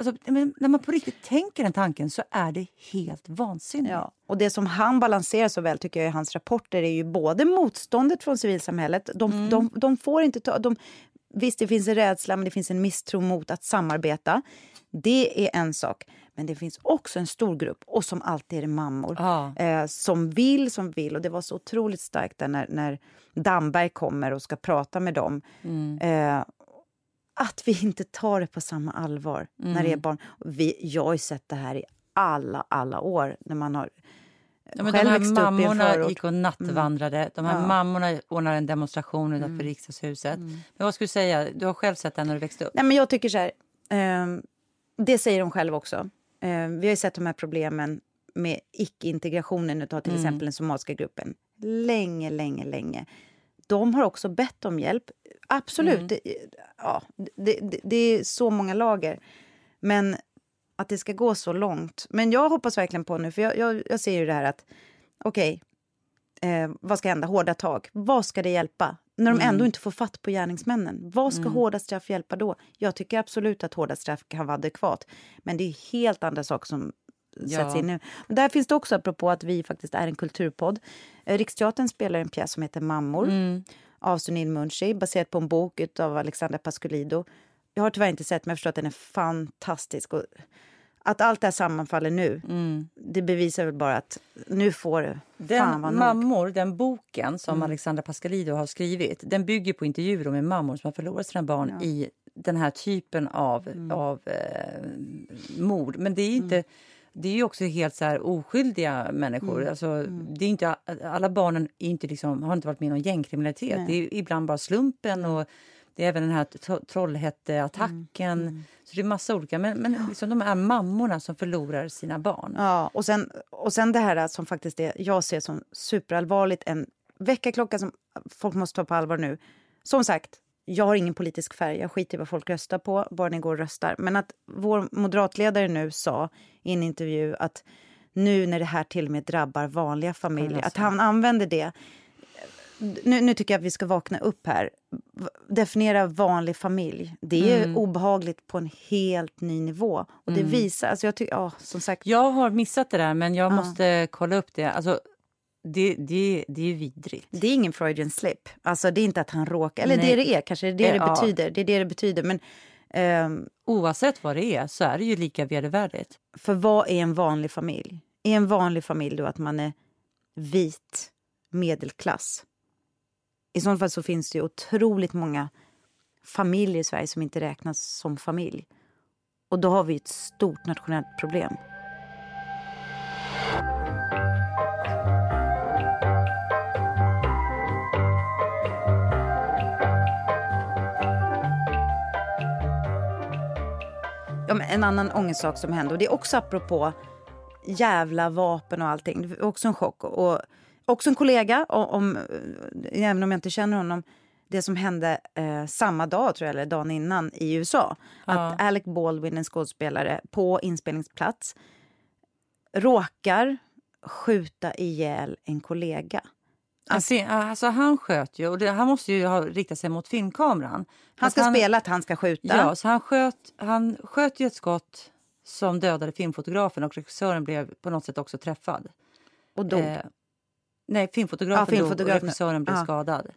Alltså, 0.08 0.32
när 0.58 0.68
man 0.68 0.80
på 0.80 0.92
riktigt 0.92 1.24
tänker 1.24 1.64
den 1.64 1.74
tanken 1.74 2.10
så 2.10 2.24
är 2.32 2.52
det 2.52 2.66
helt 2.92 3.30
vansinnigt. 3.30 3.92
Ja. 3.92 4.12
Och 4.28 4.38
det 4.38 4.50
som 4.50 4.66
han 4.66 5.00
balanserar 5.00 5.48
så 5.48 5.62
väl 5.62 5.78
tycker 5.78 6.00
jag 6.00 6.08
i 6.10 6.12
hans 6.12 6.34
rapporter 6.34 6.84
är 6.84 6.92
ju 6.92 7.04
både 7.04 7.46
motståndet 7.46 8.24
från 8.24 8.38
civilsamhället, 8.38 9.10
de, 9.16 9.50
de, 9.50 9.70
de 9.76 9.98
får 9.98 10.22
inte 10.22 10.40
ta... 10.40 10.60
De, 10.60 10.76
visst, 11.34 11.60
det 11.60 11.68
finns 11.68 11.88
en 11.88 11.96
rädsla, 11.96 12.36
men 12.36 12.46
det 12.46 12.52
finns 12.52 12.72
en 12.72 12.82
misstro 12.82 13.22
mot 13.22 13.52
att 13.52 13.64
samarbeta. 13.64 14.42
Det 14.92 15.46
är 15.48 15.50
en 15.60 15.74
sak. 15.74 16.04
Men 16.36 16.46
det 16.46 16.56
finns 16.56 16.80
också 16.82 17.20
en 17.20 17.28
stor 17.28 17.56
grupp, 17.56 17.84
och 17.86 18.06
som 18.06 18.22
alltid 18.22 18.58
är 18.58 18.62
det 18.62 18.68
mammor, 18.68 19.16
Ja. 19.20 19.54
eh, 19.56 19.86
som 19.86 20.30
vill, 20.30 20.72
som 20.72 20.92
vill. 20.92 21.16
Och 21.16 21.22
det 21.22 21.30
var 21.30 21.42
så 21.42 21.56
otroligt 21.56 22.02
starkt 22.02 22.40
när, 22.40 22.66
när 22.70 23.00
Damberg 23.36 23.90
kommer 23.90 24.32
och 24.34 24.42
ska 24.42 24.56
prata 24.56 25.00
med 25.00 25.14
dem. 25.14 25.42
Eh, 26.02 26.44
att 27.44 27.68
vi 27.68 27.84
inte 27.84 28.04
tar 28.04 28.42
det 28.42 28.48
på 28.48 28.62
samma 28.62 28.92
allvar 28.92 29.48
när 29.56 29.84
det 29.84 29.92
är 29.94 29.98
barn. 29.98 30.18
Vi, 30.46 30.76
jag 30.82 31.04
har 31.04 31.14
ju 31.14 31.18
sett 31.18 31.44
det 31.50 31.56
här 31.56 31.76
i 31.76 31.84
alla, 32.14 32.66
alla 32.70 33.00
år 33.02 33.38
när 33.40 33.56
man 33.56 33.76
har 33.76 33.90
Ja, 34.76 34.84
själv 34.84 34.94
de 34.94 34.98
här 35.10 35.20
växt 35.20 35.32
upp 35.32 35.38
i 35.38 35.42
mammorna 35.42 35.84
förort. 35.84 35.96
Mm. 35.96 36.10
gick 36.10 36.24
och 36.24 36.34
nattvandrade. 36.34 37.30
De 37.36 37.46
här 37.46 37.52
Ja. 37.54 37.58
Mm. 37.58 37.68
mammorna 37.68 38.20
ordnade 38.28 38.58
en 38.58 38.66
demonstration 38.66 39.34
utanför 39.34 39.64
riksdagshuset. 39.66 40.40
Men 40.40 40.62
vad 40.78 40.94
skulle 40.96 41.06
du 41.06 41.10
säga? 41.10 41.48
Du 41.56 41.66
har 41.66 41.74
själv 41.74 41.96
sett 41.96 42.16
den 42.16 42.28
när 42.28 42.34
du 42.34 42.40
växte 42.40 42.66
upp. 42.66 42.74
Nej, 42.74 42.84
men 42.86 42.98
jag 42.98 43.10
tycker 43.10 43.30
så 43.30 43.38
här, 43.38 43.52
ehm, 43.90 44.44
det 44.98 45.18
säger 45.18 45.40
de 45.40 45.52
själva 45.52 45.78
också. 45.78 46.10
Ehm, 46.42 46.80
vi 46.80 46.88
har 46.88 46.92
ju 46.92 46.96
sett 46.96 47.14
de 47.14 47.26
här 47.26 47.34
problemen 47.34 48.02
med 48.36 48.60
icke-integrationen 48.72 49.88
av 49.92 50.02
till 50.02 50.16
exempel 50.16 50.40
den 50.46 50.54
somaliska 50.54 50.94
gruppen. 50.94 51.34
Länge, 51.62 52.30
länge, 52.30 52.66
länge. 52.66 53.06
De 53.68 53.96
har 53.96 54.04
också 54.04 54.30
bett 54.30 54.66
om 54.66 54.80
hjälp. 54.80 55.04
Absolut. 55.48 56.10
Det, 56.10 56.20
ja, 56.78 57.02
det, 57.36 57.60
det, 57.62 57.80
det 57.84 57.96
är 57.96 58.24
så 58.24 58.50
många 58.50 58.74
lager. 58.74 59.20
Men 59.80 60.16
att 60.76 60.90
det 60.90 60.98
ska 60.98 61.14
gå 61.14 61.36
så 61.36 61.54
långt. 61.54 62.06
Men 62.10 62.32
jag 62.32 62.50
hoppas 62.50 62.78
verkligen 62.78 63.06
på 63.06 63.18
nu, 63.18 63.32
för 63.32 63.42
jag, 63.42 63.58
jag, 63.58 63.84
jag 63.86 64.00
ser 64.00 64.20
ju 64.20 64.26
det 64.26 64.34
här 64.34 64.44
att 64.44 64.66
okej, 65.24 65.62
eh, 66.42 66.72
vad 66.82 66.98
ska 67.00 67.10
hända? 67.10 67.28
Hårda 67.28 67.54
tag. 67.54 67.90
Vad 67.92 68.26
ska 68.26 68.42
det 68.44 68.50
hjälpa? 68.50 68.98
När 69.18 69.32
de 69.32 69.40
ändå 69.42 69.66
inte 69.66 69.80
får 69.80 69.92
fatt 69.92 70.22
på 70.22 70.32
gärningsmännen. 70.32 71.12
Vad 71.14 71.34
ska 71.34 71.50
hårda 71.50 71.80
straff 71.80 72.10
hjälpa 72.10 72.36
då? 72.36 72.56
Jag 72.78 72.96
tycker 72.96 73.20
absolut 73.20 73.64
att 73.64 73.74
hårda 73.74 73.96
straff 73.96 74.24
kan 74.28 74.46
vara 74.46 74.56
adekvat. 74.56 75.08
Men 75.40 75.58
det 75.58 75.64
är 75.64 75.92
helt 75.92 76.24
andra 76.24 76.44
saker 76.44 76.66
som 76.68 76.92
Ja. 77.36 77.58
sätts 77.58 77.76
in 77.76 77.88
nu. 77.88 78.00
Och 78.28 78.36
där 78.36 78.50
finns 78.50 78.68
det 78.68 78.76
också, 78.76 78.96
apropå 78.96 79.30
att 79.30 79.44
vi 79.44 79.64
faktiskt 79.64 79.96
är 79.96 80.08
en 80.08 80.16
kulturpodd. 80.16 80.80
Eh, 81.26 81.38
Riksteatern 81.38 81.88
spelar 81.90 82.20
en 82.20 82.30
pjäs 82.30 82.52
som 82.52 82.64
heter 82.64 82.82
Mammor 82.82 83.28
av 84.04 84.18
Sunil 84.18 84.48
Munshi, 84.48 84.94
baserat 84.94 85.30
på 85.30 85.38
en 85.38 85.48
bok 85.48 85.82
av 86.00 86.18
Alexandra 86.18 86.58
Pascolido. 86.58 87.26
Jag 87.74 87.84
har 87.84 87.90
tyvärr 87.90 88.10
inte 88.10 88.24
sett, 88.24 88.46
men 88.46 88.52
jag 88.52 88.58
förstår 88.58 88.70
att 88.70 88.76
den 88.76 88.86
är 88.86 88.90
fantastisk. 88.90 90.14
Och 90.14 90.24
att 91.06 91.22
allt 91.22 91.42
det 91.42 91.48
här 91.48 91.52
sammanfaller 91.52 92.10
nu, 92.10 92.42
det 92.96 93.22
bevisar 93.22 93.66
väl 93.66 93.74
bara 93.74 93.98
att 93.98 94.20
nu 94.48 94.72
får 94.72 95.04
fan 95.04 95.20
Den 95.38 95.82
vara 95.82 95.92
nog. 95.92 96.00
Mammor, 96.00 96.50
den 96.50 96.78
boken 96.78 97.40
som 97.40 97.54
Mm. 97.54 97.64
Alexandra 97.64 98.02
Pascalido 98.04 98.54
har 98.56 98.66
skrivit, 98.66 99.20
den 99.24 99.46
bygger 99.46 99.74
på 99.74 99.86
intervjuer 99.86 100.32
med 100.32 100.44
mammor 100.44 100.76
som 100.76 100.88
har 100.88 100.92
förlorat 100.94 101.28
sina 101.28 101.44
barn 101.44 101.82
i 101.82 102.10
den 102.34 102.56
här 102.58 102.70
typen 102.72 103.28
av, 103.28 103.68
Mm. 103.68 103.92
av 103.92 104.20
eh, 104.26 104.84
mord. 105.60 105.98
Men 105.98 106.16
det 106.16 106.22
är 106.22 106.36
inte... 106.36 106.64
Det 107.14 107.30
är 107.30 107.34
ju 107.34 107.44
också 107.44 107.64
helt 107.64 107.96
så 107.96 108.18
oskyldiga 108.18 109.10
människor. 109.14 109.58
Mm. 109.58 109.70
Alltså, 109.70 110.04
det 110.04 110.46
är 110.46 110.50
inte, 110.50 110.76
alla 111.04 111.30
barnen 111.30 111.68
är 111.80 111.88
inte 111.90 112.08
liksom, 112.08 112.44
har 112.44 112.54
inte 112.54 112.68
varit 112.68 112.80
med 112.80 112.90
någon 112.90 113.00
gängkriminalitet. 113.02 113.78
Nej. 113.78 113.88
Det 113.88 113.94
är 113.94 114.20
ibland 114.20 114.46
bara 114.48 114.58
slumpen. 114.58 115.26
och 115.26 115.46
Det 115.96 116.04
är 116.06 116.10
även 116.10 116.24
den 116.24 116.32
här 116.32 116.44
Tro- 116.46 116.86
Trollhätteattacken. 116.88 118.42
Mm. 118.42 118.64
Så 118.84 118.96
det 118.96 119.02
är 119.02 119.06
massa 119.06 119.36
olika. 119.36 119.60
Men, 119.60 119.78
men 119.78 120.06
liksom 120.10 120.30
de 120.30 120.42
här 120.42 120.56
mammorna 120.56 121.20
som 121.20 121.36
förlorar 121.36 121.88
sina 121.88 122.20
barn. 122.20 122.56
Ja, 122.58 122.90
och 122.94 123.06
sen, 123.06 123.30
och 123.50 123.74
sen 123.74 123.92
det 123.92 124.00
här 124.00 124.28
som 124.28 124.46
faktiskt 124.46 124.80
är, 124.80 124.94
jag 124.96 125.24
ser 125.24 125.40
som 125.40 125.64
superallvarligt, 125.72 126.64
en 126.66 126.86
väckarklocka 127.20 127.80
som 127.80 127.92
folk 128.36 128.56
måste 128.56 128.76
ta 128.76 128.86
på 128.86 128.96
allvar 128.96 129.18
nu. 129.18 129.38
Som 129.84 130.04
sagt, 130.04 130.36
jag 130.66 130.86
har 130.86 130.96
ingen 130.96 131.14
politisk 131.14 131.54
färg, 131.54 131.78
jag 131.78 131.92
skiter 131.92 132.18
i 132.18 132.20
vad 132.20 132.30
folk 132.30 132.50
röstar 132.50 132.78
på, 132.78 133.08
bara 133.12 133.30
ni 133.30 133.40
går 133.40 133.54
och 133.54 133.60
röstar. 133.60 133.96
Men 133.98 134.16
att 134.16 134.32
vår 134.46 134.88
moderatledare 134.92 135.68
nu 135.68 135.92
sa 135.92 136.30
i 136.64 136.74
en 136.74 136.84
intervju 136.84 137.36
att 137.40 137.64
nu 138.14 138.48
när 138.48 138.60
det 138.60 138.66
här 138.66 138.84
till 138.84 139.06
och 139.06 139.12
med 139.12 139.24
drabbar 139.24 139.68
vanliga 139.68 140.14
familjer, 140.14 140.66
att 140.66 140.78
han 140.78 141.00
använder 141.00 141.46
det. 141.46 141.72
Nu, 143.04 143.22
nu 143.22 143.34
tycker 143.34 143.54
jag 143.54 143.60
att 143.60 143.66
vi 143.66 143.72
ska 143.72 143.86
vakna 143.86 144.20
upp 144.20 144.48
här. 144.48 144.70
Definiera 145.50 146.08
vanlig 146.08 146.56
familj. 146.56 147.16
Det 147.22 147.54
är 147.54 147.78
obehagligt 147.78 148.48
på 148.48 148.58
en 148.58 148.70
helt 148.90 149.42
ny 149.42 149.62
nivå. 149.62 150.06
Och 150.26 150.32
det 150.34 150.44
visar, 150.44 150.88
alltså 150.88 151.08
jag 151.08 151.16
tycker, 151.16 151.34
ja, 151.34 151.52
som 151.58 151.82
sagt. 151.82 152.06
Jag 152.06 152.32
har 152.32 152.50
missat 152.50 152.90
det 152.90 152.98
där, 152.98 153.14
men 153.14 153.36
jag 153.36 153.54
måste 153.54 154.08
kolla 154.12 154.36
upp 154.36 154.54
det. 154.54 154.72
Alltså, 154.72 155.00
det, 155.64 155.96
det, 155.96 156.46
det 156.48 156.72
är 156.72 156.76
vidrigt. 156.76 157.28
Det 157.30 157.48
är 157.48 157.54
ingen 157.54 157.74
Freudian 157.74 158.10
slip. 158.10 158.50
Alltså 158.62 158.92
det 158.92 159.02
är 159.02 159.06
inte 159.06 159.22
att 159.22 159.30
han 159.30 159.46
råkar, 159.46 159.84
eller 159.84 159.98
Nej. 159.98 160.06
det 160.10 160.16
det 160.16 160.36
är 160.36 160.42
kanske, 160.42 160.72
det 160.72 160.88
är 160.88 160.94
det 160.94 161.00
det 161.00 161.06
Ja. 161.06 161.16
betyder. 161.22 161.52
Det 161.52 161.62
är 161.62 161.66
det 161.66 161.80
det 161.80 161.86
betyder. 161.86 162.24
Men 162.24 162.40
ehm, 162.90 163.50
Oavsett 163.66 164.24
vad 164.24 164.36
det 164.36 164.44
är 164.56 164.68
så 164.68 164.84
är 164.84 164.98
det 164.98 165.06
ju 165.06 165.16
lika 165.16 165.46
vedervärdigt. 165.46 166.20
För 166.38 166.54
vad 166.54 166.88
är 166.88 166.92
en 167.02 167.14
vanlig 167.14 167.52
familj? 167.52 168.00
Är 168.24 168.36
en 168.36 168.48
vanlig 168.48 168.84
familj 168.84 169.16
då 169.16 169.26
att 169.26 169.38
man 169.38 169.60
är 169.60 169.74
vit 170.36 171.12
medelklass? 171.52 172.46
I 173.54 173.62
så 173.62 173.78
fall 173.78 173.90
så 173.90 174.04
finns 174.04 174.32
det 174.32 174.38
ju 174.38 174.44
otroligt 174.44 175.14
många 175.14 175.50
familjer 176.26 176.80
i 176.80 176.84
Sverige 176.84 177.08
som 177.08 177.22
inte 177.22 177.40
räknas 177.40 177.80
som 177.86 178.18
familj. 178.18 178.66
Och 179.50 179.60
då 179.60 179.70
har 179.70 179.84
vi 179.84 179.96
ett 179.96 180.08
stort 180.08 180.66
nationellt 180.66 181.08
problem. 181.20 181.54
Ja, 194.60 194.66
en 194.66 194.84
annan 194.84 195.12
ångestsak 195.12 195.58
som 195.58 195.74
hände, 195.74 195.94
och 195.94 195.98
det 195.98 196.06
är 196.06 196.14
också 196.14 196.38
apropå 196.38 196.94
jävla 197.66 198.30
vapen 198.30 198.82
och 198.82 198.88
allting. 198.88 199.36
Också 199.42 199.68
en 199.68 199.74
chock. 199.74 200.04
Och 200.04 200.40
också 200.86 201.10
en 201.10 201.16
kollega, 201.16 201.66
om, 201.70 202.18
eh, 202.18 203.04
även 203.04 203.24
om 203.24 203.32
jag 203.32 203.38
inte 203.38 203.50
känner 203.50 203.78
honom, 203.78 204.04
det 204.48 204.62
som 204.62 204.76
hände 204.76 205.20
eh, 205.36 205.66
samma 205.66 206.08
dag, 206.08 206.36
tror 206.36 206.46
jag, 206.46 206.54
eller 206.54 206.66
dagen 206.66 206.92
innan 206.92 207.32
i 207.34 207.54
USA. 207.54 207.96
Att 208.26 208.62
Alec 208.62 208.84
Baldwin, 208.84 209.38
en 209.38 209.44
skådespelare, 209.44 210.22
på 210.32 210.60
inspelningsplats 210.62 211.56
råkar 212.78 213.58
skjuta 214.06 214.74
ihjäl 214.74 215.38
en 215.46 215.60
kollega. 215.60 216.22
Alltså, 216.90 217.16
alltså, 217.28 217.68
han 217.68 217.98
sköt 217.98 218.40
ju, 218.40 218.48
och 218.48 218.58
det, 218.58 218.68
han 218.70 218.88
måste 218.88 219.14
ju 219.14 219.26
ha 219.26 219.42
riktat 219.42 219.80
sig 219.80 219.90
mot 219.90 220.08
filmkameran. 220.08 220.86
Han 221.16 221.32
ska 221.32 221.42
Att 221.46 221.54
spela 221.56 221.78
att 221.78 221.88
han 221.88 222.02
ska 222.02 222.16
skjuta. 222.16 222.58
Ja, 222.58 222.76
så 222.76 222.88
han 222.88 223.00
sköt, 223.00 223.36
han 223.58 223.98
sköt 224.04 224.40
ju 224.40 224.48
ett 224.48 224.54
skott 224.54 225.12
som 225.46 225.80
dödade 225.80 226.12
filmfotografen 226.12 226.84
och 226.84 226.96
regissören 226.96 227.44
blev 227.44 227.74
på 227.82 227.90
något 227.90 228.06
sätt 228.06 228.18
också 228.18 228.38
träffad. 228.38 228.88
och 229.56 229.66
dog. 229.66 229.80
Eh, 229.80 229.98
nej, 230.88 231.10
filmfotografen, 231.14 231.60
Ja, 231.60 231.66
dog 231.66 231.78
filmfotografen. 231.90 232.18
och 232.18 232.22
regissören 232.24 232.64
blev 232.64 232.76
Ja. 232.78 232.84
skadad. 232.84 233.28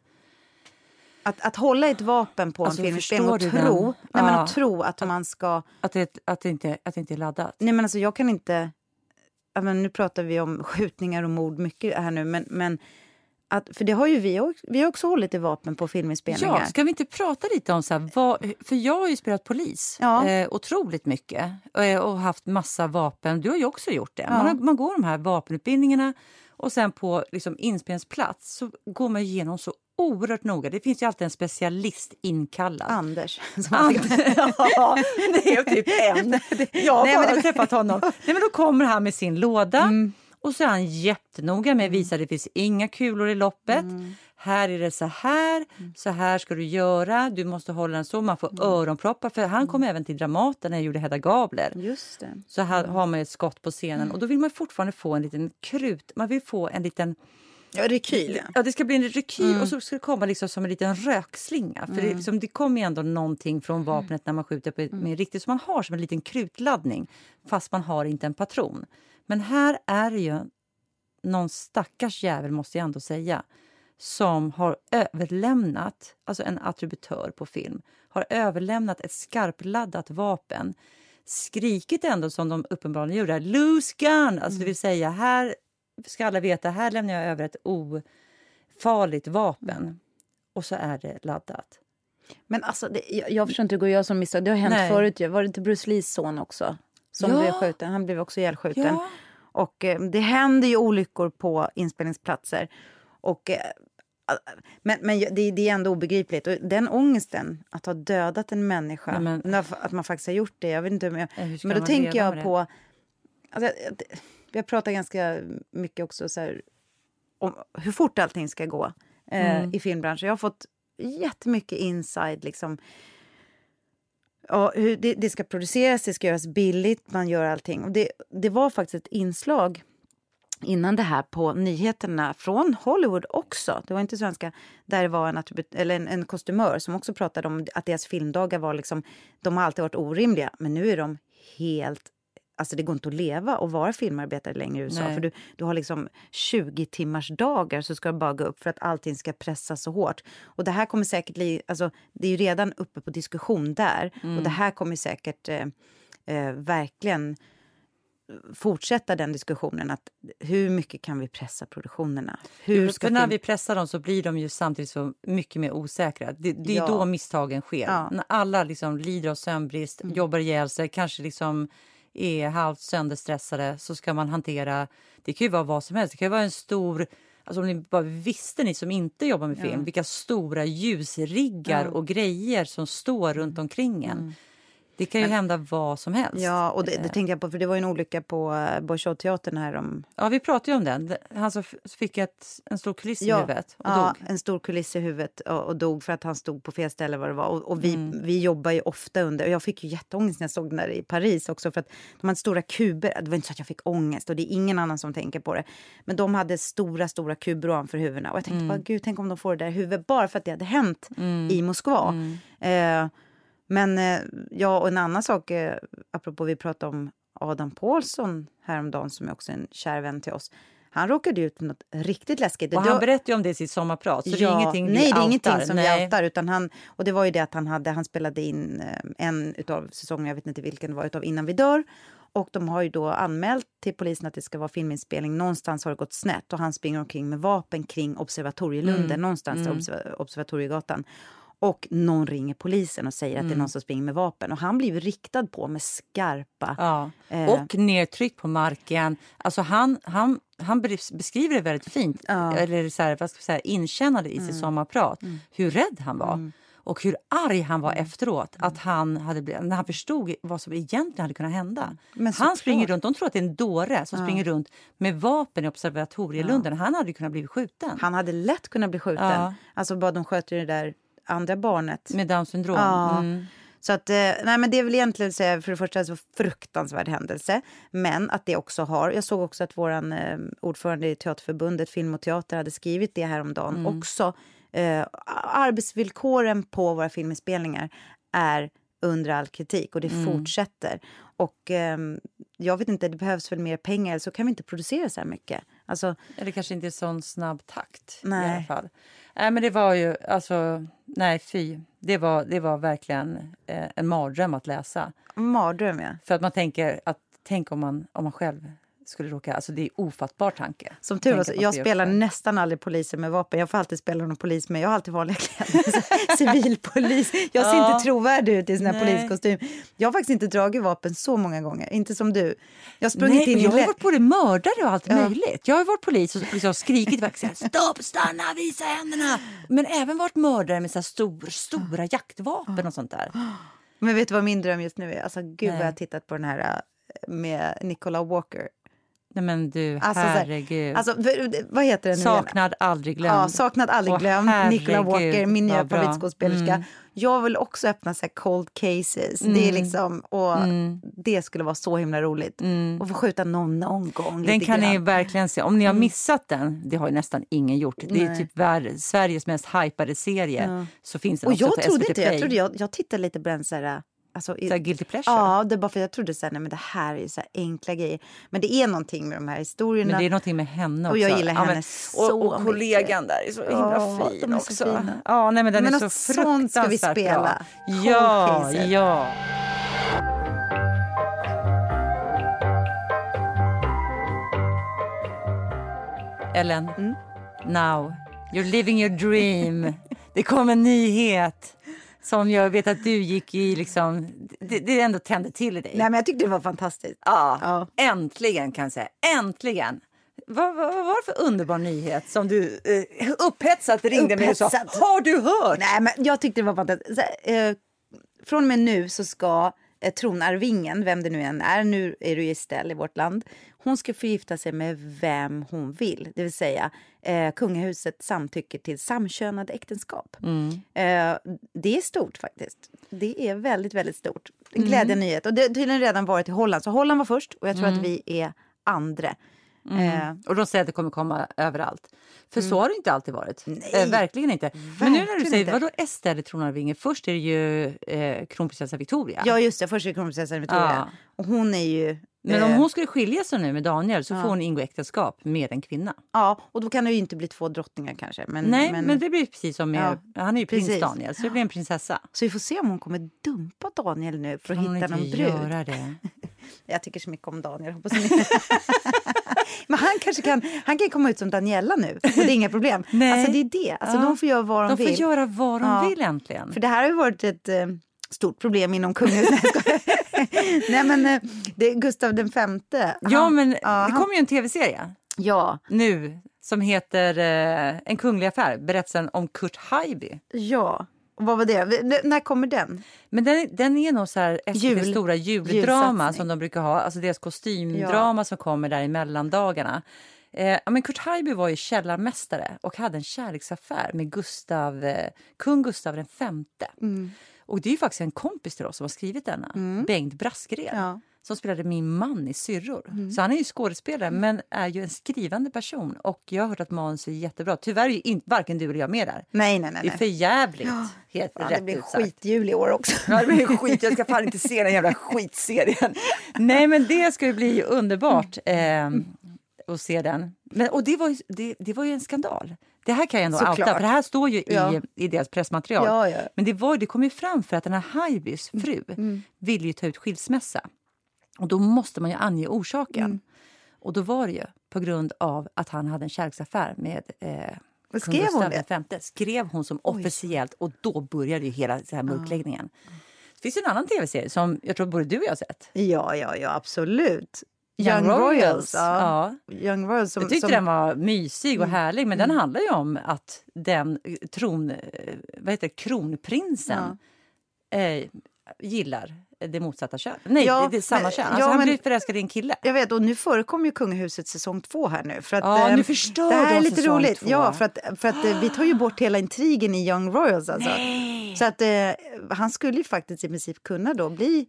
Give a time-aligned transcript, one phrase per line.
[1.22, 3.94] Att, att hålla ett vapen på Alltså, en filminspelning och tro, den?
[4.12, 4.40] nej, men Ja.
[4.42, 5.62] att tro att man ska...
[5.80, 7.56] Att det, att, det inte, att det inte är laddat.
[7.58, 8.70] Nej men alltså jag kan inte...
[9.60, 12.78] Men nu pratar vi om skjutningar och mord mycket här nu men, men
[13.48, 16.60] att, för det har ju vi också, vi har också hållit i vapen på filminspelningar.
[16.60, 19.44] Ja, ska vi inte prata lite om så här, vad, för jag har ju spelat
[19.44, 20.26] polis Ja.
[20.28, 23.40] eh, otroligt mycket eh, och haft massa vapen.
[23.40, 24.22] Du har ju också gjort det.
[24.22, 24.30] Ja.
[24.30, 26.12] Man, har, man går de här vapenutbildningarna
[26.50, 30.70] och sen på liksom, inspelningsplats så går man igenom så oerhört noga.
[30.70, 32.88] Det finns ju alltid en specialist inkallad.
[32.90, 33.40] Anders.
[33.70, 34.06] Anders.
[34.76, 34.96] ja,
[35.44, 36.40] det är typ en.
[36.84, 38.00] Jag har Nej, bara träffat honom.
[38.02, 40.12] Nej, men då kommer han med sin låda Mm.
[40.46, 43.82] Och så är han jättenoga med att visa att det finns inga kulor i loppet.
[43.82, 44.14] Mm.
[44.36, 45.64] Här är det så här,
[45.96, 48.62] så här ska du göra, du måste hålla den så, man får Mm.
[48.62, 49.30] öronproppar.
[49.30, 51.72] För han kom även till Dramaten när jag gjorde Hedda Gabler.
[51.76, 52.42] Just det.
[52.48, 55.22] Så här har man ett skott på scenen och då vill man fortfarande få en
[55.22, 57.14] liten krut, man vill få en liten
[57.72, 58.40] Ja, rekyl.
[58.54, 59.62] Ja, det ska bli en rekyl Mm.
[59.62, 61.86] och så ska det komma liksom som en liten rökslinga.
[61.86, 63.84] För det, är liksom, det kommer ju ändå någonting från Mm.
[63.86, 67.10] vapnet när man skjuter på, med riktigt, så man har som en liten krutladdning
[67.48, 68.84] fast man har inte en patron.
[69.26, 70.40] Men här är det ju
[71.22, 73.42] någon stackars jävel, måste jag ändå säga,
[73.98, 80.74] som har överlämnat, alltså en attributör på film, har överlämnat ett skarpladdat vapen
[81.24, 84.38] skrikit ändå som de uppenbarligen gjorde, loose gun!
[84.38, 85.54] Alltså det vill säga, här
[86.06, 90.00] ska alla veta, här lämnar jag över ett ofarligt vapen.
[90.52, 91.80] Och så är det laddat.
[92.46, 94.44] Men alltså, det, jag, jag förstår inte hur går jag som misstag.
[94.44, 94.90] Det har hänt Nej.
[94.90, 95.20] förut.
[95.20, 96.76] Var det inte Bruce Lees son också?
[97.16, 97.38] Som Ja.
[97.40, 97.92] blev skjuten.
[97.92, 98.84] Han blev också ihjälskjuten.
[98.84, 99.08] Ja.
[99.38, 102.68] Och eh, det händer ju olyckor på inspelningsplatser.
[103.20, 103.56] Och, eh,
[104.82, 106.46] men men det, det är ändå obegripligt.
[106.46, 110.34] Och den ångesten, att ha dödat en människa, Ja, men- när- att man faktiskt har
[110.34, 110.68] gjort det.
[110.68, 111.28] Jag vet inte jag,
[111.64, 112.58] men då tänker jag på...
[113.50, 114.20] Alltså, jag- det-
[114.52, 115.38] vi har pratat ganska
[115.70, 116.62] mycket också så här,
[117.38, 118.92] om hur fort allting ska gå
[119.30, 119.70] eh, Mm.
[119.74, 120.26] i filmbranschen.
[120.26, 120.66] Jag har fått
[120.98, 122.44] jättemycket inside.
[122.44, 122.78] Liksom,
[124.48, 127.84] Ja, hur det, det ska produceras, det ska göras billigt, man gör allting.
[127.84, 129.82] Och det, det var faktiskt ett inslag
[130.62, 133.82] innan det här på nyheterna från Hollywood också.
[133.86, 134.52] Det var inte svenska.
[134.86, 135.42] Där det var en,
[135.74, 139.02] eller en, en kostymör som också pratade om att deras filmdagar var liksom,
[139.40, 141.18] de har alltid varit orimliga, men nu är de
[141.58, 142.12] helt
[142.56, 145.00] Alltså det går inte att leva och vara filmarbetare längre i USA.
[145.00, 145.14] Nej.
[145.14, 148.70] För du, du har liksom 20 timmars dagar så ska det bara gå upp för
[148.70, 150.22] att allting ska pressas så hårt.
[150.44, 154.10] Och det här kommer säkert alltså det är ju redan uppe på diskussion där.
[154.36, 155.66] Och det här kommer säkert eh,
[156.26, 157.36] eh, verkligen
[158.54, 159.90] fortsätta den diskussionen.
[159.90, 162.38] att Hur mycket kan vi pressa produktionerna?
[162.64, 165.72] Hur ska För när vi pressar dem så blir de ju samtidigt så mycket mer
[165.72, 166.32] osäkra.
[166.32, 166.86] Det, det är Ja.
[166.86, 167.86] då misstagen sker.
[167.86, 168.10] Ja.
[168.12, 171.68] När alla liksom lider av sömnbrist, jobbar ihjäl sig, kanske liksom
[172.22, 174.88] är halvt sönderstressade så ska man hantera...
[175.24, 176.12] Det kan ju vara vad som helst.
[176.12, 177.06] Det kan vara en stor...
[177.44, 182.06] Alltså om ni bara visste, ni som inte jobbar med film, vilka stora ljusriggar och
[182.06, 184.34] grejer som står runt omkring en.
[184.96, 186.42] Det kan ju hända vad som helst.
[186.42, 188.80] Ja, och det, det tänkte jag på, för det var ju en olycka på uh,
[188.80, 190.04] Bolshoi-teatern här om...
[190.16, 191.16] Ja, vi pratade ju om den.
[191.34, 191.62] Han som
[191.98, 194.30] fick ett, en stor kuliss i huvudet och ja, dog.
[194.30, 197.16] en stor kuliss i huvudet och, och dog för att han stod på fel ställe
[197.16, 197.46] vad det var.
[197.46, 199.44] Och, och vi, vi jobbar ju ofta under...
[199.44, 201.88] Och jag fick ju jätteångest när jag såg den där i Paris också för att
[202.20, 203.12] de hade stora kuber.
[203.22, 205.40] Det var inte så att jag fick ångest och det är ingen annan som tänker
[205.40, 205.64] på det.
[206.04, 209.28] Men de hade stora, stora kuber ovanför huvudena och jag tänkte bara gud, tänk om
[209.28, 211.08] de får det där huvudet bara för att det hade hänt
[211.50, 212.14] i Moskva.
[212.60, 213.06] Eh,
[213.66, 215.76] men eh, ja, och en annan sak, eh,
[216.12, 217.10] apropå vi pratade om
[217.40, 220.50] Adam Pålsson häromdagen som är också en kär vän till oss.
[220.90, 222.74] Han råkade ut för något riktigt läskigt.
[222.76, 224.24] Och han berättade ju om det i sitt sommarprat.
[224.24, 226.04] Så det är ingenting vi nej, det är ingenting som vi Nej.
[226.04, 226.22] outar.
[226.22, 229.54] Utan han, och det var ju det att han hade, han spelade in eh, en
[229.54, 231.84] utav säsongerna, jag vet inte vilken det var, utav Innan vi dör.
[232.32, 235.36] Och de har ju då anmält till polisen att det ska vara filminspelning.
[235.36, 239.20] Någonstans har det gått snett och han springer omkring med vapen kring Observatorielunden, Mm.
[239.20, 241.04] någonstans där Observa- Observatoriegatan.
[241.58, 243.48] Och någon ringer polisen och säger att Mm.
[243.48, 244.52] det är någon som springer med vapen.
[244.52, 246.74] Och han blir riktad på med skarpa...
[246.78, 247.10] Ja.
[247.28, 247.48] Eh.
[247.48, 249.16] Och nedtryck på marken.
[249.38, 252.24] Alltså han, han, han bes- beskriver det väldigt fint.
[252.28, 252.34] Ja.
[252.34, 252.56] Mm.
[252.56, 255.20] Eller så här, vad ska vi säga, inkännande i sitt sommarprat.
[255.50, 256.52] Hur rädd han var.
[256.74, 258.56] Och hur arg han var efteråt.
[258.58, 261.96] Att han hade blivit, när han förstod vad som egentligen hade kunnat hända.
[262.14, 265.20] Men han springer runt, de tror att det är en dåre som springer runt med
[265.20, 266.72] vapen i observatorielunden.
[266.78, 267.98] Han hade kunnat bli skjuten.
[268.00, 269.40] Han hade lätt kunnat bli skjuten.
[269.40, 269.54] Ja.
[269.74, 270.94] Alltså bara de sköt ju det där
[271.26, 272.10] andra barnet.
[272.14, 272.76] Med Downs syndrom.
[272.76, 273.18] Ja.
[273.18, 273.46] Mm.
[273.80, 277.08] Så att, eh, nej men det är väl egentligen här, för det första en fruktansvärd
[277.08, 277.60] händelse.
[277.90, 282.14] Men att det också har, jag såg också att våran eh, ordförande i Teaterförbundet, Film
[282.14, 283.98] och Teater, hade skrivit det häromdagen Mm.
[283.98, 284.32] också.
[284.72, 285.06] Eh,
[285.66, 287.90] arbetsvillkoren på våra filminspelningar
[288.32, 288.70] är
[289.02, 290.24] under all kritik och det Mm.
[290.24, 291.00] fortsätter.
[291.36, 292.20] Och ehm,
[292.56, 295.28] jag vet inte, det behövs väl mer pengar så kan vi inte producera så här
[295.28, 295.64] mycket.
[295.86, 298.54] Alltså, Eller kanske inte i sån snabb takt i Nej.
[298.56, 298.88] alla fall.
[299.36, 301.78] Nej, men det var ju, alltså, nej fy.
[302.00, 305.12] Det var, det var verkligen eh, en mardröm att läsa.
[305.34, 306.08] mardröm ja.
[306.24, 308.72] För att man tänker att, tänk om man, om man själv
[309.08, 310.92] skulle råka, alltså det är ofattbar tanke.
[311.00, 313.60] Som tur var, jag spelar nästan aldrig poliser med vapen.
[313.60, 314.80] Jag får alltid spela någon polis med.
[314.82, 316.36] Jag har alltid vanliga kläder.
[316.36, 317.32] Civilpolis.
[317.52, 317.92] Jag ser Ja.
[317.94, 319.16] inte trovärdig ut i sån här Nej.
[319.16, 319.58] poliskostym.
[319.96, 321.92] Jag har faktiskt inte dragit vapen så många gånger.
[321.92, 322.54] Inte som du.
[322.98, 325.14] Jag har Nej, in jag har varit både mördare och allt Ja.
[325.14, 325.68] möjligt.
[325.68, 329.38] Jag har varit polis och liksom skrikit sagt stopp, stanna, visa händerna.
[329.68, 333.30] Men även varit mördare med så här stor, stora jaktvapen och sånt där.
[333.98, 335.22] Men vet du vad min dröm just nu är?
[335.22, 335.78] Alltså gud vad Nej.
[335.78, 338.68] jag har tittat på den här äh, med Nicola Walker.
[339.36, 340.96] Nej men du, Alltså, herregud.
[340.96, 341.14] Alltså,
[341.70, 342.24] vad heter den nu?
[342.24, 343.34] Saknad, aldrig glömd.
[343.34, 344.46] Ja, saknad aldrig Åh, glömd.
[344.70, 346.74] Nicola herregud, Walker, min nya favoritskådespelerska.
[346.74, 346.82] Mm.
[347.18, 349.40] Jag vill också öppna så cold cases.
[349.40, 351.00] Det är liksom, och Mm.
[351.16, 352.62] det skulle vara så himla roligt.
[353.00, 354.42] Och få skjuta någon någon gång.
[354.42, 355.04] Den kan ni grann.
[355.04, 355.62] verkligen se.
[355.62, 357.94] Om ni har missat den, det har ju nästan ingen gjort.
[357.98, 358.26] Det är Mm.
[358.26, 358.38] Nej.
[358.38, 360.86] typ värld, Sveriges mest hypade serie.
[361.02, 363.64] Så finns den Och jag trodde inte, jag, trodde jag, jag tittade lite på den
[363.64, 364.02] så här,
[364.36, 365.36] alltså, i, Så guilty pleasure.
[365.36, 367.48] Ja, det bara för jag trodde så här, nej men det här är så här
[367.54, 368.18] enkla grejer.
[368.50, 370.10] Men det är någonting med de här historierna.
[370.10, 371.12] Men det är någonting med henne också.
[371.12, 374.30] Och jag gillar Ja, henne men- så och, och kollegan där är så himla Ja,
[374.40, 374.84] fin är så också.
[374.84, 375.20] fina.
[375.24, 377.62] Ja, nej, men den Men är så sånt ska vi fruktansvärt spela.
[377.86, 377.94] bra.
[378.04, 379.26] Ja, ja.
[386.54, 387.14] Ellen, Mm.
[387.66, 388.12] now
[388.52, 389.94] you're living your dream.
[390.34, 391.75] Det kom en nyhet
[392.26, 394.26] som jag vet att du gick i liksom,
[394.60, 395.92] det, det ändå tände till i dig.
[395.94, 397.18] Nej men jag tyckte det var fantastiskt.
[397.24, 398.04] Ja, Ja.
[398.04, 399.08] äntligen kan jag säga.
[399.38, 400.00] Äntligen!
[400.46, 404.56] Vad, vad, vad var det för underbar nyhet som du eh, upphetsat ringde mig och
[404.56, 405.00] sa Upphetsat.
[405.00, 405.78] Har du hört?
[405.78, 407.20] Nej men jag tyckte det var fantastiskt.
[407.44, 407.74] Så eh,
[408.46, 409.72] från och med nu så ska
[410.02, 413.44] eh, tronarvingen, vem det nu än är, nu är det ju Estelle i vårt land,
[413.86, 416.28] hon ska förgifta sig med vem hon vill.
[416.34, 416.90] Det vill säga
[417.22, 420.36] eh, kungahuset samtycker till samkönade äktenskap.
[420.94, 421.36] Eh,
[421.72, 422.90] det är stort faktiskt.
[423.10, 424.50] Det är väldigt, väldigt stort.
[424.72, 425.46] En glädjande nyhet.
[425.46, 426.82] Och det har tydligen redan varit i Holland.
[426.84, 428.52] Så Holland var först och jag tror att vi är
[428.84, 429.34] andra.
[429.90, 432.08] Eh, Och de säger att det kommer komma överallt.
[432.50, 433.64] För så har det inte alltid varit.
[433.92, 434.70] Eh, verkligen inte.
[435.00, 435.72] Men nu när du Verkligen säger, inte.
[435.72, 436.94] vadå Estelle tronarvinge?
[436.94, 439.42] Först är det ju eh, kronprinsessa Victoria.
[439.46, 441.08] ja just det, först är det kronprinsessan Victoria.
[441.36, 442.16] Och hon är ju...
[442.52, 445.40] Men om eh, hon skulle skilja sig nu med Daniel så får hon ingå äktenskap
[445.44, 446.14] med en kvinna.
[446.32, 448.44] Ja, och då kan det ju inte bli två drottningar kanske.
[448.48, 451.00] Men, Nej, men, det blir precis som med, Ja, han är ju prins precis.
[451.00, 452.20] Daniel så det blir en prinsessa.
[452.32, 455.20] Så vi får se om hon kommer dumpa Daniel nu för att hon hitta någon
[455.30, 455.38] brud.
[455.40, 456.14] göra det?
[456.86, 457.92] Jag tycker så mycket om Daniel.
[457.92, 458.28] Hoppas ni...
[459.88, 462.68] men han kanske kan, han kan komma ut som Daniela nu och det är inga
[462.68, 463.04] problem.
[463.10, 463.32] Nej.
[463.32, 463.96] Alltså det är det.
[464.00, 464.22] Alltså Ja.
[464.22, 465.20] de får göra vad de, De får vill.
[465.20, 466.08] göra vad de Ja.
[466.08, 466.72] vill äntligen.
[466.72, 467.74] För det här har ju varit ett eh,
[468.30, 469.62] stort problem inom kungahuset.
[470.90, 471.40] Nej, men eh,
[471.76, 473.16] det är Gustav den femte.
[473.20, 478.16] Ja, Han- men ja, det kommer ju en tv-serie Ja, nu som heter eh, En
[478.16, 480.40] kunglig affär, berättelsen om Kurt Haijby.
[480.52, 481.06] ja.
[481.38, 481.84] Vad var det?
[481.84, 483.02] V- När kommer den?
[483.30, 486.32] Men den, den är nog så här Jul- stora juldrama julsatsning.
[486.32, 487.00] som de brukar ha.
[487.00, 490.02] Alltså deras kostymdrama som kommer där i mellandagarna.
[490.52, 495.30] Eh, ja, men Kurt Haijby var ju källarmästare och hade en kärleksaffär med Gustav, eh,
[495.56, 496.86] kung Gustav den femte.
[497.02, 497.30] Mm.
[497.66, 500.96] Och det är ju faktiskt en kompis till oss som har skrivit denna, Bengt Braskegren.
[500.96, 501.08] Ja.
[501.08, 501.20] Mm.
[501.42, 503.30] Som spelade min man i Syrror.
[503.30, 506.16] Så han är ju skådespelare men är ju en skrivande person.
[506.16, 507.76] Och jag har hört att manus är jättebra.
[507.76, 509.44] Tyvärr är ju inte, varken du eller jag med där.
[509.50, 510.02] Nej, nej, nej.
[510.02, 510.88] Det är för jävligt.
[511.28, 513.16] Helt Ja, det blir skitjul i år också.
[513.28, 514.02] Ja, det blir skit.
[514.02, 516.14] Jag ska fan inte se den jävla skitserien.
[516.58, 519.10] Nej, men det ska ju bli underbart eh,
[519.86, 520.52] att se den.
[520.64, 522.76] Men, och det var, ju, det, det var ju en skandal.
[523.06, 523.78] Det här kan jag ändå Såklart.
[523.78, 524.94] outa, för det här står ju Ja.
[524.94, 526.04] i, i deras pressmaterial.
[526.06, 526.38] Ja, ja.
[526.56, 529.42] Men det, var, det kom ju fram för att den här Haijbys fru Mm.
[529.58, 530.80] ville ju ta ut skilsmässa.
[531.58, 533.24] Och då måste man ju ange orsaken.
[533.24, 533.40] Mm.
[534.00, 537.76] Och då var det ju på grund av att han hade en kärleksaffär med eh,
[538.10, 538.76] kung skrev hon Gustav det?
[538.76, 539.20] den femte.
[539.20, 542.88] Skrev hon som officiellt och då började ju hela så här mörkläggningen.
[543.54, 545.90] Det finns en annan tv-serie som jag tror både du och jag har sett.
[545.92, 547.62] Ja, ja, ja, absolut.
[547.98, 548.94] Young Royals.
[548.94, 549.54] Ja.
[549.68, 549.74] Ja.
[549.76, 550.84] Young Royals som, Jag tyckte som, Mm.
[550.84, 554.96] den var mysig och härlig men den handlar ju om att den eh, tron, eh,
[555.58, 557.18] vad heter det, kronprinsen
[557.94, 558.24] eh,
[558.78, 559.34] gillar
[559.68, 560.34] det motsatta kön.
[560.44, 561.44] Nej, Ja, det, det samma kön.
[561.48, 562.74] ja, Alltså, han men- blir förälskad i en kille.
[562.82, 565.42] Jag vet, och nu förekommer ju Kungahuset säsong två här nu.
[565.42, 567.38] För att, Ja, eh, nu förstör Det här är lite roligt.
[567.40, 567.46] två.
[567.50, 570.68] Ja, för att, för att vi tar ju bort hela intrigen i Young Royals.
[570.68, 570.90] Alltså.
[571.56, 571.88] Så att eh,
[572.50, 574.66] han skulle ju faktiskt i princip kunna då bli...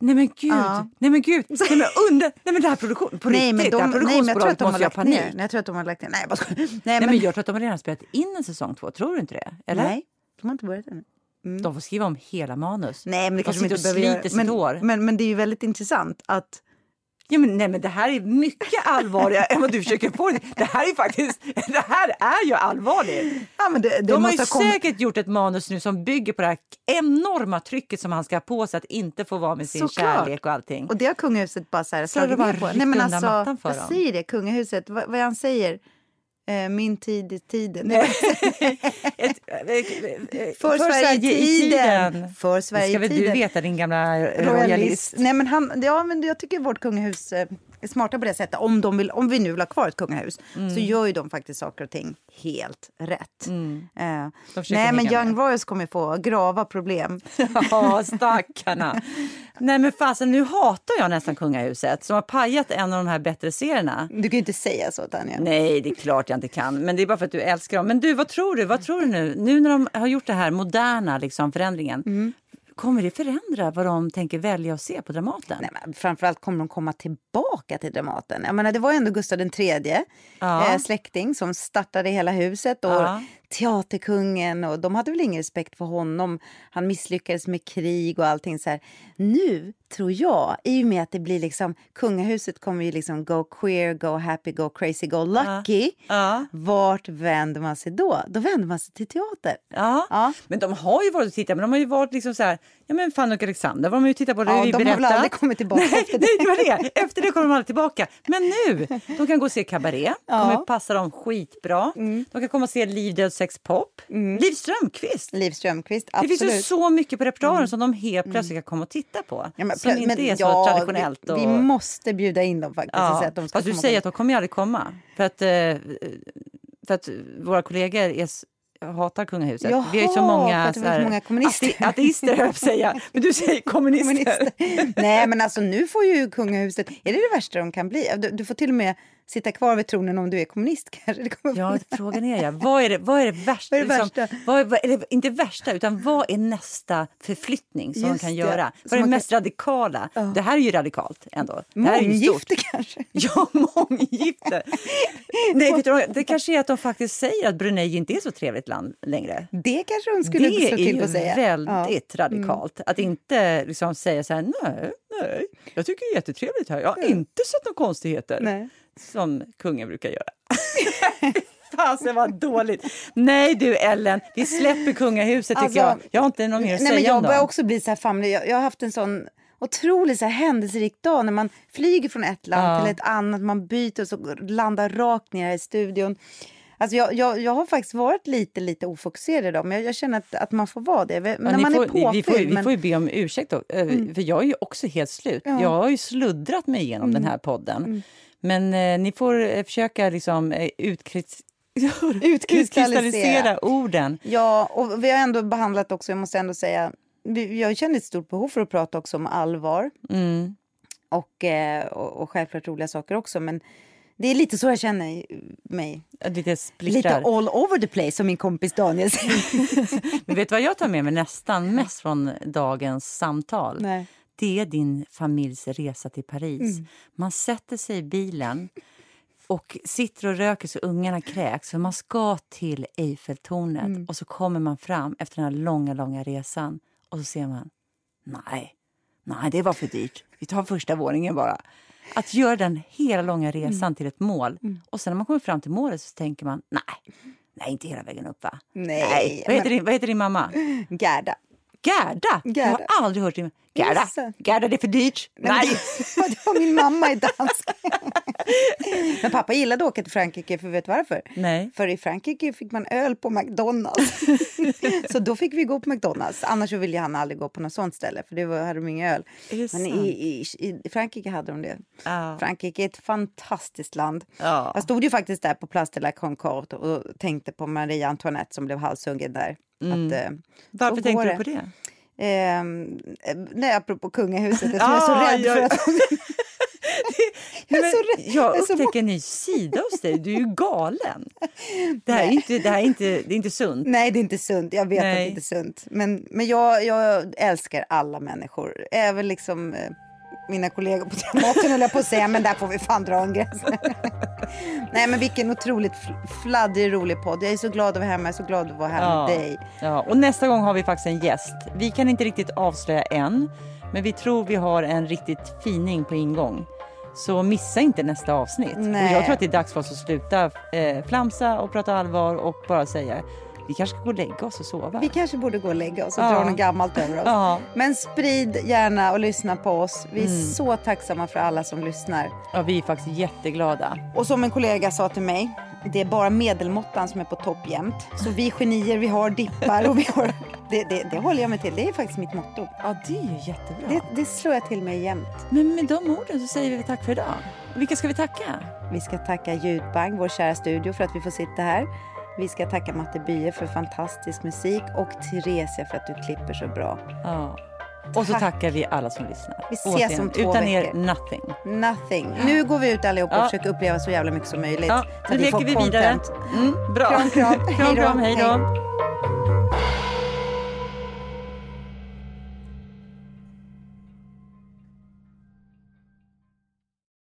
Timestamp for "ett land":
182.24-182.80